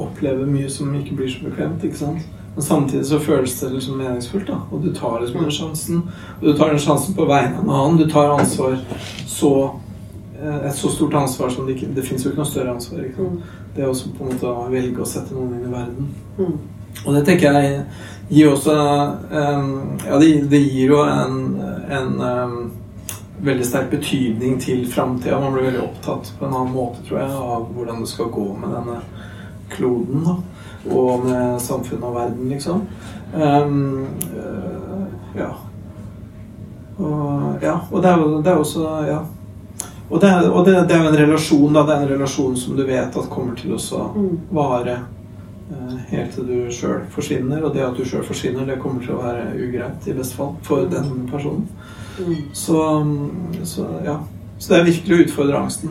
oppleve 0.04 0.48
mye 0.48 0.70
som 0.72 0.94
ikke 0.96 1.16
blir 1.20 1.32
så 1.32 1.46
bekvemt. 1.46 1.84
ikke 1.84 2.00
sant? 2.00 2.26
Men 2.56 2.64
samtidig 2.64 3.06
så 3.06 3.20
føles 3.20 3.60
det 3.60 3.70
liksom 3.70 3.98
meningsfullt, 3.98 4.48
da. 4.48 4.62
Og 4.72 4.82
du 4.82 4.94
tar 4.94 5.20
liksom 5.22 5.44
den 5.44 5.52
sjansen. 5.52 5.98
Og 6.40 6.48
du 6.48 6.58
tar 6.58 6.72
den 6.74 6.82
sjansen 6.82 7.14
på 7.16 7.28
vegne 7.30 7.60
av 7.60 7.64
en 7.64 7.70
annen. 7.70 8.00
Du 8.02 8.10
tar 8.10 8.34
ansvar 8.34 8.80
så 9.28 9.52
eh, 10.42 10.64
et 10.70 10.76
så 10.76 10.90
stort 10.90 11.14
ansvar 11.14 11.54
som 11.54 11.68
det 11.68 11.76
ikke 11.76 11.92
Det 11.96 12.06
fins 12.08 12.26
jo 12.26 12.32
ikke 12.32 12.42
noe 12.42 12.50
større 12.50 12.74
ansvar. 12.74 13.04
Ikke 13.06 13.28
sant? 13.28 13.54
Det 13.76 13.84
er 13.84 13.92
også 13.92 14.10
på 14.18 14.26
en 14.26 14.34
måte 14.34 14.50
å 14.50 14.66
velge 14.72 15.04
å 15.04 15.06
sette 15.06 15.38
noen 15.38 15.54
inn 15.54 15.68
i 15.68 15.76
verden. 15.76 16.10
Mm. 16.40 16.58
Og 17.06 17.14
det 17.14 17.24
tenker 17.28 17.60
jeg 17.60 17.84
gir 18.30 18.52
også 18.52 18.74
em, 19.32 19.70
Ja, 20.08 20.18
det, 20.20 20.62
gir 20.64 20.96
jo 20.96 21.04
en, 21.06 21.38
en 21.94 22.22
em, 22.32 22.56
veldig 23.44 23.66
sterk 23.66 23.92
betydning 23.92 24.60
til 24.62 24.86
framtida. 24.92 25.40
Man 25.40 25.54
blir 25.54 25.70
veldig 25.70 25.84
opptatt 25.84 26.34
på 26.40 26.46
en 26.46 26.54
annen 26.54 26.74
måte, 26.74 27.04
tror 27.08 27.20
jeg, 27.22 27.32
av 27.32 27.68
hvordan 27.76 28.02
det 28.02 28.12
skal 28.12 28.32
gå 28.34 28.48
med 28.58 28.74
denne 28.74 29.02
kloden. 29.74 30.24
da 30.26 30.38
og 30.92 31.26
med 31.26 31.62
samfunnet 31.62 32.04
og 32.04 32.16
verden, 32.16 32.50
liksom. 32.50 32.84
Um, 33.34 34.06
uh, 34.38 35.08
ja. 35.36 35.50
Og, 36.98 37.58
ja. 37.62 37.80
Og 37.92 38.02
det 38.04 38.10
er 38.12 38.22
jo 38.22 38.42
det 38.42 38.52
er 38.52 38.62
også 38.62 38.86
Ja. 39.08 39.20
Og, 40.10 40.22
det 40.22 40.30
er, 40.30 40.50
og 40.50 40.66
det, 40.66 40.74
det 40.88 40.96
er 40.96 41.04
jo 41.04 41.10
en 41.10 41.20
relasjon, 41.20 41.74
da. 41.74 41.84
Det 41.84 41.94
er 41.96 42.02
en 42.06 42.10
relasjon 42.14 42.56
som 42.58 42.78
du 42.78 42.86
vet 42.88 43.18
at 43.18 43.30
kommer 43.30 43.56
til 43.60 43.76
å 43.76 44.04
Mm. 44.16 44.40
vare 44.52 45.00
uh, 45.72 45.98
helt 46.08 46.32
til 46.34 46.48
du 46.48 46.72
sjøl 46.72 47.02
forsvinner. 47.12 47.64
Og 47.64 47.74
det 47.74 47.84
at 47.84 47.98
du 47.98 48.06
sjøl 48.06 48.24
forsvinner, 48.24 48.66
det 48.66 48.80
kommer 48.80 49.04
til 49.04 49.18
å 49.18 49.22
være 49.22 49.52
ugreit, 49.58 50.08
i 50.08 50.14
beste 50.14 50.36
fall, 50.36 50.56
for 50.64 50.88
den 50.88 51.28
personen. 51.32 51.68
Mm. 52.18 52.36
Så, 52.54 52.82
så 53.64 53.86
ja. 54.06 54.20
Så 54.60 54.72
det 54.74 54.78
er 54.80 54.86
virkelig 54.88 55.14
å 55.18 55.24
utfordre 55.28 55.58
angsten. 55.62 55.90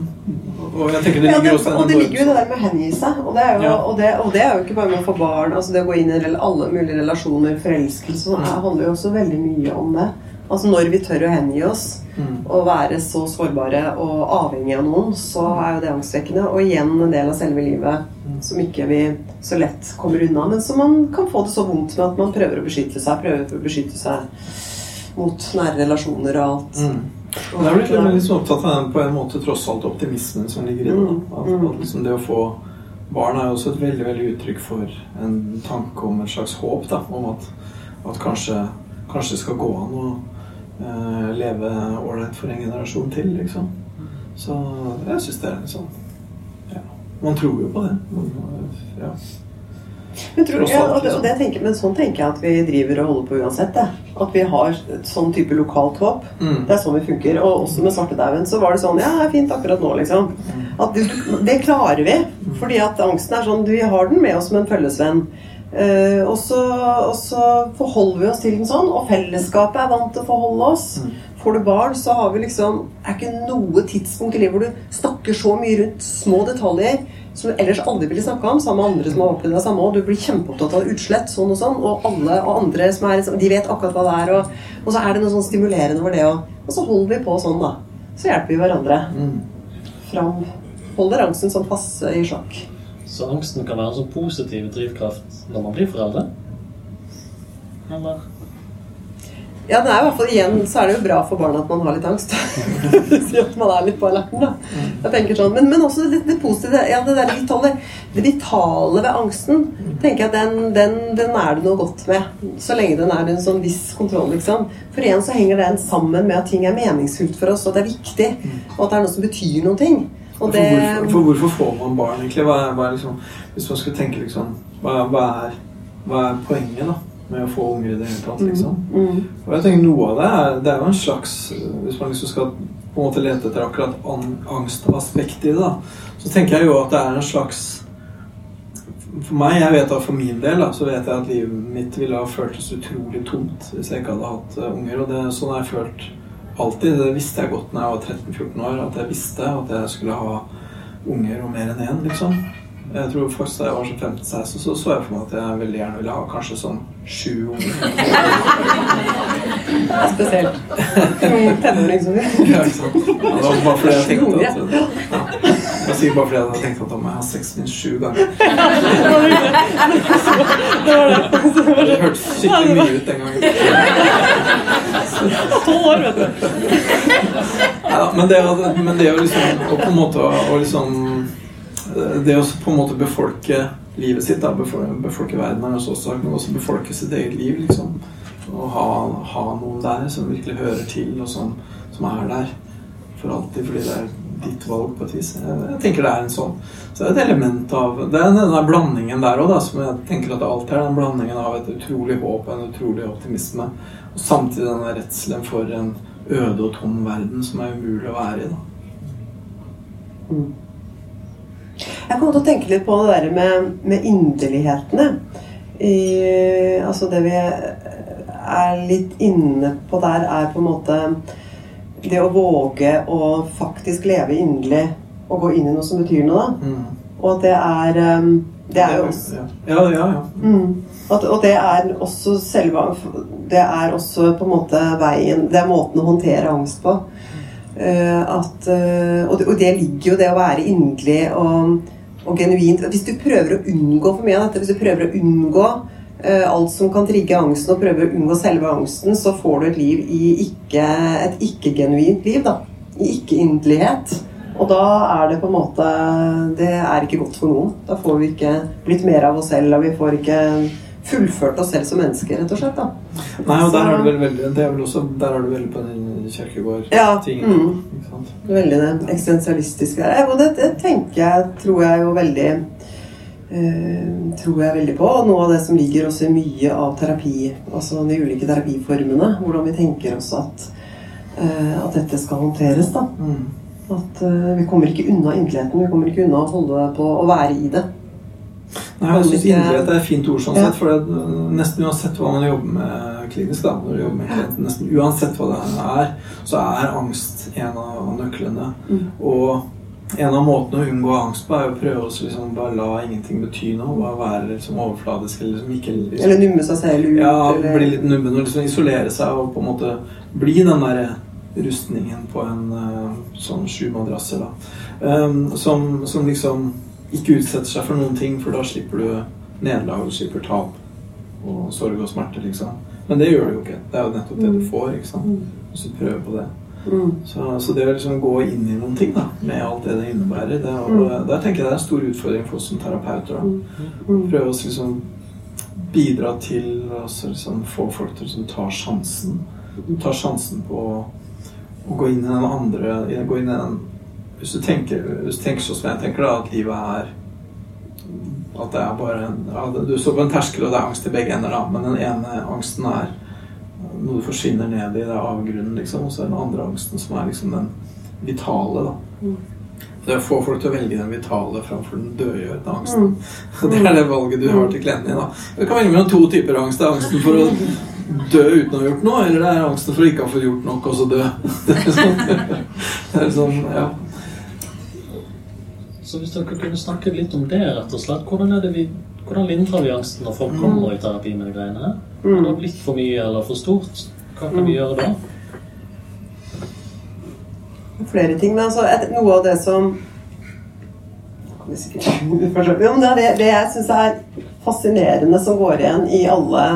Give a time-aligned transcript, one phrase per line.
[0.75, 2.57] Og jeg tenker det Ja, ligger det, også og det ligger jo det der med
[2.57, 3.21] å hengi seg.
[3.23, 3.75] Og det, er jo, Ja.
[3.77, 5.53] og, det, og det er jo ikke bare med å få barn.
[5.53, 9.13] altså Det å gå inn i alle mulige relasjoner, forelskelse, så er- handler jo også
[9.15, 10.09] veldig mye om det.
[10.51, 12.47] Altså Når vi tør å hengi oss Mm.
[12.49, 16.47] og være så sårbare og avhengig av noen, så er jo det angstvekkende.
[16.49, 18.05] Og igjen en del av selve livet
[18.41, 21.97] som ikke vi så lett kommer unna, men som man kan få det så vondt
[21.99, 23.21] med at man prøver å beskytte seg.
[23.23, 24.19] Prøver å beskytte seg
[25.17, 26.81] mot nære relasjoner og alt.
[26.81, 27.05] Mm.
[27.37, 30.49] Og jeg er blitt veldig liksom opptatt av den på en måte tross alt optimismen
[30.49, 30.97] som ligger i det.
[30.97, 31.21] Mm.
[31.33, 31.67] At, mm.
[31.69, 32.41] at liksom det å få
[33.17, 35.37] barn er jo også et veldig veldig uttrykk for en
[35.67, 36.89] tanke om et slags håp.
[36.91, 37.51] Da, om at,
[38.09, 38.61] at kanskje,
[39.13, 40.07] kanskje det skal gå an å
[40.81, 43.33] uh, leve ålreit for en generasjon til.
[43.41, 43.71] liksom.
[44.37, 44.57] Så
[45.07, 45.87] jeg syns det er litt sånn
[46.75, 46.83] ja.
[47.23, 47.95] Man tror jo på det.
[48.13, 48.33] Man,
[49.01, 49.15] ja.
[50.37, 53.03] Men, tror, ja, og det, og det tenker, men sånn tenker jeg at vi driver
[53.03, 53.73] og holder på uansett.
[53.77, 54.13] Det.
[54.17, 56.25] At vi har et sånn type lokalt håp.
[56.41, 56.63] Mm.
[56.69, 57.41] Det er sånn vi funker.
[57.43, 60.33] Og også med svartedauden så var det sånn Ja, det er fint akkurat nå, liksom.
[60.77, 61.09] At det,
[61.49, 62.17] det klarer vi.
[62.61, 65.27] Fordi at angsten er sånn Vi har den med oss som en følgesvenn.
[65.67, 66.61] Uh, og, så,
[67.11, 67.47] og så
[67.77, 68.89] forholder vi oss til den sånn.
[68.89, 70.89] Og fellesskapet er vant til å forholde oss.
[71.43, 74.97] Får du barn, så har vi liksom er ikke noe tidspunkt i livet hvor du
[74.97, 77.05] snakker så mye rundt små detaljer
[77.37, 79.85] som du ellers aldri ville snakka om, sammen med andre som har opplevd det samme.
[79.85, 81.77] Og du blir kjempeopptatt av utslett, sånn og sånn.
[81.85, 84.33] Og alle og andre som er De vet akkurat hva det er.
[84.39, 84.55] Og,
[84.87, 86.25] og så er det noe sånn stimulerende over det.
[86.25, 87.75] Og, og så holder vi på sånn, da.
[88.17, 89.37] Så hjelper vi hverandre Mm.
[90.11, 90.45] fram.
[90.97, 92.57] Holder angsten sånn passe i sjakk.
[93.07, 96.25] Så angsten kan være en sånn positiv drivkraft når man blir foreldre?
[97.93, 98.25] Eller?
[99.67, 101.71] Ja, det er i hvert fall igjen så er det jo bra for barna at
[101.71, 102.35] man har litt angst.
[103.27, 104.53] Si at man er litt på alerten, da.
[105.03, 105.55] Jeg tenker sånn.
[105.57, 106.85] Men, men også det, det positive.
[106.87, 107.73] Ja, det der vitale,
[108.15, 109.65] det vitale ved angsten
[110.03, 112.45] tenker jeg den, den, den er det noe godt med.
[112.63, 114.69] Så lenge den er en sånn viss kontroll, liksom.
[114.95, 117.81] For igjen så henger den sammen med at ting er meningsfullt for oss, og at
[117.81, 118.31] det er viktig.
[118.77, 119.99] Og at det er noe som betyr noen ting.
[120.37, 122.47] Og For, hvorfor, for hvorfor får man barn, egentlig?
[122.47, 123.19] Hva er, hva er liksom,
[123.57, 124.51] hvis man skulle tenke liksom
[124.83, 125.55] hva, hva, er,
[126.07, 126.97] hva er poenget da,
[127.31, 128.41] med å få unger i det hele tatt?
[128.47, 128.77] liksom?
[128.93, 131.33] mm, Og jeg tenker Noe av det er, det er jo en slags
[131.85, 132.53] Hvis man liksom skal
[132.97, 135.75] på en måte lete etter akkurat an- angstaspektet i det, da,
[136.23, 137.63] så tenker jeg jo at det er en slags
[139.27, 141.99] For meg, jeg vet da for min del, da, så vet jeg at livet mitt
[141.99, 145.03] ville ha føltes utrolig tomt hvis jeg ikke hadde hatt eh, unger.
[145.03, 146.05] Og det, sånn har jeg følt
[146.61, 146.99] alltid.
[147.01, 150.19] Det visste jeg godt når jeg var 13-14 år, at jeg visste at jeg skulle
[150.21, 150.35] ha
[151.07, 152.37] unger og mer enn én, liksom.
[152.95, 155.59] Jeg tror faktisk Da jeg var sånn 15-16, så så jeg for meg at jeg
[155.63, 157.73] veldig gjerne ville ha kanskje sånn sju unger.
[160.15, 160.55] Spesielt.
[161.63, 162.23] Tenåringsunger.
[162.23, 162.29] Ja,
[162.65, 162.95] ikke sant?
[163.07, 164.51] Ja, det var bare fordi jeg tenkte at ja.
[164.57, 164.63] Det
[165.89, 167.91] var sikkert bare fordi jeg hadde tenkt at da må jeg ha sex minst sju
[168.03, 168.27] ganger.
[171.87, 173.41] Det hørtes skikkelig mye ut den gangen.
[175.67, 176.27] Tolv år, vet du.
[177.91, 178.43] Ja, men det, er
[178.83, 180.87] men det å liksom å på en måte å liksom
[181.97, 183.63] Det å på en måte befolke
[183.97, 187.97] livet sitt, da, befolke, verden, er også sagt, men også befolke sitt eget liv, liksom.
[188.53, 188.89] Og ha,
[189.33, 191.55] ha noen der som virkelig hører til, og som,
[191.97, 192.53] som er der
[193.17, 194.09] for alltid, fordi det er
[194.45, 195.31] ditt valg på et vis.
[195.39, 196.59] Jeg, jeg tenker det er en sånn
[196.93, 200.35] Så det er et element av Det er denne blandingen der òg, som jeg tenker
[200.35, 200.85] at det alltid er.
[200.85, 203.71] Den blandingen av et utrolig håp og en utrolig optimisme,
[204.13, 205.95] og samtidig denne redselen for en
[206.27, 208.53] øde og tom verden som er umulig å være i.
[208.53, 208.61] da.
[212.07, 215.09] Jeg kommer til å tenke litt på det der med, med inderlighetene.
[215.77, 215.97] I,
[216.87, 221.01] altså det vi er litt inne på der, er på en måte
[222.07, 224.85] det å våge å faktisk leve inderlig
[225.27, 226.45] og gå inn i noe som betyr noe.
[226.45, 226.71] da.
[226.71, 227.17] Mm.
[227.17, 228.31] Og at det er um,
[228.69, 230.07] Det er jo også Ja, ja, ja.
[230.13, 230.23] ja.
[230.43, 230.85] Mm.
[231.11, 232.83] At, og det er også selve
[233.51, 236.93] Det er også på en måte veien Det er måten å håndtere angst på.
[237.77, 241.93] Uh, at, uh, og, det, og det ligger jo det å være inderlig og,
[242.27, 245.21] og genuint Hvis du prøver å unngå for mye av dette, hvis du prøver å
[245.21, 245.67] unngå
[246.23, 249.69] eh, alt som kan trigge angsten, og prøver å unngå selve angsten, så får du
[249.71, 250.87] et liv i ikke,
[251.27, 252.43] et ikke-genuint liv.
[252.47, 252.59] da,
[252.99, 254.17] I ikke-inderlighet.
[254.57, 254.83] Og da
[255.19, 255.87] er det på en måte
[256.57, 257.73] Det er ikke godt for noen.
[257.89, 258.53] Da får vi ikke
[258.87, 260.41] blitt mer av oss selv, og vi får ikke
[261.07, 262.77] fullført oss selv som mennesker, rett og slett.
[262.77, 262.89] da.
[263.47, 265.71] Nei, og der er du vel veldig Det er vel også Der er du veldig
[265.73, 267.51] på den Ja, Kjerkegård-tingen.
[267.51, 268.25] mm.
[268.49, 270.31] Veldig det eksistensialistiske der.
[270.31, 272.49] Og det, det tenker jeg, tror jeg jo veldig
[273.51, 274.07] eh,
[274.37, 275.11] Tror jeg veldig på.
[275.11, 279.37] Og noe av det som ligger også i mye av terapi, altså de ulike terapiformene.
[279.43, 280.67] Hvordan vi tenker oss at,
[281.39, 282.93] eh, at dette skal håndteres.
[282.95, 283.07] da.
[283.19, 283.47] Mm.
[283.97, 285.81] At eh, vi kommer ikke unna inderligheten.
[285.81, 287.85] Vi kommer ikke unna å holde på å være i det.
[289.01, 290.75] Nei, jeg syns Ikke- er et fint ord, sånn sett.
[290.75, 291.01] For er
[291.53, 295.37] nesten uansett hva man jobber med klinisk, da, når du jobber med klienten, nesten uansett
[295.37, 298.73] hva det er, så er angst en av nøklene.
[298.89, 299.11] Mm.
[299.21, 299.67] Og
[300.17, 303.43] en av måtene å unngå angst på, er å prøve å liksom bare la ingenting
[303.43, 303.99] bety noe.
[304.01, 307.19] Bare være liksom overfladisk eller liksom ikke liksom, Eller numme seg selv ut.
[307.19, 309.97] Ja, eller, bli litt nummen og liksom isolere seg og på en måte
[310.33, 311.17] bli den der
[311.57, 314.51] rustningen på en eh, sånn sju madrasser, da.
[315.01, 316.69] Um, som, som liksom
[317.13, 319.09] ikke utsetter seg for noen ting, for da slipper du
[319.61, 320.75] nederlag, du slipper tap
[321.47, 322.69] og sorg og smerte, liksom.
[323.09, 323.79] Men det gjør du jo ikke.
[323.93, 325.43] Det er jo nettopp det du får, ikke sant.
[325.71, 326.47] Hvis du prøver på det.
[326.87, 327.13] mm.
[327.25, 330.11] Så, så det å liksom gå inn i noen ting da, med alt det det
[330.11, 333.35] innebærer, det, og, der tenker jeg det er en stor utfordring for oss som terapeuter.
[333.35, 333.43] da
[334.09, 334.31] Mm.
[334.31, 335.01] prøve å liksom
[335.93, 339.41] bidra til å liksom få folk til å liksom ta sjansen.
[340.03, 341.05] Ta sjansen på å,
[341.89, 343.79] å gå inn i den andre Gå inn i den
[344.41, 347.15] Hvis du tenker, hvis du tenker sånn som jeg tenker, da, at livet er
[348.57, 351.07] At det er bare en, ja, Du står på en terskel, og det er angst
[351.09, 353.11] i begge ender, da, men den ene angsten er
[353.97, 356.07] noe du forsvinner ned i, det er avgrunnen, liksom.
[356.07, 357.69] Og så er den andre angsten som er liksom den
[358.25, 358.95] vitale, da.
[359.23, 359.37] Mm.
[360.07, 363.09] Det å få folk til å velge den vitale framfor den dødgjørende angsten.
[363.11, 363.71] Mm.
[363.73, 365.19] Det er det valget du har til klienten din.
[365.19, 365.29] da.
[365.57, 366.79] Du kan velge mellom to typer angst.
[366.79, 367.47] Det er angsten for å
[368.31, 370.47] dø uten å ha gjort noe, eller det er angsten for å ikke ha fått
[370.47, 371.23] gjort nok, og så dø.
[371.67, 372.21] Det er sånn,
[373.13, 373.87] det er sånn ja.
[376.07, 378.27] Så hvis dere kunne snakke litt om det, rett og slett.
[378.29, 378.89] Hvordan, det vi,
[379.27, 381.97] hvordan lindrer vi angsten når folk kommer i terapi med de greiene her?
[382.27, 384.07] Har det blitt for mye eller for stort?
[384.39, 385.15] Hva kan vi gjøre da?
[388.11, 388.55] flere ting.
[388.55, 389.97] Men altså, noe av det som
[391.67, 394.21] jo, det, det, det jeg syns er
[394.63, 396.67] fascinerende som går igjen i alle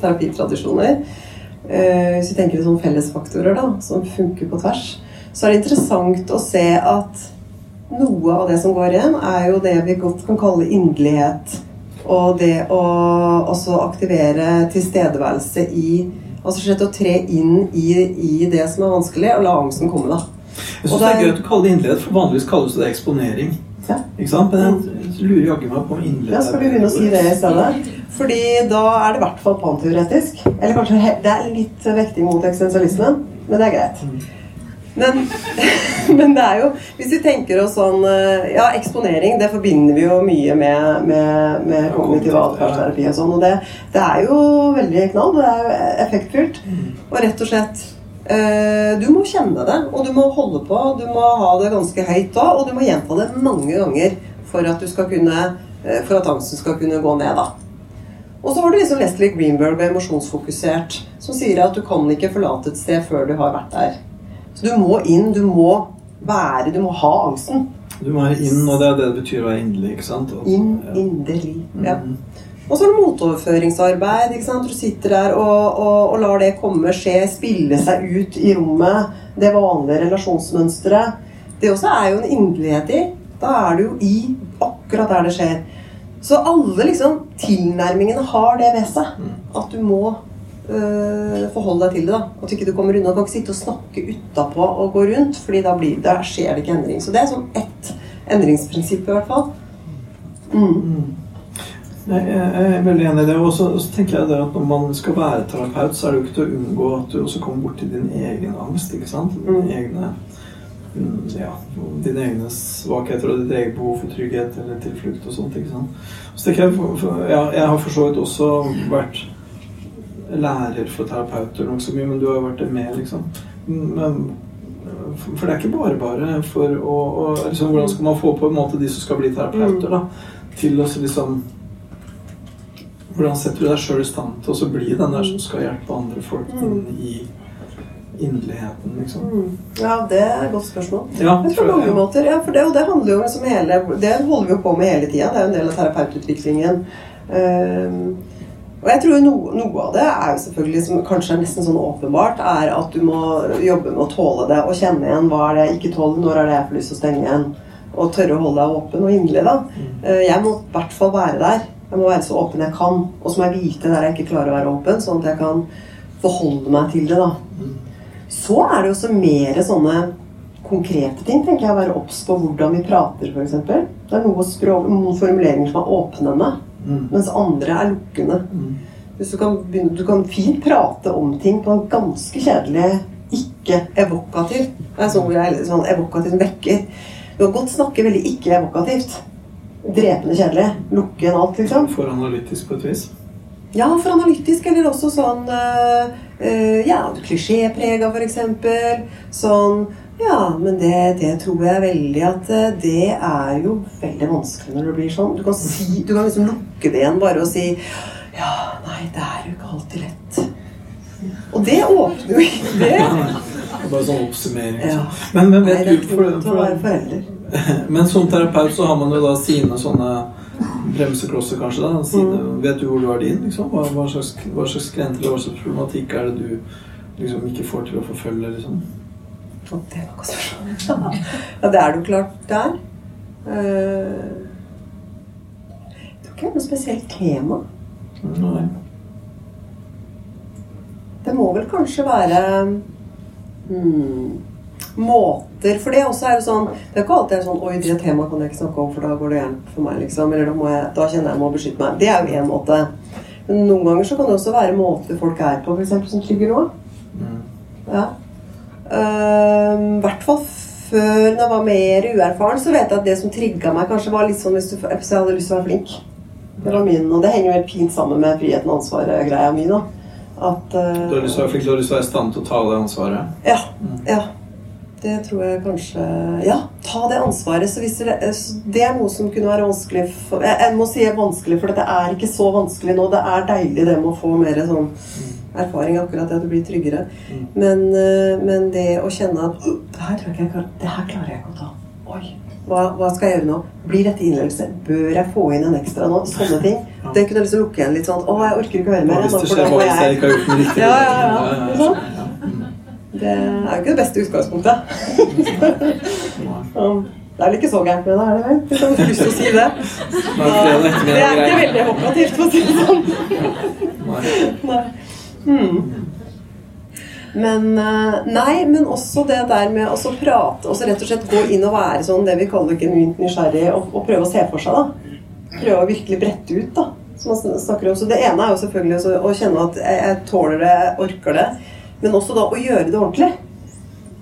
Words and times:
terapitradisjoner 0.00 1.02
uh, 1.02 2.14
Hvis 2.16 2.30
vi 2.30 2.36
tenker 2.38 2.56
på 2.56 2.64
sånne 2.64 2.80
fellesfaktorer 2.80 3.58
da, 3.58 3.66
som 3.84 4.06
funker 4.08 4.48
på 4.48 4.60
tvers, 4.62 4.86
så 5.36 5.46
er 5.46 5.52
det 5.52 5.60
interessant 5.60 6.32
å 6.32 6.40
se 6.40 6.64
at 6.80 7.26
noe 7.90 8.34
av 8.34 8.48
det 8.50 8.58
som 8.62 8.74
går 8.76 8.94
igjen, 8.94 9.16
er 9.22 9.48
jo 9.50 9.60
det 9.64 9.74
vi 9.86 9.98
godt 10.00 10.24
kan 10.26 10.38
kalle 10.40 10.68
inderlighet. 10.68 11.58
Og 12.08 12.38
det 12.40 12.66
å 12.72 12.80
også 13.52 13.80
aktivere 13.88 14.64
tilstedeværelse 14.72 15.68
i 15.76 15.90
Altså 16.38 16.62
slett 16.62 16.80
å 16.80 16.86
tre 16.94 17.10
inn 17.34 17.64
i, 17.76 17.88
i 18.14 18.46
det 18.48 18.62
som 18.70 18.84
er 18.86 18.92
vanskelig, 18.94 19.32
og 19.34 19.42
la 19.44 19.54
angsten 19.58 19.90
komme, 19.90 20.06
da. 20.14 20.20
Jeg 20.82 20.90
syns 20.90 21.00
det 21.02 21.08
er 21.08 21.16
er- 21.16 21.24
gøy 21.24 21.30
at 21.32 21.40
du 21.40 21.42
kaller 21.48 21.64
det 21.64 21.72
inderlighet, 21.72 22.04
for 22.04 22.14
vanligvis 22.14 22.46
kalles 22.48 22.76
det 22.78 22.86
eksponering. 22.86 23.50
Ja. 23.88 23.96
Ikke 24.16 24.30
sant? 24.30 24.52
Men 24.52 24.78
jeg 25.18 25.26
lurer 25.26 25.46
jaggu 25.48 25.66
meg 25.72 25.84
på 25.88 25.96
om 25.98 26.02
inderlighet 26.04 26.36
Ja, 26.36 26.40
skal 26.46 26.60
vi 26.60 26.70
begynne 26.70 26.88
å 26.88 26.94
si 26.94 27.10
det 27.10 27.20
i 27.24 27.34
stedet? 27.36 27.90
Fordi 28.18 28.40
da 28.70 28.82
er 29.02 29.12
det 29.12 29.20
i 29.20 29.24
hvert 29.26 29.42
fall 29.44 29.58
panteoretisk. 29.62 30.42
Eller 30.54 30.74
kanskje 30.78 31.14
det 31.26 31.34
er 31.34 31.52
litt 31.52 31.88
vekting 32.00 32.28
mot 32.30 32.44
eksistensialismen, 32.44 33.22
men 33.48 33.60
det 33.60 33.68
er 33.68 33.76
greit. 33.76 34.28
Men, 34.98 35.20
men 36.18 36.34
det 36.36 36.44
er 36.44 36.62
jo 36.62 36.70
Hvis 36.98 37.12
vi 37.12 37.20
tenker 37.24 37.60
oss 37.62 37.76
sånn 37.78 38.02
eh, 38.08 38.48
Ja, 38.56 38.70
eksponering, 38.78 39.38
det 39.40 39.50
forbinder 39.52 39.94
vi 39.96 40.06
jo 40.06 40.18
mye 40.26 40.56
med, 40.58 41.06
med, 41.08 41.68
med 41.68 41.92
kognitiv 41.94 42.34
atferdsterapi 42.38 43.06
og 43.10 43.14
sånn. 43.18 43.36
Og 43.36 43.44
det, 43.44 43.52
det 43.94 44.02
er 44.02 44.24
jo 44.26 44.40
veldig 44.78 45.06
knall. 45.12 45.36
Det 45.38 45.46
er 45.52 45.62
jo 45.62 45.76
effektfullt. 46.06 46.60
Og 47.10 47.20
rett 47.24 47.44
og 47.44 47.52
slett 47.52 47.84
eh, 48.32 48.96
Du 49.02 49.08
må 49.14 49.24
kjenne 49.28 49.66
det, 49.68 49.78
og 49.92 50.04
du 50.06 50.12
må 50.16 50.26
holde 50.34 50.64
på. 50.66 50.82
Du 50.98 51.06
må 51.12 51.30
ha 51.44 51.54
det 51.62 51.72
ganske 51.74 52.08
høyt 52.10 52.34
da, 52.36 52.50
og 52.56 52.66
du 52.68 52.74
må 52.76 52.84
gjenta 52.86 53.22
det 53.22 53.30
mange 53.36 53.72
ganger 53.74 54.18
for 54.48 54.64
at, 54.64 54.80
du 54.80 54.90
skal 54.90 55.08
kunne, 55.10 55.48
eh, 55.84 56.02
for 56.08 56.18
at 56.18 56.28
angsten 56.30 56.60
skal 56.60 56.78
kunne 56.80 57.00
gå 57.04 57.16
ned. 57.20 57.36
da. 57.36 57.50
Og 58.42 58.54
så 58.54 58.62
har 58.62 58.70
du 58.70 58.78
liksom 58.78 59.00
Leslie 59.02 59.32
Greenberg 59.34 59.80
og 59.80 59.86
emosjonsfokusert, 59.88 61.00
som 61.18 61.34
sier 61.34 61.58
at 61.64 61.74
du 61.74 61.82
kan 61.86 62.06
ikke 62.10 62.30
forlate 62.36 62.70
et 62.70 62.78
sted 62.78 63.02
før 63.08 63.26
du 63.26 63.34
har 63.38 63.54
vært 63.56 63.74
der. 63.74 63.96
Så 64.58 64.66
du 64.66 64.74
må 64.82 64.98
inn, 65.06 65.28
du 65.32 65.44
må 65.46 65.70
være, 66.26 66.72
du 66.74 66.80
må 66.82 66.90
ha 66.98 67.12
angsten. 67.28 67.68
Du 68.02 68.10
må 68.14 68.24
være 68.26 68.40
inn, 68.42 68.64
og 68.68 68.80
det 68.80 68.88
er 68.88 68.96
det 68.98 69.06
det 69.06 69.22
betyr 69.22 69.44
å 69.44 69.48
være 69.48 69.60
inderlig. 69.62 69.92
ikke 69.96 70.06
sant? 70.06 70.32
Og- 70.34 70.46
Inn, 70.50 70.68
ja. 70.84 70.94
inderlig. 70.98 71.54
Ja. 71.84 71.94
Mhm. 71.96 72.16
Og 72.68 72.76
så 72.76 72.84
er 72.84 72.90
det 72.92 72.98
motoverføringsarbeid. 73.00 74.32
ikke 74.34 74.44
sant? 74.44 74.68
Du 74.68 74.74
sitter 74.74 75.08
der 75.14 75.32
og, 75.38 75.78
og, 75.78 76.12
og 76.12 76.20
lar 76.20 76.38
det 76.42 76.50
komme, 76.60 76.92
skje, 76.92 77.22
spille 77.30 77.78
seg 77.80 78.04
ut 78.10 78.36
i 78.36 78.52
rommet. 78.58 79.14
Det 79.40 79.54
vanlige 79.54 80.02
relasjonsmønsteret. 80.04 81.14
Det 81.62 81.70
også 81.72 81.88
er 81.88 82.10
jo 82.12 82.18
en 82.18 82.30
inderlighet 82.36 82.90
i. 82.90 83.00
Da 83.40 83.54
er 83.70 83.76
du 83.78 83.82
jo 83.84 83.92
i 84.04 84.36
akkurat 84.60 85.08
der 85.14 85.22
det 85.30 85.32
skjer. 85.38 85.56
Så 86.20 86.42
alle 86.44 86.84
liksom 86.90 87.20
tilnærmingene 87.38 88.22
har 88.34 88.58
det 88.58 88.72
ved 88.74 88.86
seg. 88.90 89.06
At 89.56 89.70
du 89.72 89.78
må 89.82 90.16
forholde 90.68 91.86
deg 91.86 91.94
til 91.96 92.08
det. 92.08 92.12
da. 92.12 92.20
At 92.42 92.50
du 92.50 92.56
ikke 92.56 92.66
du 92.68 92.74
kommer 92.76 92.96
unna. 92.96 93.10
Du 93.10 93.14
kan 93.16 93.24
ikke 93.24 93.36
sitte 93.38 93.54
og 93.54 93.60
snakke 93.62 94.04
utapå 94.10 94.66
og 94.84 94.92
gå 94.92 95.06
rundt, 95.12 95.38
fordi 95.44 95.62
da, 95.64 95.76
blir, 95.78 96.00
da 96.04 96.18
skjer 96.22 96.54
det 96.54 96.64
ikke 96.64 96.76
endring. 96.76 97.00
Så 97.00 97.14
det 97.14 97.22
er 97.22 97.30
sånn 97.30 97.48
ett 97.56 97.94
endringsprinsipp 98.28 99.08
i 99.08 99.16
hvert 99.16 99.30
fall. 99.30 99.48
Mm. 100.52 101.14
Jeg 102.08 102.24
jeg 102.24 102.72
er 102.72 102.82
veldig 102.84 103.06
enig 103.10 103.22
i 103.22 103.28
det. 103.28 103.36
Og 103.36 103.52
så 103.52 103.68
tenker 103.94 104.18
jeg 104.18 104.28
det 104.30 104.40
at 104.40 104.54
når 104.56 104.64
man 104.64 104.94
skal 104.96 105.16
være 105.16 105.44
terapeut, 105.50 105.96
så 105.96 106.08
er 106.08 106.12
det 106.12 106.20
jo 106.20 106.24
ikke 106.24 106.36
til 106.38 106.44
å 106.44 106.58
unngå 106.58 106.90
at 106.96 107.12
du 107.12 107.18
også 107.22 107.42
kommer 107.44 107.68
borti 107.68 107.88
din 107.88 108.10
egen 108.16 108.54
angst. 108.60 108.94
ikke 108.94 109.08
sant? 109.08 109.36
Mm. 109.44 109.68
egne 109.68 110.12
mm, 110.94 111.18
ja, 111.36 111.52
dine 112.04 112.24
egne 112.24 112.50
svakheter 112.50 113.32
og 113.32 113.42
ditt 113.42 113.56
eget 113.56 113.74
behov 113.76 114.00
for 114.00 114.14
trygghet 114.16 114.56
eller 114.62 114.80
tilflukt 114.84 115.26
og 115.26 115.36
sånt. 115.36 115.56
ikke 115.56 115.72
sant? 115.72 116.14
Så 116.34 116.44
tenker 116.44 116.64
jeg, 116.64 116.76
for, 116.76 116.96
for, 116.96 117.24
ja, 117.28 117.42
jeg 117.56 117.66
har 117.66 117.78
for 117.78 117.90
så 117.90 118.08
vidt 118.08 118.22
også 118.24 118.52
vært 118.92 119.26
lærer 120.30 120.90
for 120.92 121.08
terapeuter 121.08 121.64
nokså 121.64 121.94
mye, 121.96 122.06
men 122.06 122.18
du 122.20 122.26
har 122.28 122.38
jo 122.38 122.46
vært 122.48 122.62
det 122.62 122.70
med, 122.72 122.96
liksom. 122.98 123.24
Men, 123.66 124.18
for 125.18 125.44
det 125.44 125.54
er 125.54 125.60
ikke 125.60 125.76
bare 125.76 126.00
bare 126.00 126.40
for 126.48 126.72
å, 126.78 126.96
å 127.22 127.28
liksom, 127.48 127.72
Hvordan 127.72 127.88
skal 127.92 128.08
man 128.08 128.18
få 128.20 128.32
på 128.38 128.48
en 128.48 128.56
måte 128.56 128.80
de 128.80 128.88
som 128.88 129.04
skal 129.04 129.20
bli 129.20 129.32
terapeuter, 129.34 129.88
da, 129.92 130.02
til 130.58 130.80
å 130.80 130.88
liksom 130.88 131.40
hvordan 133.18 133.34
setter 133.36 133.64
du 133.64 133.66
deg 133.66 133.80
sjøl 133.82 134.00
i 134.04 134.06
stand 134.06 134.36
til 134.46 134.54
å 134.54 134.66
bli 134.70 134.94
den 134.94 135.14
der 135.16 135.24
som 135.26 135.40
skal 135.42 135.64
hjelpe 135.64 135.94
andre 135.96 136.20
folk 136.22 136.52
inn 136.54 136.84
i 137.02 137.14
inderligheten, 138.18 138.92
liksom? 138.98 139.24
Mm. 139.26 139.48
Ja, 139.80 139.96
det 140.10 140.20
er 140.22 140.44
et 140.44 140.52
godt 140.52 140.68
spørsmål. 140.68 141.04
Ja, 141.18 141.34
Jeg 141.44 141.56
tror 141.56 141.66
på 141.72 141.78
mange 141.80 141.96
måter, 141.96 142.26
ja, 142.26 142.38
for 142.44 142.54
det, 142.54 142.64
og 142.66 142.74
det 142.74 142.84
handler 142.86 143.12
jo 143.12 143.18
liksom 143.22 143.46
hele 143.46 143.78
Det 144.02 144.14
holder 144.26 144.46
vi 144.46 144.54
jo 144.54 144.62
på 144.62 144.76
med 144.78 144.90
hele 144.92 145.10
tida. 145.10 145.32
Det 145.34 145.40
er 145.40 145.44
jo 145.46 145.50
en 145.50 145.56
del 145.58 145.68
av 145.68 145.76
terapeututviklingen. 145.78 146.80
Ehm, 147.28 148.16
og 148.88 148.92
jeg 148.94 149.02
tror 149.04 149.20
noe, 149.20 149.50
noe 149.52 149.82
av 149.84 149.88
det 149.92 150.04
er 150.08 150.30
jo 150.32 150.38
selvfølgelig, 150.46 150.82
som 150.86 151.00
kanskje 151.04 151.34
er 151.34 151.40
nesten 151.42 151.64
sånn 151.66 151.76
åpenbart, 151.76 152.38
er 152.40 152.70
at 152.72 152.94
du 152.94 153.02
må 153.04 153.18
jobbe 153.60 153.90
med 153.92 154.00
å 154.00 154.06
tåle 154.08 154.46
det 154.48 154.62
og 154.64 154.72
kjenne 154.78 155.04
igjen 155.04 155.28
hva 155.28 155.40
er 155.50 155.58
det 155.58 155.64
jeg 155.66 155.74
ikke 155.76 155.90
tåler, 155.98 156.22
når 156.24 156.38
er 156.40 156.46
det 156.48 156.54
jeg 156.54 156.68
får 156.70 156.78
lyst 156.78 156.88
til 156.92 156.96
å 156.96 157.00
stenge 157.02 157.26
igjen. 157.26 157.44
Og 157.98 158.12
tørre 158.14 158.38
å 158.38 158.40
holde 158.46 158.62
deg 158.62 158.76
åpen 158.78 159.04
og 159.04 159.10
inderlig. 159.12 159.42
da. 159.44 159.56
Eh, 160.04 160.22
Jeg 160.24 160.40
må 160.44 160.54
i 160.54 160.72
hvert 160.72 160.92
fall 160.96 161.12
være 161.12 161.38
der. 161.42 161.66
Jeg 161.90 161.98
må 161.98 162.08
være 162.08 162.22
så 162.24 162.38
åpen 162.40 162.60
jeg 162.64 162.72
kan. 162.78 163.02
Og 163.24 163.28
så 163.30 163.40
må 163.40 163.48
jeg 163.50 163.60
vite 163.60 163.92
der 163.92 164.06
jeg 164.06 164.14
ikke 164.16 164.30
klarer 164.32 164.52
å 164.52 164.56
være 164.56 164.72
åpen, 164.72 165.00
sånn 165.04 165.20
at 165.20 165.28
jeg 165.32 165.38
kan 165.42 165.66
forholde 166.22 166.70
meg 166.72 166.92
til 166.92 167.06
det. 167.08 167.16
da. 167.18 167.30
Så 168.28 168.62
er 168.70 168.82
det 168.82 168.94
også 168.94 169.12
mer 169.12 169.60
sånne 169.68 170.12
konkrete 170.68 171.24
ting. 171.24 171.44
tenker 171.44 171.66
jeg, 171.66 171.70
Å 171.72 171.80
være 171.80 171.96
obs 171.96 172.24
på 172.24 172.38
hvordan 172.38 172.76
vi 172.76 172.82
prater, 172.88 173.32
f.eks. 173.34 173.52
Det 173.66 174.16
er 174.16 174.24
noe 174.24 174.44
språk, 174.44 174.88
noen 174.88 175.18
formuleringer 175.18 175.72
som 175.72 175.82
er 175.82 175.92
åpnende, 175.98 176.36
Mm. 176.38 176.67
Mens 176.88 177.28
andre 177.28 177.74
er 177.74 177.92
lukkende. 177.92 178.40
Mm. 178.52 178.74
Du, 179.18 179.24
kan 179.36 179.56
begynne, 179.64 179.94
du 179.98 180.04
kan 180.06 180.24
fint 180.30 180.60
prate 180.64 181.12
om 181.12 181.34
ting 181.42 181.62
på 181.64 181.74
en 181.74 181.86
ganske 181.90 182.40
kjedelig, 182.40 183.00
ikke-evokativ 183.34 184.70
Det 184.96 185.04
er 185.04 185.10
sånn, 185.12 185.26
hvor 185.26 185.34
jeg, 185.36 185.64
sånn 185.68 185.88
evokativ 185.90 186.32
som 186.32 186.40
vekker. 186.40 186.84
Du 187.36 187.42
kan 187.44 187.54
godt 187.58 187.74
snakke 187.74 188.06
veldig 188.06 188.22
ikke-evokativt. 188.32 189.18
Drepende 189.84 190.36
kjedelig. 190.38 190.68
Lukke 190.96 191.26
igjen 191.26 191.38
alt, 191.38 191.60
liksom. 191.60 191.90
For 191.92 192.10
analytisk 192.10 192.70
på 192.70 192.78
et 192.78 192.86
vis. 192.88 193.04
Ja, 193.76 193.90
for 194.00 194.14
analytisk, 194.14 194.66
eller 194.66 194.88
også 194.88 195.10
sånn 195.12 195.44
eh, 195.52 196.86
Ja, 196.88 197.02
klisjéprega, 197.20 198.08
f.eks. 198.08 198.38
Sånn 199.34 199.84
Ja, 200.18 200.58
men 200.58 200.78
det, 200.80 201.16
det 201.20 201.32
tror 201.44 201.62
jeg 201.64 201.82
veldig 201.84 202.22
at 202.26 202.48
eh, 202.50 202.70
det 202.82 203.08
er 203.14 203.58
jo 203.64 203.76
veldig 204.00 204.28
vanskelig 204.32 204.74
når 204.74 204.88
det 204.88 204.94
blir 204.96 205.12
sånn. 205.14 205.36
Du 205.38 205.44
kan, 205.46 205.54
si, 205.54 206.02
du 206.02 206.14
kan 206.14 206.24
liksom 206.26 206.48
lukke 206.50 206.90
det 206.94 207.02
igjen 207.04 207.20
bare 207.22 207.44
og 207.44 207.50
si 207.50 207.66
Ja, 208.38 208.50
nei, 208.86 209.04
det 209.14 209.22
er 209.22 209.46
jo 209.46 209.52
ikke 209.54 209.70
alltid 209.76 210.02
lett. 210.06 210.40
Og 211.52 211.64
det 211.66 211.78
åpner 211.84 212.34
jo 212.34 212.42
ikke 212.44 212.74
det. 212.82 212.98
Bare 213.88 214.04
sånn 214.06 214.24
oppsummering. 214.26 214.80
Ja. 214.82 214.86
liksom. 214.86 215.30
Men, 215.38 215.50
men 215.54 215.64
vet 215.70 215.86
du 215.86 216.08
for, 216.10 216.40
for. 216.42 217.14
Men 217.94 218.04
som 218.10 218.26
terapeut 218.28 218.74
så 218.76 218.84
har 218.90 218.98
man 219.00 219.14
jo 219.14 219.22
da 219.24 219.30
sine 219.40 219.78
sånne 219.80 220.10
bremseklosser, 220.98 221.56
kanskje. 221.62 221.82
da 221.86 222.02
sine, 222.04 222.42
Mm. 222.42 222.60
Vet 222.62 222.80
du 222.80 222.86
hvor 222.90 223.00
du 223.00 223.06
har 223.06 223.18
din? 223.22 223.38
liksom? 223.44 223.70
Hva, 223.72 223.86
hva 223.94 224.04
slags, 224.10 224.34
hva 224.54 224.66
slags 224.68 224.90
eller 224.98 225.30
hva 225.30 225.38
slags 225.40 225.62
problematikk 225.62 226.14
er 226.14 226.28
det 226.28 226.36
du 226.42 227.22
liksom 227.22 227.46
ikke 227.48 227.64
får 227.70 227.86
til 227.88 227.98
å 228.02 228.06
forfølge? 228.10 228.50
liksom? 228.56 228.82
Var 229.70 229.80
ikke 230.02 230.26
spørsmål. 230.28 231.14
Ja, 231.62 231.70
det 231.70 231.80
er 231.80 231.92
det 231.92 231.98
jo 231.98 232.04
klart 232.06 232.36
det 232.48 232.56
er. 232.56 232.76
Eh, 233.48 234.28
Jeg 235.88 236.20
tror 236.24 236.32
ikke 236.32 236.40
det 236.40 236.48
er 236.48 236.54
noe 236.54 236.66
spesielt 236.66 237.08
tema. 237.12 237.58
Nei. 238.22 238.66
Det 241.24 241.34
må 241.36 241.50
vel 241.54 241.66
kanskje 241.70 242.04
være 242.06 242.40
hmm, 243.68 244.38
måter 244.96 245.78
For 245.78 245.92
det 245.94 246.04
også 246.06 246.26
er 246.26 246.38
jo 246.38 246.44
sånn 246.46 246.68
Det 246.72 246.96
er 246.96 247.04
ikke 247.04 247.14
alltid 247.18 247.44
sånn 247.44 247.60
Oi, 247.62 247.74
det 247.84 247.98
temaet 248.00 248.30
kan 248.30 248.40
jeg 248.42 248.50
ikke 248.50 248.60
snakke 248.62 248.82
om, 248.82 248.92
for 248.94 249.04
da 249.04 249.16
går 249.20 249.34
det 249.34 249.40
gærent 249.42 249.72
for 249.74 249.84
meg. 249.86 249.98
liksom 250.02 250.32
Eller 250.32 250.48
da, 250.48 250.70
jeg, 250.72 250.86
da 250.96 251.08
kjenner 251.12 251.28
jeg 251.28 251.34
jeg 251.36 251.42
må 251.42 251.50
beskytte 251.54 251.82
meg. 251.84 251.98
Det 252.00 252.08
er 252.08 252.24
jo 252.24 252.40
én 252.40 252.48
måte. 252.48 252.78
Men 253.48 253.60
noen 253.68 253.84
ganger 253.86 254.08
så 254.08 254.16
kan 254.16 254.26
det 254.28 254.38
også 254.38 254.54
være 254.56 254.76
måter 254.76 255.20
folk 255.20 255.40
er 255.40 255.60
på, 255.64 255.76
f.eks. 255.76 255.94
som 256.10 256.24
trigger 256.24 256.50
noe. 256.52 256.64
Mm. 257.18 257.38
Ja. 257.92 258.06
Ehm, 258.90 259.98
I 259.98 260.04
hvert 260.04 260.24
fall 260.24 260.40
før 260.88 261.34
når 261.34 261.42
jeg 261.42 261.50
var 261.50 261.66
mer 261.66 262.06
uerfaren, 262.14 262.60
så 262.62 262.72
vet 262.72 262.86
jeg 262.86 262.98
at 262.98 263.04
det 263.08 263.16
som 263.20 263.32
trigga 263.32 263.72
meg, 263.76 263.90
kanskje 263.90 264.14
var 264.14 264.28
litt 264.28 264.40
sånn 264.40 264.56
hvis, 264.56 264.70
du, 264.72 264.86
hvis 264.86 265.10
jeg 265.12 265.20
hadde 265.20 265.36
lyst 265.36 265.50
til 265.50 265.58
å 265.58 265.60
være 265.60 265.68
flink. 265.68 265.92
Det 266.58 266.72
var 266.74 266.86
min, 266.86 267.04
og 267.12 267.22
det 267.22 267.34
henger 267.34 267.50
jo 267.50 267.58
helt 267.58 267.70
fint 267.70 267.94
sammen 267.94 268.24
med 268.24 268.40
friheten 268.40 268.70
og 268.70 268.80
ansvaret-greia 268.80 269.52
mi. 269.54 269.68
da. 269.68 269.82
At 270.38 270.74
eh, 270.74 271.04
Du 271.10 271.14
har 271.18 271.22
lyst 271.22 271.36
til 271.36 271.42
å 271.42 271.46
være 271.46 271.52
flink, 271.52 271.66
du 271.66 271.70
har 271.70 271.80
lyst 271.82 271.92
til 271.92 271.96
å 271.96 271.98
være 271.98 272.08
i 272.08 272.10
stand 272.10 272.34
til 272.34 272.42
å 272.42 272.48
ta 272.48 272.64
det 272.64 272.80
ansvaret? 272.80 273.38
Ja. 273.46 273.60
ja. 274.08 274.20
Det 274.98 275.14
tror 275.28 275.42
jeg 275.44 275.60
kanskje 275.62 276.04
Ja, 276.42 276.56
ta 276.82 277.04
det 277.10 277.20
ansvaret. 277.22 277.70
Så 277.70 277.82
hvis 277.84 278.00
det, 278.02 278.16
det 278.66 278.82
er 278.82 278.96
noe 278.96 279.10
som 279.12 279.28
kunne 279.30 279.46
være 279.46 279.68
vanskelig 279.68 280.08
for 280.30 280.42
Jeg, 280.42 280.58
jeg 280.64 280.74
må 280.78 280.88
si 280.90 281.06
vanskelig, 281.20 281.60
for 281.62 281.74
det 281.76 281.84
er 281.84 282.16
ikke 282.16 282.30
så 282.32 282.48
vanskelig 282.56 282.96
nå. 282.98 283.06
Det 283.12 283.20
er 283.34 283.46
deilig 283.52 283.84
det 283.86 283.98
med 284.00 284.10
å 284.10 284.16
få 284.18 284.32
mer 284.40 284.58
sånn 284.66 284.90
erfaring 285.58 285.98
akkurat 286.00 286.28
det 286.28 286.36
at 286.38 286.42
du 286.44 286.48
blir 286.50 286.64
tryggere. 286.66 287.04
Men, 287.54 287.78
eh, 287.94 288.34
men 288.42 288.70
det 288.74 288.88
å 289.02 289.08
kjenne 289.12 289.48
at 289.50 289.56
«Uh, 289.66 289.78
det 289.94 290.00
her, 290.08 290.16
tror 290.20 290.30
jeg 290.34 290.50
jeg 290.54 290.64
det 290.82 290.88
her 290.96 291.04
klarer 291.08 291.30
jeg 291.32 291.40
ikke 291.42 291.54
å 291.54 291.58
ta. 291.58 291.68
Oi, 292.14 292.24
hva, 292.68 292.80
hva 292.98 293.08
skal 293.14 293.28
jeg 293.28 293.34
gjøre 293.38 293.48
nå? 293.48 293.58
Blir 293.88 294.04
dette 294.08 294.22
innleggelse? 294.24 294.64
Bør 294.86 295.08
jeg 295.16 295.26
få 295.34 295.42
inn 295.56 295.64
en 295.68 295.78
ekstra 295.80 296.08
nå? 296.10 296.18
Sånne 296.28 296.58
ting. 296.64 296.78
Det 297.14 297.22
kunne 297.28 297.40
liksom 297.44 297.60
lukke 297.64 297.80
igjen 297.80 297.94
litt 297.96 298.08
sånn 298.08 298.24
Å, 298.28 298.32
jeg 298.44 298.54
orker 298.60 298.76
ikke 298.80 298.90
å 298.90 298.94
høre 298.96 299.08
mer. 299.08 299.22
hvis 299.24 299.32
det 299.32 299.48
skjer? 299.48 299.66
Hva 299.72 299.78
hvis 299.80 299.98
jeg 300.02 300.10
ikke 300.16 300.26
har 300.26 300.32
gjort 300.34 300.48
med 300.48 300.56
riktig. 300.62 300.82
Ja, 300.82 300.88
ja, 301.00 301.12
ja. 301.18 301.28
ja, 301.28 301.38
Ikke? 301.74 301.92
Det 303.18 303.28
er 303.32 303.38
jo 303.40 303.78
ikke 303.78 303.90
det 303.90 304.00
beste 304.02 304.20
utgangspunktet. 304.26 304.76
Det 307.38 307.44
er 307.44 307.50
vel 307.50 307.56
ikke 307.60 307.70
så 307.70 307.80
gærent 307.86 308.06
med 308.06 308.14
det, 308.18 308.22
er 308.28 308.32
det 308.34 308.44
vel? 308.48 308.56
Hvis 308.68 308.80
jeg 308.80 308.88
har 308.98 309.06
lyst 309.08 309.20
til 309.20 309.28
å 309.28 309.34
si 309.36 309.44
det. 309.54 309.68
Det 311.06 311.18
er 311.22 311.36
ikke 311.38 311.58
veldig 311.60 311.82
operativt, 311.92 312.32
for 312.34 312.42
å 312.42 312.50
si 312.50 312.60
det 312.66 312.74
sånn. 312.80 313.02
Nei. 314.66 314.80
Hmm. 315.44 316.06
Men 317.34 317.78
eh, 317.78 318.14
Nei, 318.26 318.64
men 318.66 318.86
også 318.88 319.24
det 319.28 319.42
der 319.50 319.68
med 319.70 319.90
å 319.92 319.96
prate 320.18 320.68
og 320.70 320.80
rett 320.80 321.02
og 321.04 321.10
slett 321.10 321.26
gå 321.30 321.42
inn 321.52 321.64
og 321.68 321.74
være 321.76 322.04
sånn 322.06 322.24
det 322.26 322.38
vi 322.40 322.46
kaller 322.50 322.78
genuint 322.80 323.18
nysgjerrig, 323.20 323.66
og, 323.74 323.90
og 323.92 324.06
prøve 324.08 324.24
å 324.24 324.30
se 324.30 324.46
for 324.50 324.62
seg, 324.62 324.78
da. 324.78 325.18
Prøve 325.58 325.82
å 325.82 325.88
virkelig 325.90 326.20
brette 326.22 326.56
ut, 326.56 326.70
da. 326.76 326.86
Som 327.18 327.34
man 327.34 327.58
snakker 327.60 327.90
om. 327.90 327.98
Så 327.98 328.08
det 328.08 328.20
ene 328.22 328.44
er 328.46 328.54
jo 328.54 328.60
selvfølgelig 328.62 329.18
å- 329.18 329.34
kjenne 329.34 329.66
at 329.68 329.78
jeg, 329.82 330.00
jeg 330.06 330.18
tåler 330.30 330.58
det, 330.62 330.74
orker 331.04 331.34
det. 331.36 331.46
Men 332.00 332.14
også 332.14 332.36
da 332.36 332.44
å 332.46 332.58
gjøre 332.62 332.88
det 332.92 332.98
ordentlig. 332.98 333.30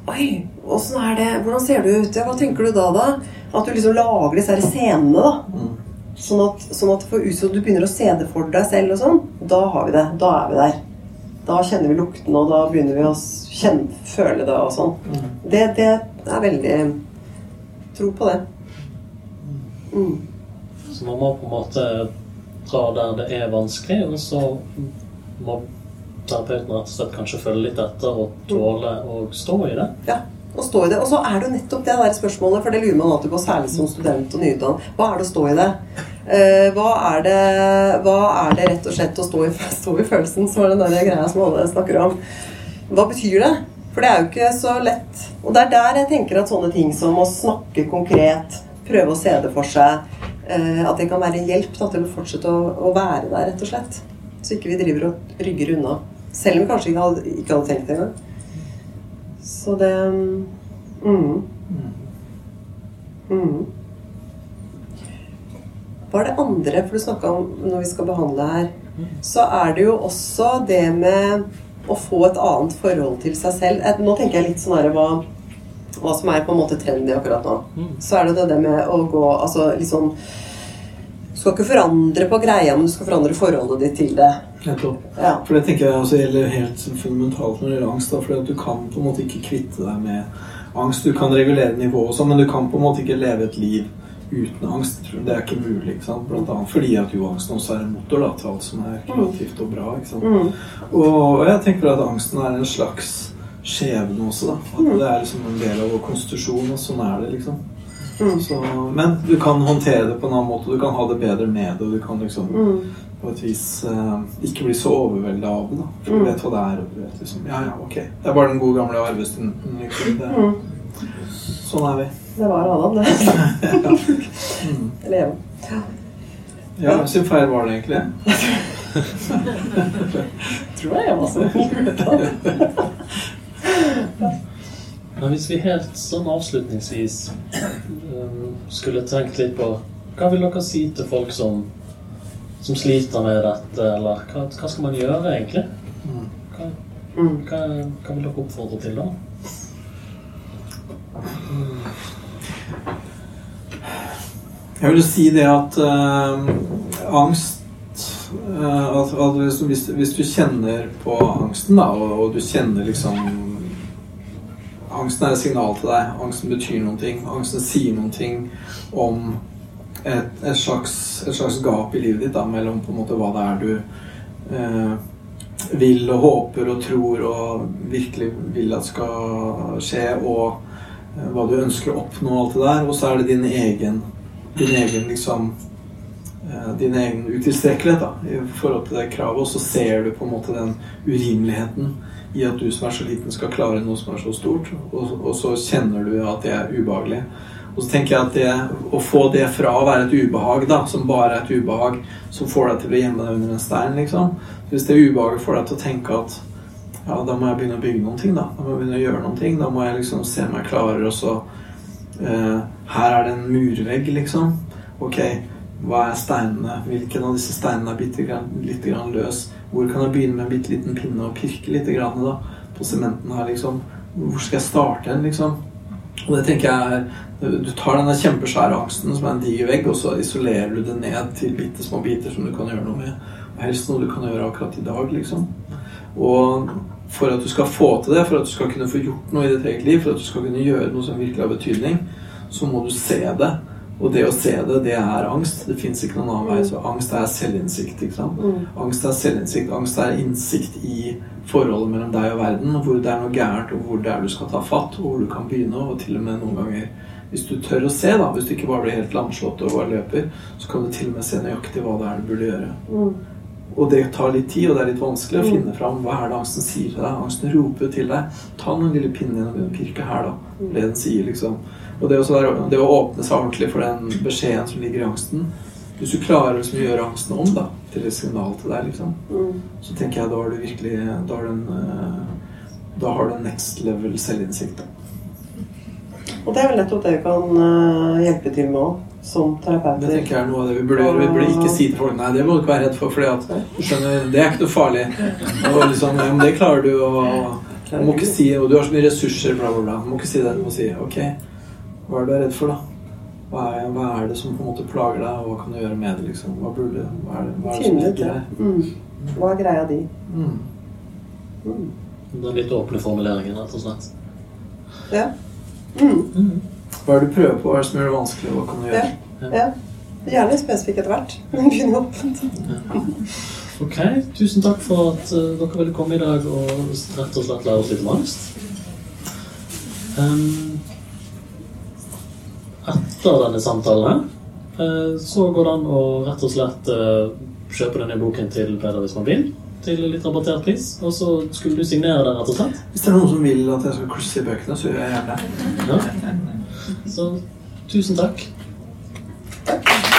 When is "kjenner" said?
11.63-11.93, 160.29-160.89, 162.45-162.85, 195.57-196.05